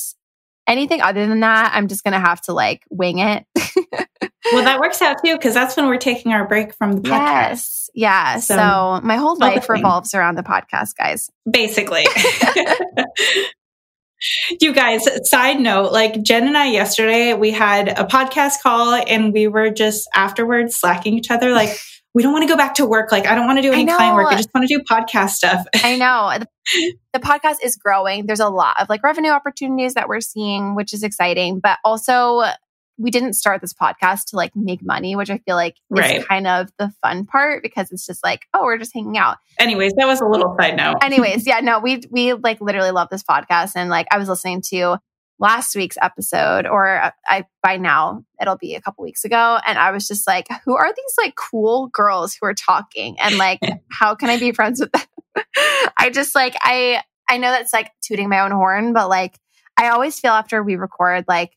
[0.68, 3.46] anything other than that, I'm just going to have to like wing it.
[4.54, 7.10] well, that works out too, because that's when we're taking our break from the podcast.
[7.10, 7.90] Yes.
[7.96, 8.40] Yeah.
[8.40, 11.30] So, so my whole life revolves around the podcast, guys.
[11.50, 12.06] Basically.
[14.60, 19.34] you guys, side note, like Jen and I yesterday, we had a podcast call and
[19.34, 21.52] we were just afterwards slacking each other.
[21.52, 21.78] Like,
[22.14, 23.12] we don't want to go back to work.
[23.12, 24.28] Like, I don't want to do any client work.
[24.28, 25.66] I just want to do podcast stuff.
[25.84, 26.38] I know.
[26.40, 28.26] The, the podcast is growing.
[28.26, 32.44] There's a lot of like revenue opportunities that we're seeing, which is exciting, but also
[33.00, 36.18] we didn't start this podcast to like make money, which I feel like Right.
[36.18, 39.38] is kind of the fun part because it's just like, oh, we're just hanging out.
[39.58, 40.98] Anyways, that was a little side note.
[41.02, 44.62] Anyways, yeah, no, we we like literally love this podcast, and like I was listening
[44.70, 44.98] to
[45.40, 49.78] last week's episode, or uh, I by now it'll be a couple weeks ago, and
[49.80, 53.60] I was just like, who are these like cool girls who are talking, and like
[53.92, 55.02] how can I be friends with them?
[55.98, 59.40] I just like I I know that's like tooting my own horn, but like
[59.78, 61.54] I always feel after we record like.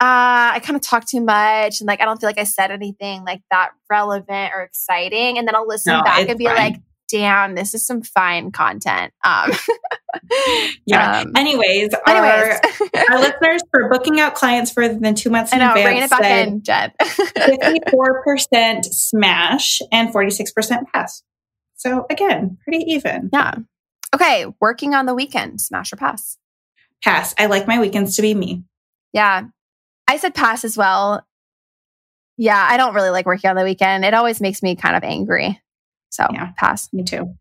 [0.00, 2.70] Uh, I kind of talk too much and like I don't feel like I said
[2.70, 5.38] anything like that relevant or exciting.
[5.38, 6.56] And then I'll listen No, back and be fine.
[6.56, 6.76] like,
[7.08, 9.12] damn, this is some fine content.
[9.24, 9.50] Um,
[10.86, 11.20] Yeah.
[11.22, 15.56] um, Anyways, anyways, our, our listeners for booking out clients further than two months I
[15.56, 16.92] in know, advance rein it back in, Jen.
[17.72, 21.22] 54% smash and 46% pass.
[21.76, 23.30] So again, pretty even.
[23.32, 23.54] yeah.
[24.14, 26.38] Okay, working on the weekend, smash or pass.
[27.02, 27.34] Pass.
[27.36, 28.62] I like my weekends to be me.
[29.12, 29.44] Yeah.
[30.14, 31.26] I said pass as well.
[32.36, 34.04] Yeah, I don't really like working on the weekend.
[34.04, 35.60] It always makes me kind of angry.
[36.10, 36.52] So Yeah.
[36.56, 36.88] pass.
[36.92, 37.34] Me too.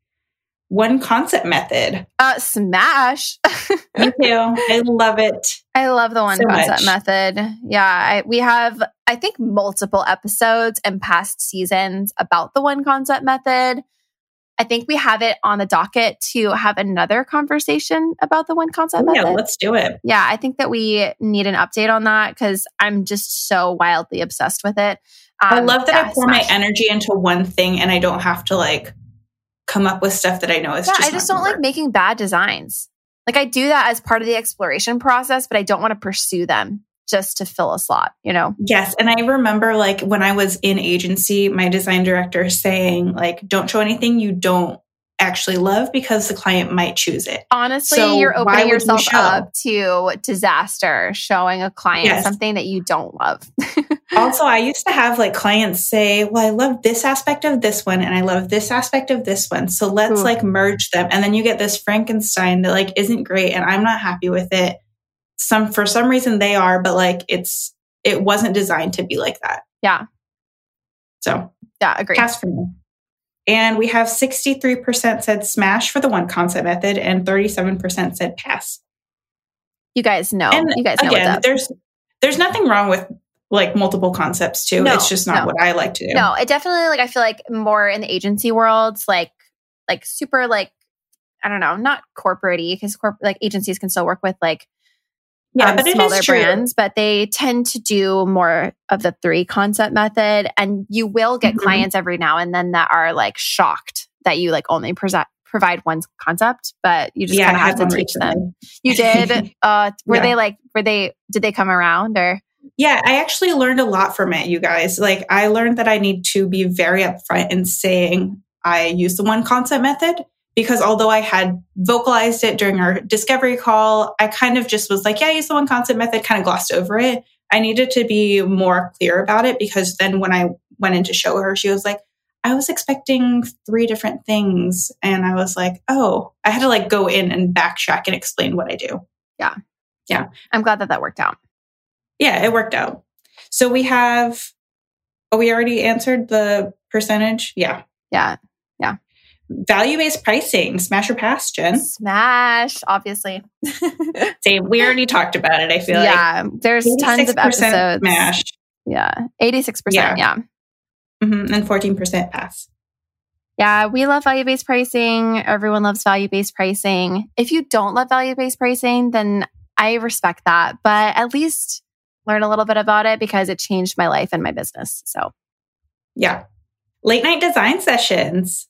[0.69, 2.07] One concept method.
[2.17, 3.37] Uh, smash.
[3.97, 4.55] Me too.
[4.69, 5.47] I love it.
[5.75, 6.85] I love the one So concept much.
[6.85, 7.47] method.
[7.63, 13.23] Yeah, I, we have I think multiple episodes and past seasons about the one concept
[13.23, 13.83] method.
[14.59, 18.69] I think we have it on the docket to have another conversation about the one
[18.69, 19.33] concept yeah, method.
[19.35, 19.99] let's do it.
[20.03, 24.21] Yeah, I think that we need an update on that because I'm just so wildly
[24.21, 24.99] obsessed with it.
[25.41, 28.19] I Um, love that yeah, I pour my energy into one thing and I don't
[28.21, 28.93] have to like
[29.65, 31.61] come up with stuff that I know is Yeah, just I just don't like work.
[31.61, 32.89] making bad designs.
[33.25, 35.99] Like I do that as part of the exploration process, but I don't want to
[35.99, 38.55] pursue them just to fill a slot, you know?
[38.59, 38.95] Yes.
[38.99, 43.69] And I remember like when I was in agency, my design director saying, like, don't
[43.69, 44.79] show anything you don't
[45.19, 47.45] actually love because the client might choose it.
[47.51, 52.23] Honestly, So you're opening would you yourself up to disaster showing a client Yes.
[52.23, 53.49] something that you don't love.
[54.15, 57.85] Also, I used to have like clients say, well, I love this aspect of this
[57.85, 59.69] one and I love this aspect of this one.
[59.69, 60.23] So let's Ooh.
[60.23, 61.07] like merge them.
[61.11, 64.49] And then you get this Frankenstein that like isn't great and I'm not happy with
[64.51, 64.77] it.
[65.43, 69.39] Some for some reason they are, but like it's it wasn't designed to be like
[69.41, 69.63] that.
[69.81, 70.05] Yeah.
[71.21, 72.15] So yeah, agree.
[72.15, 72.67] pass for me.
[73.45, 78.79] And we have 63% said smash for the one concept method and 37% said pass.
[79.95, 80.49] You guys know.
[80.49, 81.69] and you guys know again, there's
[82.21, 83.05] there's nothing wrong with
[83.51, 84.81] like multiple concepts too.
[84.81, 85.45] No, it's just not no.
[85.47, 86.13] what I like to do.
[86.13, 89.31] No, it definitely like I feel like more in the agency world, like
[89.89, 90.71] like super like
[91.43, 94.67] I don't know, not corporate-y because corp- like agencies can still work with like
[95.55, 99.45] Yeah, um, but it smaller brands, but they tend to do more of the three
[99.45, 100.49] concept method.
[100.57, 101.59] And you will get Mhm.
[101.59, 105.79] clients every now and then that are like shocked that you like only present provide
[105.85, 108.55] one concept, but you just yeah, kind of have to teach them.
[108.81, 109.53] You did.
[109.61, 110.21] Uh, were Yeah.
[110.23, 110.57] they like?
[110.73, 111.13] Were they?
[111.31, 112.39] Did they come around or?
[112.77, 114.97] Yeah, I actually learned a lot from it, you guys.
[114.97, 119.23] Like, I learned that I need to be very upfront in saying I use the
[119.23, 120.25] one concept method
[120.55, 125.03] because although I had vocalized it during our discovery call, I kind of just was
[125.03, 127.23] like, yeah, I use the one concept method, kind of glossed over it.
[127.51, 130.49] I needed to be more clear about it because then when I
[130.79, 131.99] went in to show her, she was like,
[132.43, 134.91] I was expecting three different things.
[135.01, 138.55] And I was like, oh, I had to like go in and backtrack and explain
[138.55, 139.01] what I do.
[139.39, 139.55] Yeah.
[140.09, 140.27] Yeah.
[140.51, 141.37] I'm glad that that worked out.
[142.19, 143.03] Yeah, it worked out.
[143.49, 144.43] So we have,
[145.31, 147.53] oh, we already answered the percentage.
[147.55, 147.83] Yeah.
[148.11, 148.37] Yeah.
[148.79, 148.97] Yeah.
[149.49, 151.79] Value based pricing, smash or pass, Jen.
[151.79, 153.43] Smash, obviously.
[154.41, 154.69] Same.
[154.69, 155.71] We already talked about it.
[155.71, 157.99] I feel like yeah, there's tons of episodes.
[158.01, 158.43] Smash
[158.85, 160.17] Yeah, eighty-six percent.
[160.17, 160.37] Yeah,
[161.23, 162.67] Mhm, and 14% pass.
[163.57, 163.85] yeah.
[163.87, 165.39] We love value-based pricing.
[165.39, 167.29] Everyone loves value-based pricing.
[167.37, 169.45] If you don't love value-based pricing, then
[169.77, 170.77] I respect that.
[170.83, 171.83] But at least
[172.25, 175.01] learn a little bit about it because it changed my life and my business.
[175.05, 175.31] So
[176.15, 176.45] Yeah.
[177.03, 178.67] Late night design sessions.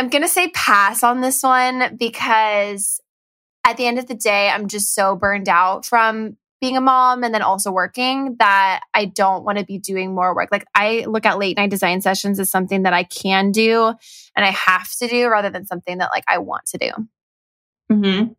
[0.00, 3.02] I'm going to say pass on this one because
[3.66, 7.22] at the end of the day, I'm just so burned out from being a mom
[7.22, 10.48] and then also working that I don't want to be doing more work.
[10.50, 13.88] Like I look at late night design sessions as something that I can do
[14.34, 16.90] and I have to do rather than something that like I want to do.
[17.92, 18.32] Mm-hmm.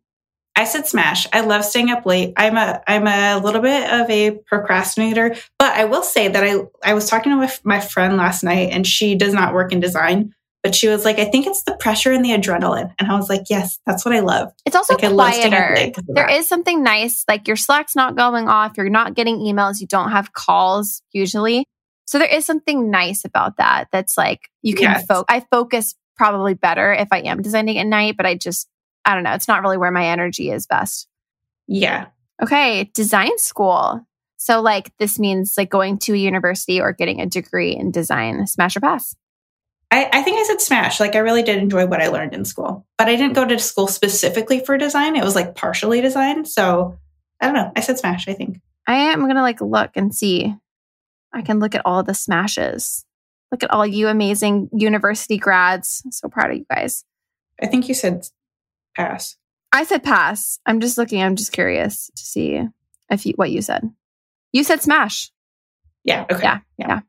[0.56, 1.28] I said smash.
[1.32, 2.32] I love staying up late.
[2.36, 6.56] I'm a I'm a little bit of a procrastinator, but I will say that I
[6.82, 10.34] I was talking with my friend last night and she does not work in design,
[10.62, 12.92] but she was like, I think it's the pressure and the adrenaline.
[12.98, 14.52] And I was like, yes, that's what I love.
[14.64, 15.74] It's also Like, quieter.
[15.76, 19.14] late 'cause of There is something nice, like your Slack's not going off, you're not
[19.14, 21.66] getting emails, you don't have calls usually.
[22.04, 23.88] So there is something nice about that.
[23.92, 25.06] That's like you can Yes.
[25.06, 25.24] focus.
[25.28, 28.68] I focus probably better if I am designing at night, but I just
[29.04, 29.32] I don't know.
[29.32, 31.08] It's not really where my energy is best.
[31.66, 32.06] Yeah.
[32.42, 34.00] Okay, design school.
[34.36, 38.46] So, like, this means like going to a university or getting a degree in design.
[38.46, 39.14] Smash or pass?
[39.92, 41.00] I, I, think I said smash.
[41.00, 43.58] Like, I really did enjoy what I learned in school, but I didn't go to
[43.58, 45.16] school specifically for design.
[45.16, 46.46] It was like partially design.
[46.46, 46.98] So,
[47.42, 47.70] I don't know.
[47.76, 48.60] I said smash, I think.
[48.86, 50.54] I am going to like look and see.
[51.34, 53.04] I can look at all the smashes.
[53.50, 56.02] Look at all you amazing university grads.
[56.10, 57.04] So proud of you guys.
[57.62, 58.26] I think you said
[58.96, 59.36] pass.
[59.72, 60.58] I said pass.
[60.64, 61.22] I'm just looking.
[61.22, 62.62] I'm just curious to see
[63.10, 63.90] if you, what you said.
[64.52, 65.30] You said smash.
[66.02, 66.24] Yeah.
[66.30, 66.42] Okay.
[66.42, 66.88] Yeah, yeah.
[66.88, 67.00] Yeah.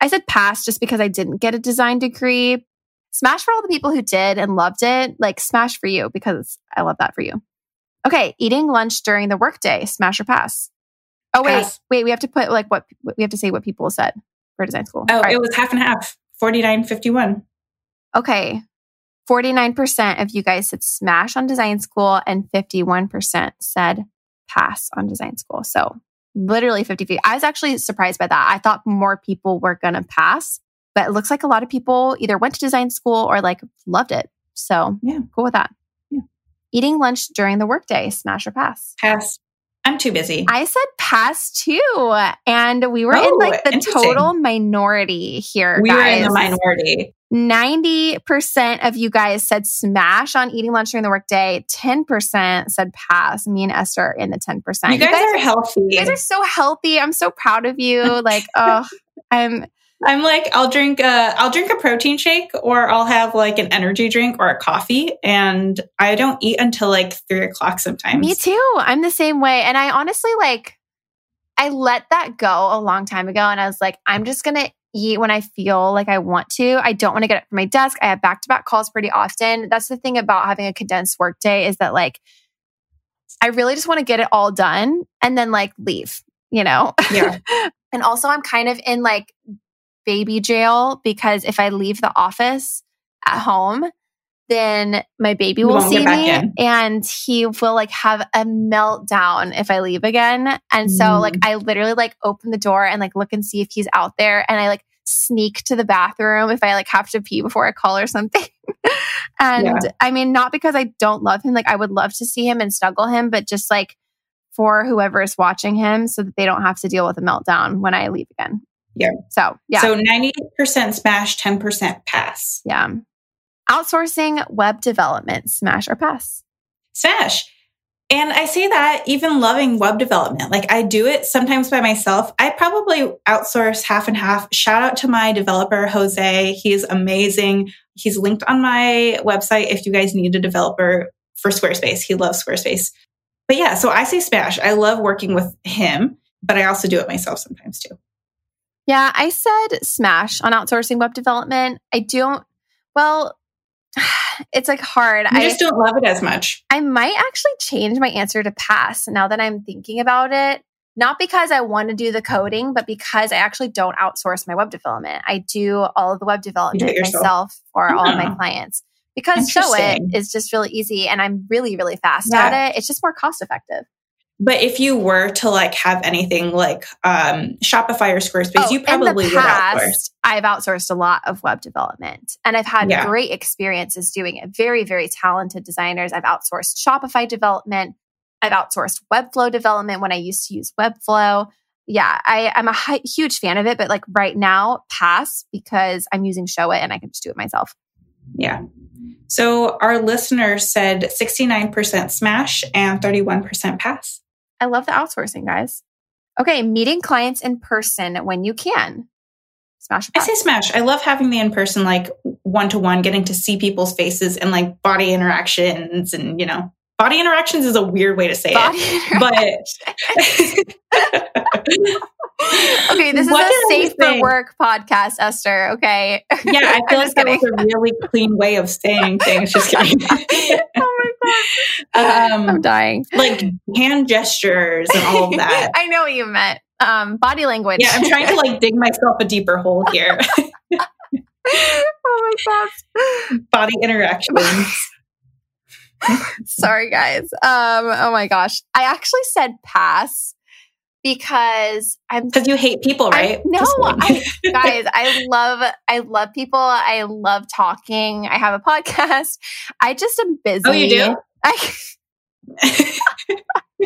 [0.00, 2.64] I said pass just because I didn't get a design degree.
[3.12, 5.16] Smash for all the people who did and loved it.
[5.18, 7.42] Like smash for you because I love that for you.
[8.06, 8.34] Okay.
[8.38, 9.84] Eating lunch during the workday.
[9.84, 10.70] Smash or pass?
[11.34, 11.62] Oh, wait.
[11.62, 11.80] Pass.
[11.90, 12.04] Wait.
[12.04, 12.86] We have to put like what
[13.16, 14.14] we have to say what people said
[14.56, 15.06] for design school.
[15.10, 15.34] Oh, right.
[15.34, 17.42] it was half and half 49 51.
[18.16, 18.62] Okay.
[19.30, 24.04] 49% of you guys said smash on design school and 51% said
[24.48, 25.62] pass on design school.
[25.62, 26.00] So
[26.34, 27.20] literally 50 feet.
[27.24, 28.48] I was actually surprised by that.
[28.50, 30.60] I thought more people were going to pass,
[30.94, 33.60] but it looks like a lot of people either went to design school or like
[33.86, 34.30] loved it.
[34.54, 35.70] So yeah, cool with that.
[36.10, 36.20] Yeah.
[36.72, 38.94] Eating lunch during the workday, smash or pass?
[39.00, 39.38] Pass.
[39.84, 40.44] I'm too busy.
[40.48, 42.14] I said pass too.
[42.46, 45.80] And we were oh, in like oh, the total minority here.
[45.82, 45.96] We guys.
[45.96, 47.14] were in the minority.
[47.32, 51.64] 90% of you guys said smash on eating lunch during the workday.
[51.70, 53.46] 10% said pass.
[53.46, 54.56] Me and Esther are in the 10%.
[54.56, 55.80] You guys, you guys are healthy.
[55.88, 56.98] You guys are so healthy.
[56.98, 58.20] I'm so proud of you.
[58.30, 58.86] Like, oh,
[59.30, 59.64] I'm
[60.04, 63.66] I'm like, I'll drink a, I'll drink a protein shake or I'll have like an
[63.68, 65.12] energy drink or a coffee.
[65.22, 68.26] And I don't eat until like three o'clock sometimes.
[68.26, 68.72] Me too.
[68.78, 69.62] I'm the same way.
[69.62, 70.78] And I honestly like,
[71.58, 73.40] I let that go a long time ago.
[73.40, 76.48] And I was like, I'm just going to eat when I feel like I want
[76.50, 76.80] to.
[76.82, 77.98] I don't want to get up from my desk.
[78.00, 79.68] I have back to back calls pretty often.
[79.68, 82.20] That's the thing about having a condensed work day is that like,
[83.42, 86.94] I really just want to get it all done and then like leave, you know?
[87.12, 87.38] Yeah.
[87.92, 89.32] and also I'm kind of in like
[90.04, 92.82] baby jail because if I leave the office
[93.26, 93.84] at home,
[94.50, 96.52] then my baby will see me in.
[96.58, 100.58] and he will like have a meltdown if I leave again.
[100.72, 101.20] And so mm.
[101.20, 104.14] like I literally like open the door and like look and see if he's out
[104.18, 107.66] there and I like sneak to the bathroom if I like have to pee before
[107.66, 108.44] I call or something.
[109.40, 109.90] and yeah.
[110.00, 112.60] I mean not because I don't love him, like I would love to see him
[112.60, 113.96] and snuggle him, but just like
[114.52, 117.78] for whoever is watching him so that they don't have to deal with a meltdown
[117.78, 118.62] when I leave again.
[118.94, 119.10] Yeah.
[119.30, 119.80] So, yeah.
[119.80, 122.60] So 90% smash, 10% pass.
[122.64, 122.88] Yeah.
[123.70, 126.42] Outsourcing web development, smash or pass?
[126.92, 127.44] Smash.
[128.12, 132.32] And I say that even loving web development, like I do it sometimes by myself.
[132.40, 134.52] I probably outsource half and half.
[134.52, 136.54] Shout out to my developer, Jose.
[136.54, 137.70] He's amazing.
[137.94, 142.02] He's linked on my website if you guys need a developer for Squarespace.
[142.02, 142.90] He loves Squarespace.
[143.46, 144.58] But yeah, so I say smash.
[144.58, 147.96] I love working with him, but I also do it myself sometimes too.
[148.90, 151.80] Yeah, I said smash on outsourcing web development.
[151.94, 152.42] I don't,
[152.96, 153.38] well,
[154.52, 155.26] it's like hard.
[155.30, 156.64] I just don't love it as much.
[156.70, 160.64] I might actually change my answer to pass now that I'm thinking about it.
[160.96, 164.56] Not because I want to do the coding, but because I actually don't outsource my
[164.56, 165.22] web development.
[165.24, 168.34] I do all of the web development myself for all of my ah.
[168.34, 168.82] clients
[169.14, 172.46] because Showit it is just really easy and I'm really, really fast yeah.
[172.46, 172.78] at it.
[172.78, 173.84] It's just more cost effective.
[174.42, 178.80] But if you were to like have anything like um, Shopify or Squarespace, oh, you
[178.80, 180.10] probably would outsource.
[180.24, 183.04] I've outsourced a lot of web development and I've had yeah.
[183.04, 184.56] great experiences doing it.
[184.56, 186.14] Very, very talented designers.
[186.14, 187.96] I've outsourced Shopify development.
[188.40, 191.48] I've outsourced Webflow development when I used to use Webflow.
[191.86, 196.06] Yeah, I, am a hi- huge fan of it, but like right now, pass because
[196.12, 197.74] I'm using Showit and I can just do it myself.
[198.36, 198.62] Yeah.
[199.26, 204.20] So our listeners said 69% smash and 31% pass.
[204.60, 205.82] I love the outsourcing, guys.
[206.38, 209.08] Okay, meeting clients in person when you can.
[209.78, 210.10] Smash.
[210.14, 210.72] I say smash.
[210.74, 212.10] I love having the in person, like
[212.42, 216.70] one to one, getting to see people's faces and like body interactions and, you know,
[216.98, 219.12] body interactions is a weird way to say body it.
[219.18, 219.32] But
[222.92, 225.70] okay, this is what a safe for work podcast, Esther.
[225.70, 226.24] Okay.
[226.44, 229.50] Yeah, I feel like that was a really clean way of saying things.
[229.52, 229.98] Just kidding.
[230.76, 230.99] oh.
[231.94, 233.04] Um, I'm dying.
[233.12, 233.42] Like
[233.74, 235.70] hand gestures and all of that.
[235.74, 236.60] I know what you meant.
[236.78, 237.80] Um, body language.
[237.80, 240.18] Yeah, I'm trying to like dig myself a deeper hole here.
[240.72, 240.78] oh
[242.06, 243.40] my god.
[243.50, 244.88] Body interactions.
[246.44, 247.32] Sorry, guys.
[247.42, 248.62] Um, oh my gosh.
[248.74, 250.34] I actually said pass
[251.02, 253.38] because I'm because you hate people, right?
[253.38, 256.58] I, no, I, guys, I love I love people.
[256.58, 258.26] I love talking.
[258.26, 259.38] I have a podcast.
[259.80, 260.62] I just am busy.
[260.66, 261.16] Oh, you do?
[261.44, 261.72] I,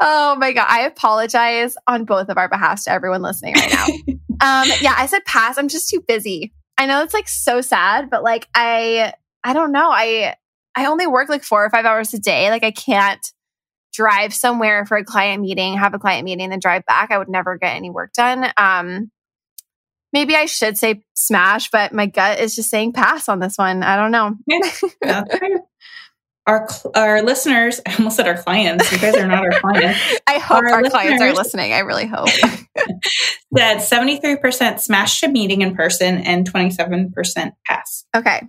[0.00, 0.66] oh my God.
[0.68, 3.86] I apologize on both of our behalfs to everyone listening right now.
[4.40, 5.58] um, yeah, I said pass.
[5.58, 6.52] I'm just too busy.
[6.78, 9.12] I know it's like so sad, but like I
[9.44, 9.90] I don't know.
[9.90, 10.34] I
[10.74, 12.50] I only work like four or five hours a day.
[12.50, 13.32] Like I can't
[13.96, 17.10] drive somewhere for a client meeting, have a client meeting, then drive back.
[17.10, 18.46] I would never get any work done.
[18.56, 19.10] Um
[20.12, 23.82] maybe I should say smash, but my gut is just saying pass on this one.
[23.82, 24.36] I don't know.
[26.46, 28.92] Our our listeners, I almost said our clients.
[28.92, 29.98] You guys are not our clients.
[30.28, 31.72] I hope our, our clients are listening.
[31.72, 32.26] I really hope.
[33.50, 38.04] that 73% smash a meeting in person and 27% pass.
[38.16, 38.42] Okay.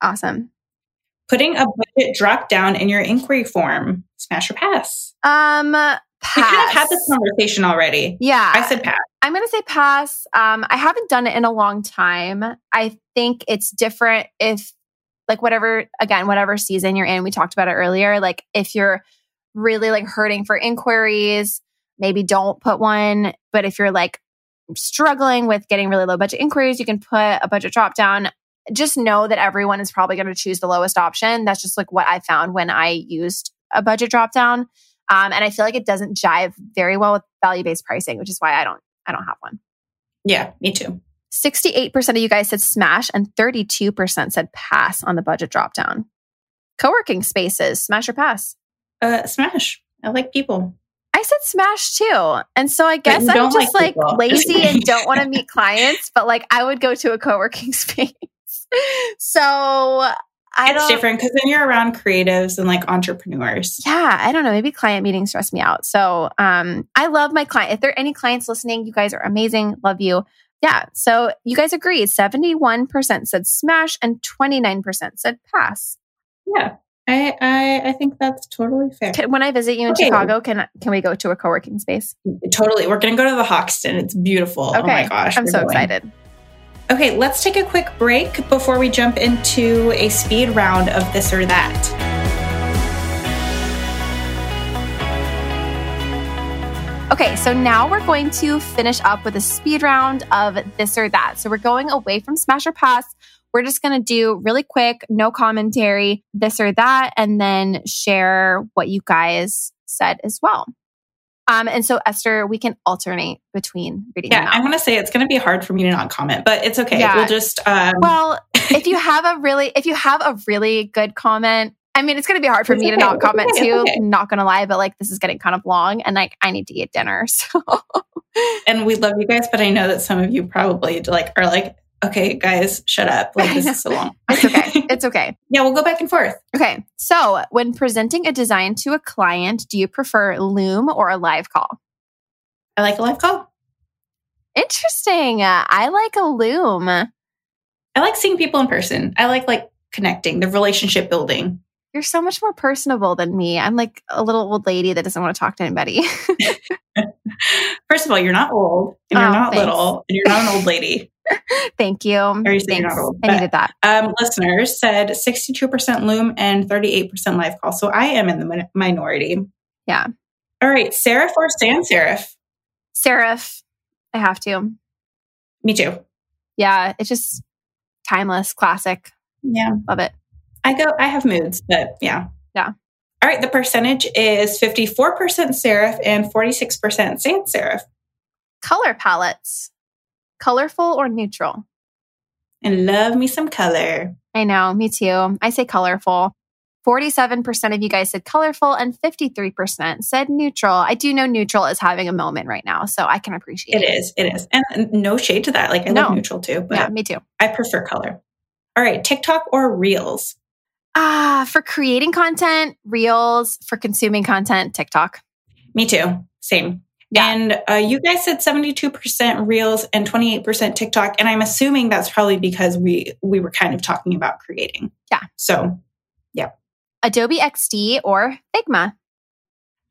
[0.00, 0.50] Awesome.
[1.28, 5.14] Putting a budget drop down in your inquiry form, smash or pass?
[5.22, 6.00] Um pass.
[6.36, 8.16] We kind of had this conversation already.
[8.20, 8.52] Yeah.
[8.54, 8.98] I said pass.
[9.22, 10.26] I'm going to say pass.
[10.34, 12.44] Um, I haven't done it in a long time.
[12.72, 14.72] I think it's different if
[15.28, 19.02] like whatever again whatever season you're in we talked about it earlier like if you're
[19.54, 21.60] really like hurting for inquiries
[21.98, 24.18] maybe don't put one but if you're like
[24.76, 28.28] struggling with getting really low budget inquiries you can put a budget drop down
[28.72, 31.90] just know that everyone is probably going to choose the lowest option that's just like
[31.92, 34.60] what i found when i used a budget drop down
[35.10, 38.30] um, and i feel like it doesn't jive very well with value based pricing which
[38.30, 39.58] is why i don't i don't have one
[40.24, 41.00] yeah me too
[41.32, 46.04] 68% of you guys said smash and 32% said pass on the budget drop down.
[46.78, 48.54] Co-working spaces, smash or pass?
[49.00, 49.82] Uh, smash.
[50.04, 50.74] I like people.
[51.14, 52.40] I said smash too.
[52.56, 56.10] And so I guess I'm just like, like lazy and don't want to meet clients,
[56.14, 58.12] but like I would go to a co-working space.
[59.18, 60.12] So
[60.56, 63.80] I it's don't, different because then you're around creatives and like entrepreneurs.
[63.86, 64.50] Yeah, I don't know.
[64.50, 65.86] Maybe client meetings stress me out.
[65.86, 67.72] So um, I love my client.
[67.72, 69.76] If there are any clients listening, you guys are amazing.
[69.82, 70.24] Love you.
[70.62, 70.86] Yeah.
[70.92, 72.08] So you guys agreed.
[72.08, 75.96] 71% said smash and 29% said pass.
[76.46, 76.76] Yeah.
[77.08, 79.12] I, I, I think that's totally fair.
[79.12, 80.04] Can, when I visit you in okay.
[80.04, 82.14] Chicago, can can we go to a co-working space?
[82.52, 82.86] Totally.
[82.86, 83.96] We're going to go to the Hoxton.
[83.96, 84.68] It's beautiful.
[84.68, 84.78] Okay.
[84.78, 85.36] Oh my gosh.
[85.36, 85.70] I'm so going.
[85.70, 86.12] excited.
[86.90, 91.32] Okay, let's take a quick break before we jump into a speed round of this
[91.32, 92.12] or that.
[97.12, 101.08] Okay, so now we're going to finish up with a speed round of this or
[101.08, 101.34] that.
[101.38, 103.04] So we're going away from Smash or Pass.
[103.52, 108.66] We're just going to do really quick, no commentary, this or that, and then share
[108.74, 110.66] what you guys said as well.
[111.52, 114.32] Um, and so, Esther, we can alternate between reading.
[114.32, 116.44] Yeah, I'm going to say it's going to be hard for me to not comment,
[116.46, 116.98] but it's okay.
[116.98, 117.16] Yeah.
[117.16, 117.60] We'll just.
[117.66, 117.92] Um...
[117.98, 122.16] Well, if you have a really, if you have a really good comment, I mean,
[122.16, 122.96] it's going to be hard for it's me okay.
[122.96, 123.66] to not comment okay.
[123.66, 123.74] too.
[123.74, 123.98] Okay.
[123.98, 126.52] Not going to lie, but like this is getting kind of long, and like I
[126.52, 127.26] need to eat dinner.
[128.34, 131.34] So, and we love you guys, but I know that some of you probably like
[131.36, 133.32] are like, okay, guys, shut up.
[133.34, 134.14] Like this is so long.
[134.30, 134.86] it's okay.
[134.92, 135.36] It's okay.
[135.48, 136.34] yeah, we'll go back and forth.
[136.54, 136.84] Okay.
[136.96, 141.48] So, when presenting a design to a client, do you prefer Loom or a live
[141.50, 141.80] call?
[142.76, 143.50] I like a live call.
[144.54, 145.40] Interesting.
[145.42, 146.88] I like a Loom.
[146.88, 149.14] I like seeing people in person.
[149.16, 151.60] I like like connecting, the relationship building.
[151.92, 153.58] You're so much more personable than me.
[153.58, 156.02] I'm like a little old lady that doesn't want to talk to anybody.
[157.90, 159.66] First of all, you're not old and you're oh, not thanks.
[159.66, 161.11] little and you're not an old lady.
[161.78, 162.18] Thank you.
[162.18, 163.18] Or you you're old.
[163.22, 163.74] I needed that.
[163.82, 167.72] Um, listeners said 62% Loom and 38% live call.
[167.72, 169.38] So I am in the minority.
[169.86, 170.06] Yeah.
[170.60, 170.90] All right.
[170.90, 172.34] Serif or sans serif?
[172.94, 173.62] Serif.
[174.14, 174.72] I have to.
[175.64, 175.98] Me too.
[176.56, 176.94] Yeah.
[176.98, 177.42] It's just
[178.08, 179.10] timeless, classic.
[179.42, 179.70] Yeah.
[179.88, 180.12] Love it.
[180.64, 182.28] I go, I have moods, but yeah.
[182.54, 182.72] Yeah.
[183.22, 183.40] All right.
[183.40, 187.80] The percentage is 54% serif and 46% sans serif.
[188.60, 189.71] Color palettes
[190.42, 191.64] colorful or neutral?
[192.64, 194.16] And love me some color.
[194.34, 194.74] I know.
[194.74, 195.38] Me too.
[195.40, 196.32] I say colorful.
[196.86, 200.74] 47% of you guys said colorful and 53% said neutral.
[200.74, 203.84] I do know neutral is having a moment right now, so I can appreciate it.
[203.84, 204.12] It is.
[204.16, 204.48] It is.
[204.74, 205.70] And no shade to that.
[205.70, 206.02] Like I no.
[206.02, 207.18] love neutral too, but yeah, me too.
[207.38, 208.20] I prefer color.
[208.76, 210.34] All right, TikTok or Reels?
[210.96, 215.20] Ah, for creating content, Reels, for consuming content, TikTok.
[215.74, 216.24] Me too.
[216.40, 216.82] Same.
[217.12, 217.30] Yeah.
[217.30, 221.14] And uh, you guys said 72% Reels and 28% TikTok.
[221.18, 224.90] And I'm assuming that's probably because we we were kind of talking about creating.
[225.10, 225.20] Yeah.
[225.36, 225.78] So,
[226.32, 226.52] yeah.
[227.02, 228.94] Adobe XD or Figma?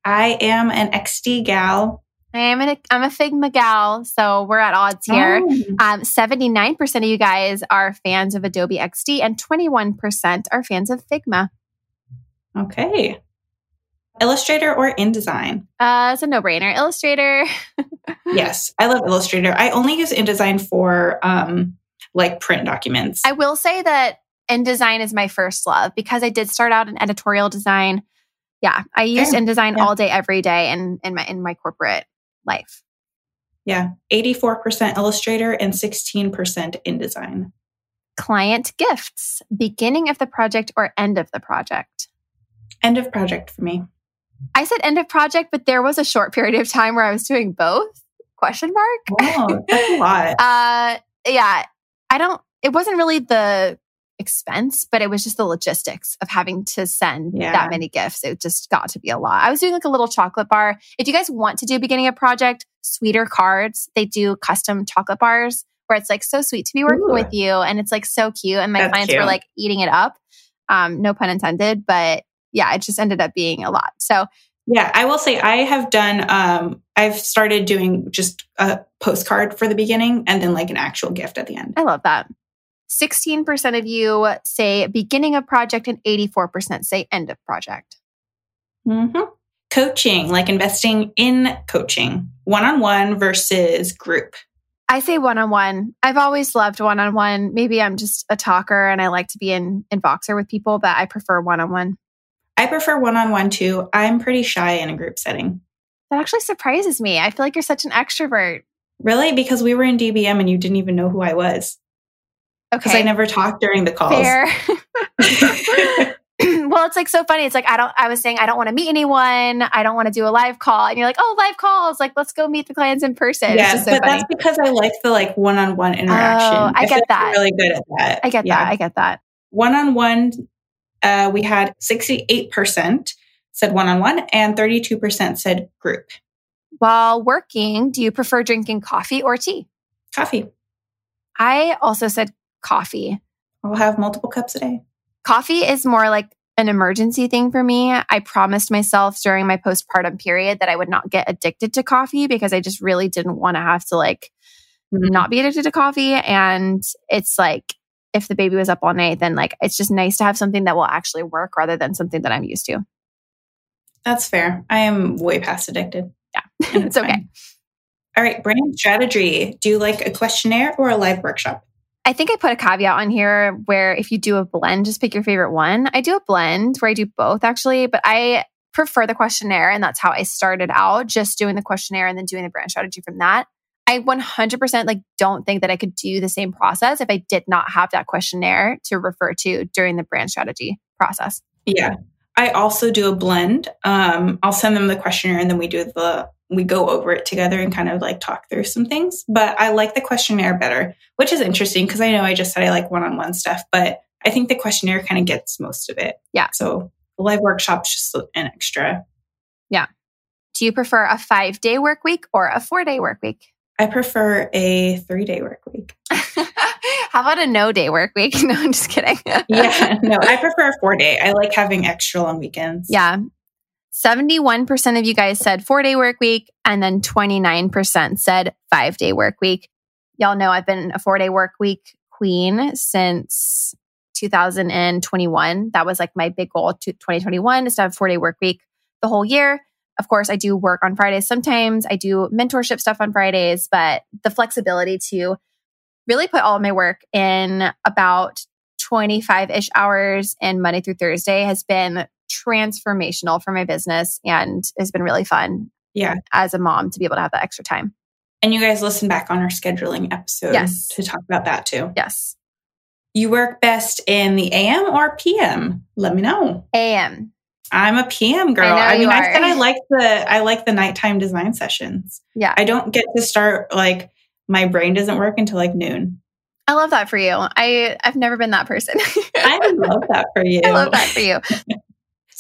[0.04, 2.04] I am an XD gal.
[2.34, 5.42] I am an, I'm a Figma gal, so we're at odds here.
[5.44, 5.76] Oh.
[5.80, 11.06] Um, 79% of you guys are fans of Adobe XD, and 21% are fans of
[11.06, 11.50] Figma.
[12.58, 13.22] Okay.
[14.22, 15.66] Illustrator or InDesign?
[15.80, 16.76] Uh, it's a no brainer.
[16.76, 17.46] Illustrator.
[18.28, 19.54] yes, I love Illustrator.
[19.58, 21.78] I only use InDesign for um,
[22.14, 23.24] like print documents.
[23.26, 24.20] I will say that
[24.50, 28.04] InDesign is my first love because I did start out in editorial design
[28.62, 29.84] Yeah, I use InDesign yeah.
[29.84, 32.06] all day, every day, in in my in my corporate
[32.46, 32.84] life.
[33.66, 37.52] Yeah, eighty four percent Illustrator and sixteen percent InDesign.
[38.18, 42.08] Client gifts, beginning of the project or end of the project.
[42.84, 43.84] End of project for me.
[44.56, 47.12] I said end of project, but there was a short period of time where I
[47.12, 48.04] was doing both.
[48.38, 49.22] Question mark.
[49.22, 50.28] Oh, that's a lot.
[50.40, 51.66] uh, yeah,
[52.10, 52.42] I don't.
[52.64, 53.78] It wasn't really the
[54.22, 57.52] expense, but it was just the logistics of having to send yeah.
[57.52, 58.24] that many gifts.
[58.24, 59.44] It just got to be a lot.
[59.44, 60.80] I was doing like a little chocolate bar.
[60.98, 65.20] If you guys want to do beginning of project, sweeter cards, they do custom chocolate
[65.20, 67.14] bars where it's like so sweet to be working Ooh.
[67.14, 68.60] with you and it's like so cute.
[68.60, 69.22] And my That's clients cute.
[69.22, 70.18] were like eating it up.
[70.70, 73.94] Um, no pun intended, but yeah, it just ended up being a lot.
[73.98, 74.26] So
[74.68, 79.68] yeah, I will say I have done um I've started doing just a postcard for
[79.68, 81.74] the beginning and then like an actual gift at the end.
[81.78, 82.28] I love that.
[82.92, 87.96] 16% of you say beginning of project and 84% say end of project.
[88.88, 89.22] Mm-hmm.
[89.72, 94.36] Coaching, like investing in coaching, one on one versus group.
[94.90, 95.96] I say one on one.
[96.04, 97.54] I've always loved one on one.
[97.54, 100.78] Maybe I'm just a talker and I like to be in, in Voxer with people,
[100.80, 101.98] but I prefer one on one.
[102.58, 103.90] I prefer one on one too.
[103.94, 105.62] I'm pretty shy in a group setting.
[106.10, 107.20] That actually surprises me.
[107.20, 108.64] I feel like you're such an extrovert.
[109.02, 109.32] Really?
[109.34, 111.78] Because we were in DBM and you didn't even know who I was.
[112.74, 112.80] Okay.
[112.80, 114.22] Because I never talked during the calls.
[114.22, 114.48] Fair.
[116.70, 117.46] well, it's like so funny.
[117.46, 117.92] It's like I don't.
[117.98, 119.62] I was saying I don't want to meet anyone.
[119.62, 122.00] I don't want to do a live call, and you're like, oh, live calls.
[122.00, 123.56] Like, let's go meet the clients in person.
[123.58, 124.12] Yeah, so but funny.
[124.12, 126.58] that's because I like the like one-on-one oh, interaction.
[126.58, 127.32] Oh, I, I get that.
[127.32, 128.20] really good at that.
[128.24, 128.64] I get yeah.
[128.64, 128.72] that.
[128.72, 129.22] I get that.
[129.52, 130.32] One-on-one,
[131.04, 133.14] uh, we had sixty-eight percent
[133.52, 136.10] said one-on-one, and thirty-two percent said group.
[136.78, 139.68] While working, do you prefer drinking coffee or tea?
[140.16, 140.48] Coffee.
[141.38, 142.32] I also said
[142.62, 143.20] coffee.
[143.64, 144.82] I'll have multiple cups a day.
[145.24, 147.92] Coffee is more like an emergency thing for me.
[147.92, 152.28] I promised myself during my postpartum period that I would not get addicted to coffee
[152.28, 154.32] because I just really didn't want to have to like
[154.94, 155.12] mm-hmm.
[155.12, 156.14] not be addicted to coffee.
[156.14, 157.76] And it's like,
[158.14, 160.66] if the baby was up all night, then like it's just nice to have something
[160.66, 162.80] that will actually work rather than something that I'm used to.
[164.04, 164.66] That's fair.
[164.70, 166.12] I am way past addicted.
[166.34, 167.28] Yeah, it's okay.
[168.18, 169.58] All right, brand strategy.
[169.62, 171.66] Do you like a questionnaire or a live workshop?
[172.04, 175.00] I think I put a caveat on here where if you do a blend, just
[175.00, 175.90] pick your favorite one.
[175.94, 179.70] I do a blend where I do both actually, but I prefer the questionnaire.
[179.70, 182.72] And that's how I started out, just doing the questionnaire and then doing the brand
[182.72, 183.48] strategy from that.
[183.92, 187.44] I 100% like don't think that I could do the same process if I did
[187.48, 191.42] not have that questionnaire to refer to during the brand strategy process.
[191.66, 191.96] Yeah.
[192.38, 193.68] I also do a blend.
[193.84, 197.26] Um, I'll send them the questionnaire and then we do the we go over it
[197.26, 199.24] together and kind of like talk through some things.
[199.28, 202.64] But I like the questionnaire better, which is interesting because I know I just said
[202.64, 205.90] I like one on one stuff, but I think the questionnaire kind of gets most
[205.90, 206.16] of it.
[206.34, 206.50] Yeah.
[206.54, 209.06] So the live workshop's just an extra.
[209.70, 209.88] Yeah.
[210.54, 213.51] Do you prefer a five day work week or a four day work week?
[213.80, 215.96] I prefer a three day work week.
[216.12, 218.36] How about a no day work week?
[218.44, 219.18] No, I'm just kidding.
[219.48, 221.20] yeah, no, I prefer a four day.
[221.20, 222.90] I like having extra long weekends.
[222.90, 223.18] Yeah.
[223.94, 229.14] 71% of you guys said four day work week, and then 29% said five day
[229.14, 229.70] work week.
[230.18, 233.76] Y'all know I've been a four day work week queen since
[234.14, 235.72] 2021.
[235.74, 238.62] That was like my big goal to 2021 is to have four day work week
[239.02, 239.62] the whole year.
[240.02, 241.86] Of course, I do work on Fridays sometimes.
[241.88, 245.36] I do mentorship stuff on Fridays, but the flexibility to
[246.08, 248.44] really put all of my work in about
[248.80, 254.90] 25 ish hours and Monday through Thursday has been transformational for my business and has
[254.90, 255.70] been really fun.
[255.94, 256.16] Yeah.
[256.34, 257.94] As a mom to be able to have that extra time.
[258.42, 260.88] And you guys listen back on our scheduling episode yes.
[260.94, 261.94] to talk about that too.
[261.96, 262.36] Yes.
[263.14, 265.86] You work best in the AM or PM?
[265.96, 266.66] Let me know.
[266.74, 267.34] AM.
[267.72, 268.66] I'm a PM girl.
[268.66, 272.22] I, I mean, I said I like the I like the nighttime design sessions.
[272.36, 272.54] Yeah.
[272.58, 274.12] I don't get to start like
[274.48, 276.22] my brain doesn't work until like noon.
[276.68, 277.34] I love that for you.
[277.34, 278.96] I I've never been that person.
[279.36, 280.62] I love that for you.
[280.64, 281.40] I love that for you.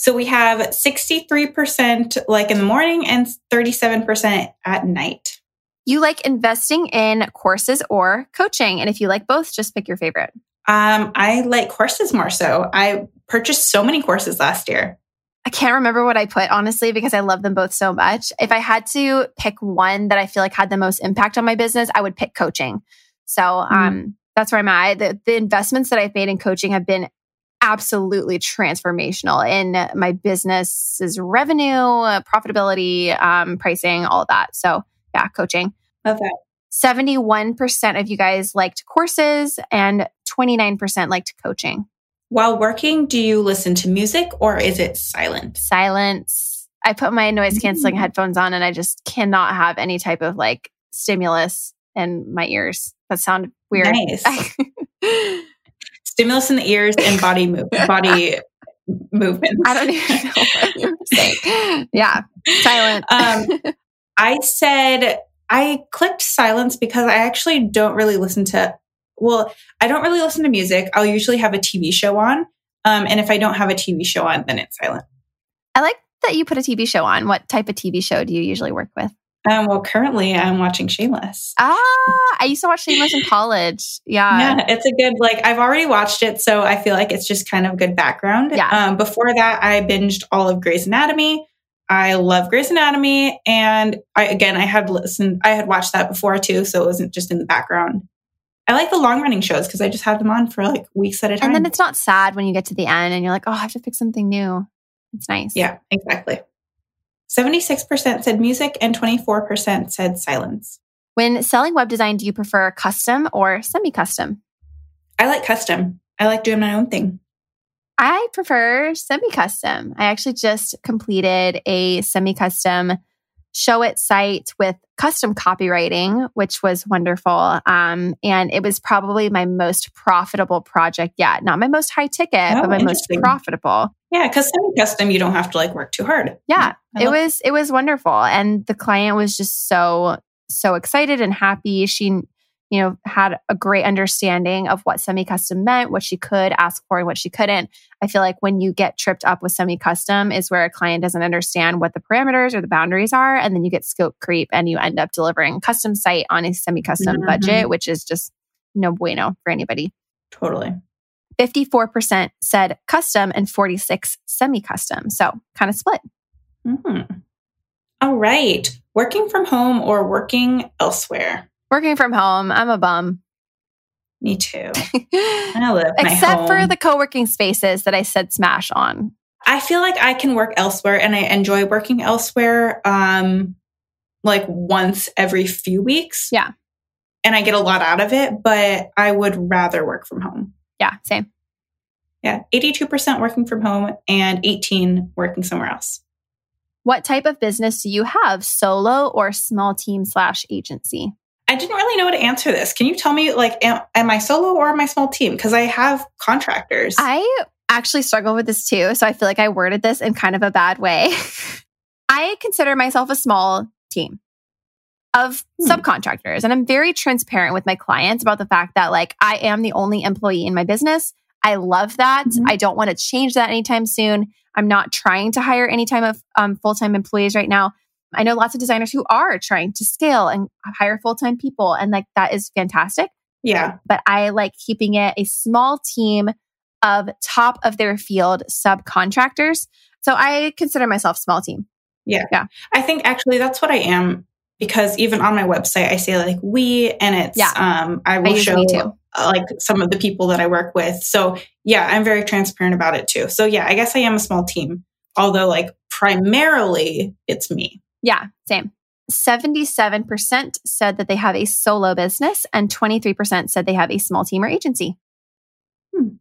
[0.01, 5.39] So we have 63% like in the morning and 37% at night.
[5.85, 8.81] You like investing in courses or coaching.
[8.81, 10.31] And if you like both, just pick your favorite.
[10.67, 12.67] Um, I like courses more so.
[12.73, 14.97] I purchased so many courses last year.
[15.45, 18.31] I can't remember what I put, honestly, because I love them both so much.
[18.39, 21.45] If I had to pick one that I feel like had the most impact on
[21.45, 22.81] my business, I would pick coaching.
[23.25, 23.71] So mm.
[23.71, 24.99] um, that's where I'm at.
[24.99, 27.09] The, the investments that I've made in coaching have been
[27.61, 34.55] absolutely transformational in my business's revenue, profitability, um, pricing, all of that.
[34.55, 35.73] So, yeah, coaching.
[36.05, 36.37] Love that.
[36.71, 41.85] 71% of you guys liked courses and 29% liked coaching.
[42.31, 45.57] While working, do you listen to music or is it silent?
[45.57, 46.65] Silence.
[46.85, 47.99] I put my noise canceling mm.
[47.99, 52.93] headphones on and I just cannot have any type of like stimulus in my ears.
[53.09, 53.93] That sound weird.
[53.93, 54.23] Nice.
[56.05, 58.37] stimulus in the ears and body move body
[59.11, 59.59] movement.
[59.65, 61.89] I don't even know what you're saying.
[61.93, 62.21] Yeah.
[62.61, 63.11] Silent.
[63.11, 63.73] Um,
[64.15, 68.73] I said I clicked silence because I actually don't really listen to
[69.21, 70.89] well, I don't really listen to music.
[70.93, 72.39] I'll usually have a TV show on.
[72.83, 75.05] Um, and if I don't have a TV show on, then it's silent.
[75.75, 77.27] I like that you put a TV show on.
[77.27, 79.11] What type of TV show do you usually work with?
[79.49, 81.55] Um, well, currently I'm watching Shameless.
[81.57, 81.75] Ah,
[82.39, 83.99] I used to watch Shameless in college.
[84.05, 84.57] Yeah.
[84.57, 87.49] Yeah, it's a good, like, I've already watched it, so I feel like it's just
[87.49, 88.51] kind of good background.
[88.51, 88.69] Yeah.
[88.69, 91.47] Um, before that, I binged all of Grey's Anatomy.
[91.89, 93.41] I love Grey's Anatomy.
[93.47, 97.13] And I, again, I had listened, I had watched that before too, so it wasn't
[97.13, 98.03] just in the background.
[98.67, 101.23] I like the long running shows because I just have them on for like weeks
[101.23, 101.47] at a time.
[101.47, 103.51] And then it's not sad when you get to the end and you're like, oh,
[103.51, 104.65] I have to pick something new.
[105.13, 105.55] It's nice.
[105.55, 106.39] Yeah, exactly.
[107.29, 110.79] 76% said music and 24% said silence.
[111.15, 114.41] When selling web design, do you prefer custom or semi custom?
[115.19, 115.99] I like custom.
[116.19, 117.19] I like doing my own thing.
[117.97, 119.93] I prefer semi custom.
[119.97, 122.93] I actually just completed a semi custom
[123.53, 127.59] Showit site with custom copywriting, which was wonderful.
[127.65, 131.43] Um, and it was probably my most profitable project yet.
[131.43, 133.89] Not my most high ticket, oh, but my most profitable.
[134.11, 136.37] Yeah, because custom, you don't have to like work too hard.
[136.47, 140.17] Yeah, it was it was wonderful, and the client was just so
[140.49, 141.85] so excited and happy.
[141.85, 142.21] She
[142.71, 146.81] you know, had a great understanding of what semi custom meant, what she could ask
[146.87, 147.69] for and what she couldn't.
[148.01, 151.03] I feel like when you get tripped up with semi custom is where a client
[151.03, 153.35] doesn't understand what the parameters or the boundaries are.
[153.35, 156.53] And then you get scope creep and you end up delivering custom site on a
[156.53, 157.25] semi custom mm-hmm.
[157.25, 158.31] budget, which is just
[158.73, 159.91] no bueno for anybody.
[160.31, 160.73] Totally.
[161.37, 165.09] 54% said custom and 46 semi custom.
[165.09, 165.99] So kind of split.
[166.65, 167.15] Mm-hmm.
[167.99, 168.79] All right.
[168.95, 171.50] Working from home or working elsewhere?
[171.71, 173.21] Working from home, I'm a bum.
[174.19, 174.71] Me too.
[175.13, 179.13] I Except for the co working spaces that I said smash on.
[179.47, 183.55] I feel like I can work elsewhere and I enjoy working elsewhere um
[184.23, 186.29] like once every few weeks.
[186.31, 186.51] Yeah.
[187.23, 190.53] And I get a lot out of it, but I would rather work from home.
[190.79, 191.31] Yeah, same.
[192.23, 196.01] Yeah, 82% working from home and 18 working somewhere else.
[196.83, 198.45] What type of business do you have?
[198.45, 201.13] Solo or small team slash agency?
[201.51, 202.71] I didn't really know how to answer this.
[202.71, 205.33] Can you tell me, like, am, am I solo or am I small team?
[205.33, 206.95] Because I have contractors.
[206.97, 208.95] I actually struggle with this too.
[208.95, 211.13] So I feel like I worded this in kind of a bad way.
[212.09, 214.21] I consider myself a small team
[215.13, 215.69] of hmm.
[215.69, 216.45] subcontractors.
[216.45, 219.73] And I'm very transparent with my clients about the fact that, like, I am the
[219.73, 221.13] only employee in my business.
[221.43, 222.27] I love that.
[222.27, 222.45] Mm-hmm.
[222.47, 224.31] I don't want to change that anytime soon.
[224.55, 227.73] I'm not trying to hire any time of um, full time employees right now.
[228.13, 231.73] I know lots of designers who are trying to scale and hire full time people,
[231.73, 233.09] and like that is fantastic.
[233.43, 233.77] Yeah.
[233.85, 236.29] But I like keeping it a small team
[236.83, 239.67] of top of their field subcontractors.
[240.01, 241.67] So I consider myself small team.
[242.05, 242.25] Yeah.
[242.31, 242.45] Yeah.
[242.73, 244.25] I think actually that's what I am
[244.59, 247.51] because even on my website I say like we and it's yeah.
[247.55, 251.03] um I will I show like some of the people that I work with.
[251.03, 253.29] So yeah, I'm very transparent about it too.
[253.29, 254.83] So yeah, I guess I am a small team.
[255.17, 257.81] Although like primarily it's me.
[258.01, 258.71] Yeah, same.
[259.09, 264.23] 77% said that they have a solo business, and 23% said they have a small
[264.23, 264.97] team or agency.
[265.95, 266.15] Hmm.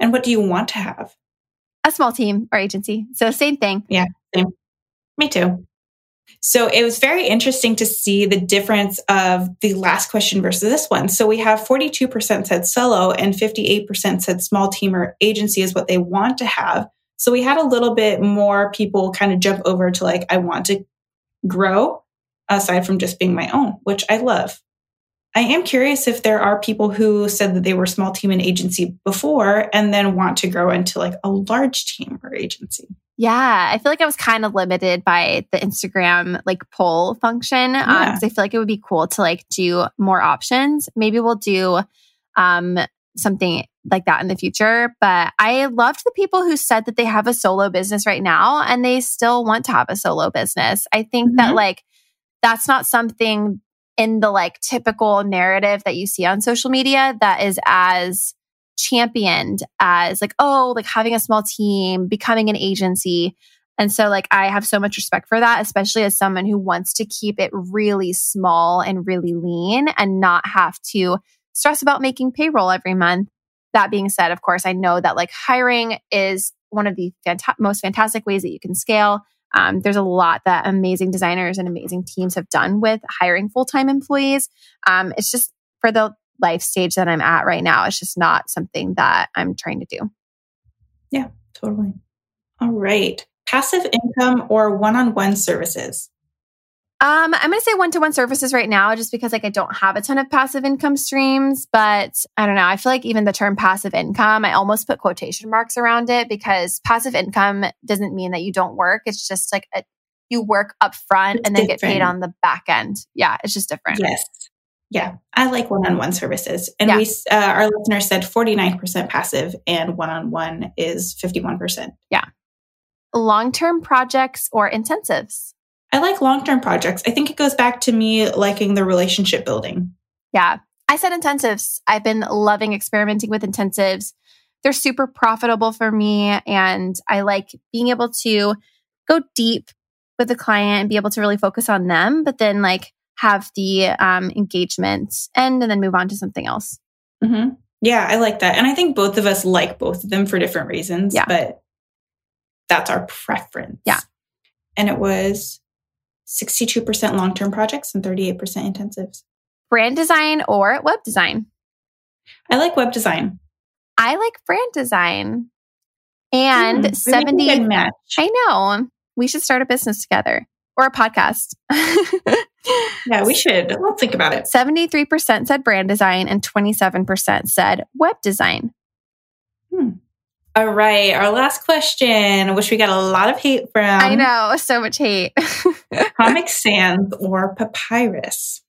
[0.00, 1.14] And what do you want to have?
[1.84, 3.06] A small team or agency.
[3.12, 3.84] So, same thing.
[3.88, 4.48] Yeah, same.
[5.16, 5.64] Me too.
[6.40, 10.86] So it was very interesting to see the difference of the last question versus this
[10.88, 11.08] one.
[11.08, 15.88] So we have 42% said solo and 58% said small team or agency is what
[15.88, 16.88] they want to have.
[17.16, 20.36] So we had a little bit more people kind of jump over to like, I
[20.38, 20.84] want to
[21.46, 22.02] grow
[22.48, 24.60] aside from just being my own, which I love.
[25.34, 28.40] I am curious if there are people who said that they were small team and
[28.40, 32.88] agency before and then want to grow into like a large team or agency.
[33.18, 37.72] Yeah, I feel like I was kind of limited by the Instagram like poll function
[37.72, 38.12] because yeah.
[38.12, 40.88] um, I feel like it would be cool to like do more options.
[40.96, 41.80] Maybe we'll do
[42.36, 42.78] um,
[43.16, 44.94] something like that in the future.
[45.00, 48.62] But I loved the people who said that they have a solo business right now
[48.62, 50.86] and they still want to have a solo business.
[50.92, 51.36] I think mm-hmm.
[51.36, 51.82] that like
[52.42, 53.60] that's not something
[53.96, 58.34] in the like typical narrative that you see on social media that is as
[58.78, 63.36] championed as like, oh, like having a small team, becoming an agency.
[63.78, 66.94] And so, like, I have so much respect for that, especially as someone who wants
[66.94, 71.18] to keep it really small and really lean and not have to
[71.56, 73.28] stress about making payroll every month
[73.76, 77.54] that being said, of course, I know that like hiring is one of the fanta-
[77.58, 79.20] most fantastic ways that you can scale.
[79.54, 83.64] Um, there's a lot that amazing designers and amazing teams have done with hiring full
[83.66, 84.48] time employees.
[84.86, 88.50] Um, it's just for the life stage that I'm at right now, it's just not
[88.50, 90.10] something that I'm trying to do.
[91.10, 91.92] Yeah, totally.
[92.60, 93.26] All right.
[93.46, 96.10] Passive income or one on one services?
[96.98, 99.50] Um, I'm going to say one to one services right now, just because like I
[99.50, 101.66] don't have a ton of passive income streams.
[101.70, 102.64] But I don't know.
[102.64, 106.28] I feel like even the term passive income, I almost put quotation marks around it
[106.28, 109.02] because passive income doesn't mean that you don't work.
[109.04, 109.84] It's just like a,
[110.30, 111.80] you work up front it's and then different.
[111.82, 112.96] get paid on the back end.
[113.14, 113.98] Yeah, it's just different.
[114.00, 114.24] Yes.
[114.88, 116.72] Yeah, I like one on one services.
[116.78, 116.96] And yeah.
[116.96, 121.90] we, uh, our listener said 49% passive and one on one is 51%.
[122.08, 122.24] Yeah.
[123.12, 125.52] Long term projects or intensives?
[125.92, 127.02] I like long term projects.
[127.06, 129.94] I think it goes back to me liking the relationship building.
[130.32, 130.58] Yeah.
[130.88, 131.80] I said intensives.
[131.86, 134.12] I've been loving experimenting with intensives.
[134.62, 136.38] They're super profitable for me.
[136.46, 138.54] And I like being able to
[139.08, 139.70] go deep
[140.18, 143.50] with the client and be able to really focus on them, but then like have
[143.54, 146.78] the um, engagement end and then move on to something else.
[147.22, 147.50] Mm-hmm.
[147.80, 148.56] Yeah, I like that.
[148.56, 151.14] And I think both of us like both of them for different reasons.
[151.14, 151.26] Yeah.
[151.26, 151.62] But
[152.68, 153.80] that's our preference.
[153.84, 154.00] Yeah.
[154.76, 155.60] And it was
[156.26, 159.22] 62% long term projects and 38% intensives.
[159.70, 161.46] Brand design or web design?
[162.50, 163.38] I like web design.
[163.98, 165.50] I like brand design.
[166.32, 167.92] And mm, 70 match.
[168.18, 168.88] I know.
[169.16, 170.46] We should start a business together
[170.76, 171.54] or a podcast.
[173.06, 173.74] yeah, we should.
[173.80, 174.48] Let's think about it.
[174.52, 178.72] 73% said brand design and 27% said web design.
[179.74, 179.90] Hmm.
[180.56, 183.84] All right, our last question, which we got a lot of hate from.
[183.84, 185.34] I know, so much hate.
[186.16, 188.62] Comic Sans or Papyrus?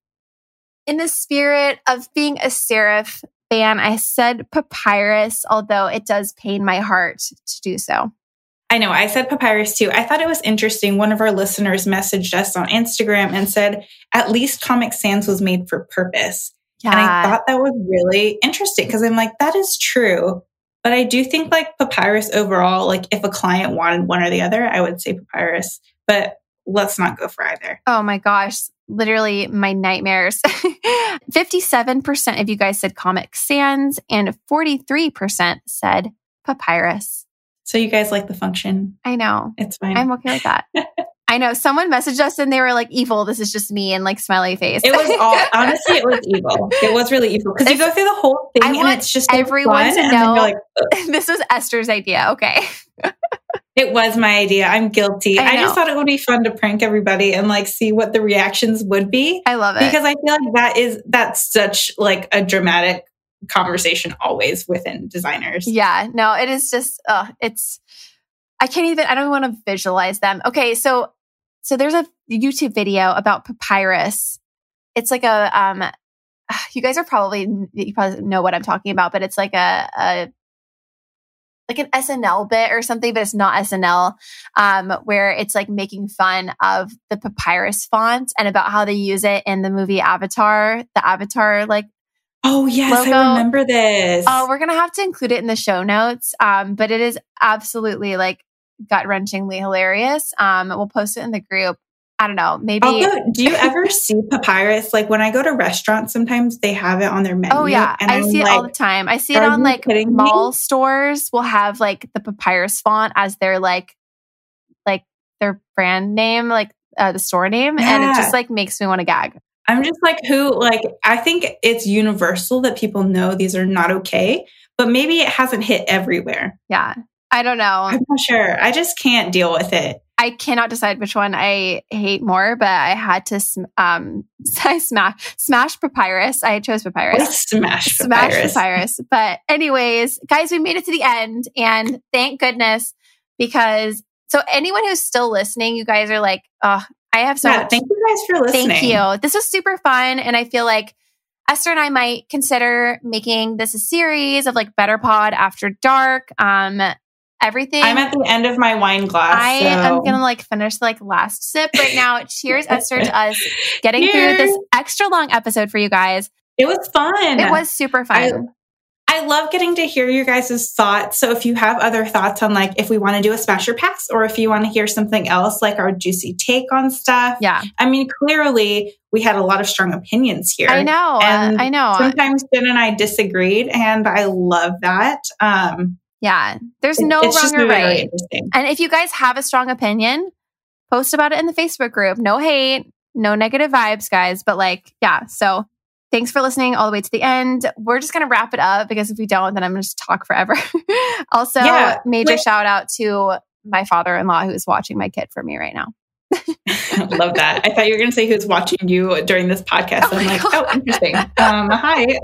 [0.85, 6.65] In the spirit of being a serif fan, I said Papyrus, although it does pain
[6.65, 8.11] my heart to do so.
[8.69, 9.89] I know, I said Papyrus too.
[9.89, 10.97] I thought it was interesting.
[10.97, 15.41] One of our listeners messaged us on Instagram and said, at least Comic Sans was
[15.41, 16.51] made for purpose.
[16.84, 16.91] Yeah.
[16.91, 20.43] And I thought that was really interesting because I'm like, that is true.
[20.88, 24.41] But I do think like papyrus overall, like if a client wanted one or the
[24.41, 25.81] other, I would say papyrus.
[26.07, 27.81] But let's not go for either.
[27.85, 28.61] Oh my gosh.
[28.88, 30.41] Literally my nightmares.
[31.30, 36.14] 57% of you guys said Comic Sans and 43% said
[36.45, 37.26] papyrus.
[37.65, 38.97] So you guys like the function?
[39.03, 39.55] I know.
[39.57, 39.97] It's fine.
[39.97, 40.68] I'm okay with that.
[41.30, 44.06] I know someone messaged us and they were like, evil, this is just me and
[44.06, 44.82] like smiley face.
[44.84, 46.70] It was all, honestly, it was evil.
[46.82, 49.32] It was really evil because you go through the whole thing I and it's just
[49.34, 50.56] everyone to know like,
[51.08, 52.28] this was Esther's idea.
[52.32, 52.62] Okay.
[53.76, 54.68] it was my idea.
[54.68, 55.38] I'm guilty.
[55.38, 58.14] I, I, just thought it would be fun to prank everybody and like see what
[58.14, 59.41] the reactions would be.
[59.45, 59.80] I love it.
[59.82, 63.04] Because I feel like that is, that's such like a dramatic
[63.49, 65.68] conversation always within designers.
[65.68, 66.08] Yeah.
[66.14, 67.82] No, it is just, uh, it's,
[68.62, 70.41] I can't even, I don't want to visualize them.
[70.45, 70.74] Okay.
[70.74, 71.12] So
[71.68, 74.39] so there's a YouTube video about papyrus.
[74.95, 75.84] It's like a um
[76.73, 79.89] you guys are probably you probably know what I'm talking about, but it's like a,
[79.99, 80.31] a
[81.68, 84.14] like an SNL bit or something, but it's not SNL,
[84.56, 89.26] um, where it's like making fun of the papyrus font and about how they use
[89.26, 91.88] it in the movie Avatar, the Avatar like
[92.45, 93.11] Oh yes, logo.
[93.11, 94.23] I remember this.
[94.26, 96.34] Oh, we're gonna have to include it in the show notes.
[96.39, 98.39] Um, but it is absolutely like
[98.90, 100.34] gut wrenchingly hilarious.
[100.38, 101.78] Um, we'll post it in the group.
[102.20, 102.58] I don't know.
[102.58, 102.88] Maybe.
[102.88, 104.91] Also, do you ever see papyrus?
[104.91, 107.56] Like when I go to restaurants, sometimes they have it on their menu.
[107.56, 109.08] Oh yeah, I I'm see like, it all the time.
[109.08, 110.54] I see it on like mall me?
[110.54, 111.30] stores.
[111.32, 113.95] Will have like the papyrus font as their like,
[114.86, 115.04] like
[115.40, 117.95] their brand name, like uh, the store name, yeah.
[117.95, 119.38] and it just like makes me want to gag.
[119.68, 120.58] I'm just like, who?
[120.58, 124.48] Like, I think it's universal that people know these are not okay,
[124.78, 126.58] but maybe it hasn't hit everywhere.
[126.70, 126.95] Yeah.
[127.32, 127.64] I don't know.
[127.64, 128.62] I'm not sure.
[128.62, 130.02] I just can't deal with it.
[130.20, 133.40] I cannot decide which one I hate more, but I had to
[133.78, 134.24] um
[134.66, 136.44] I smash smash papyrus.
[136.44, 137.41] I chose papyrus.
[137.41, 138.54] Smash papyrus.
[138.54, 138.99] Smash papyrus.
[139.10, 142.94] But anyways, guys, we made it to the end and thank goodness
[143.38, 146.84] because so anyone who's still listening, you guys are like, oh,
[147.14, 147.70] I have so yeah, much.
[147.70, 148.68] Thank you guys for listening.
[148.70, 149.20] Thank you.
[149.22, 150.95] This was super fun and I feel like
[151.49, 156.30] Esther and I might consider making this a series of like Better Pod After Dark.
[156.40, 156.82] Um,
[157.41, 157.84] everything.
[157.84, 159.35] I'm at the end of my wine glass.
[159.38, 159.68] I so.
[159.68, 162.23] am gonna like finish like last sip right now.
[162.27, 163.41] Cheers, Esther, to us
[163.81, 164.38] getting Cheers.
[164.38, 166.30] through this extra long episode for you guys.
[166.57, 167.39] It was fun.
[167.39, 168.49] It was super fun.
[169.09, 171.18] I love getting to hear your guys' thoughts.
[171.18, 173.73] So if you have other thoughts on like if we want to do a smasher
[173.73, 177.38] pass or if you want to hear something else like our juicy take on stuff.
[177.39, 177.64] Yeah.
[177.80, 180.68] I mean, clearly we had a lot of strong opinions here.
[180.69, 181.19] I know.
[181.23, 181.95] And uh, I know.
[181.97, 185.22] Sometimes Jen and I disagreed and I love that.
[185.39, 186.57] Um yeah.
[186.81, 188.10] There's no it's wrong or right.
[188.53, 190.31] And if you guys have a strong opinion,
[190.89, 192.18] post about it in the Facebook group.
[192.18, 194.44] No hate, no negative vibes, guys.
[194.44, 195.26] But like, yeah.
[195.27, 195.65] So
[196.11, 197.72] thanks for listening all the way to the end.
[197.77, 199.88] We're just going to wrap it up because if we don't, then I'm going to
[199.88, 200.56] just talk forever.
[201.31, 201.99] also, Yeah.
[202.06, 202.39] major Wait.
[202.39, 205.88] shout out to my father in law who's watching my kid for me right now.
[207.18, 207.62] Love that.
[207.64, 210.06] I thought you were going to say who's watching you during this podcast.
[210.12, 210.66] Oh I'm like, God.
[210.68, 211.16] oh, interesting.
[211.16, 212.04] Um, hi.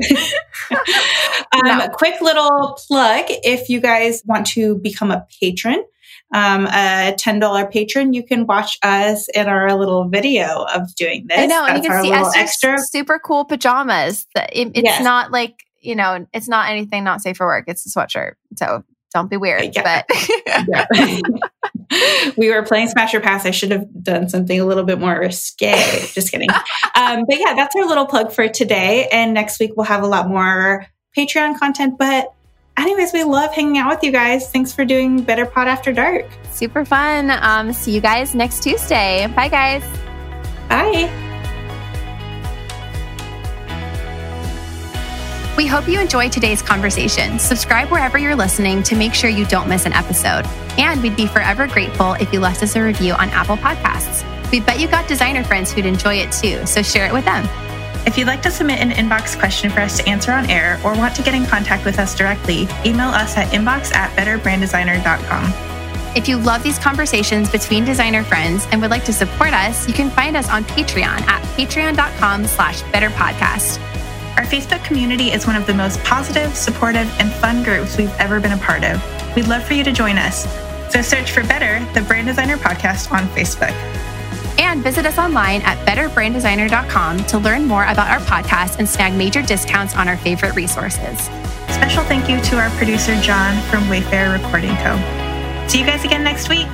[0.72, 1.88] um, No.
[1.94, 5.84] Quick little plug if you guys want to become a patron,
[6.34, 11.40] um, a $10 patron, you can watch us in our little video of doing this.
[11.40, 11.66] I know.
[11.66, 12.80] And you can see Esther's extra.
[12.80, 14.26] super cool pajamas.
[14.36, 15.04] That it- it's Yes.
[15.04, 17.66] not like, you know, it's not anything not safe for work.
[17.68, 18.34] It's a sweatshirt.
[18.58, 19.76] So don't be weird.
[19.76, 20.04] Yeah.
[20.08, 20.86] But Yeah.
[22.38, 23.46] we were playing Smash Smasher Pass.
[23.46, 25.74] I should have done something a little bit more risque.
[26.14, 26.50] Just kidding.
[26.96, 29.08] Um, but yeah, that's our little plug for today.
[29.12, 30.86] And next week we'll have a lot more
[31.18, 31.98] Patreon content.
[31.98, 32.34] But
[32.78, 34.50] anyways, we love hanging out with you guys.
[34.50, 36.26] Thanks for doing Better Pod After Dark.
[36.52, 37.32] super fun.
[37.32, 39.28] Um, see you guys next Tuesday.
[39.36, 39.84] Bye, guys.
[40.70, 41.33] Bye.
[45.56, 47.38] We hope you enjoyed today's conversation.
[47.38, 50.46] Subscribe wherever you're listening to make sure you don't miss an episode.
[50.80, 54.24] And we'd be forever grateful if you left us a review on Apple Podcasts.
[54.52, 57.48] We bet you got designer friends who'd enjoy it too, so share it with them.
[58.08, 60.96] If you'd like to submit an inbox question for us to answer on air or
[60.96, 65.54] want to get in contact with us directly, email us at inbox at betterbranddesigner.com.
[66.16, 69.94] If you love these conversations between designer friends and would like to support us, you
[69.94, 73.93] can find us on Patreon at patreon.com slash betterpodcast.
[74.38, 78.40] Our Facebook community is one of the most positive, supportive, and fun groups we've ever
[78.40, 79.02] been a part of.
[79.36, 80.44] We'd love for you to join us.
[80.92, 83.72] So search for Better, the Brand Designer Podcast on Facebook.
[84.60, 89.44] And visit us online at betterbranddesigner.com to learn more about our podcast and snag major
[89.44, 91.20] discounts on our favorite resources.
[91.70, 95.68] Special thank you to our producer, John from Wayfare Recording Co.
[95.68, 96.70] See you guys again next week.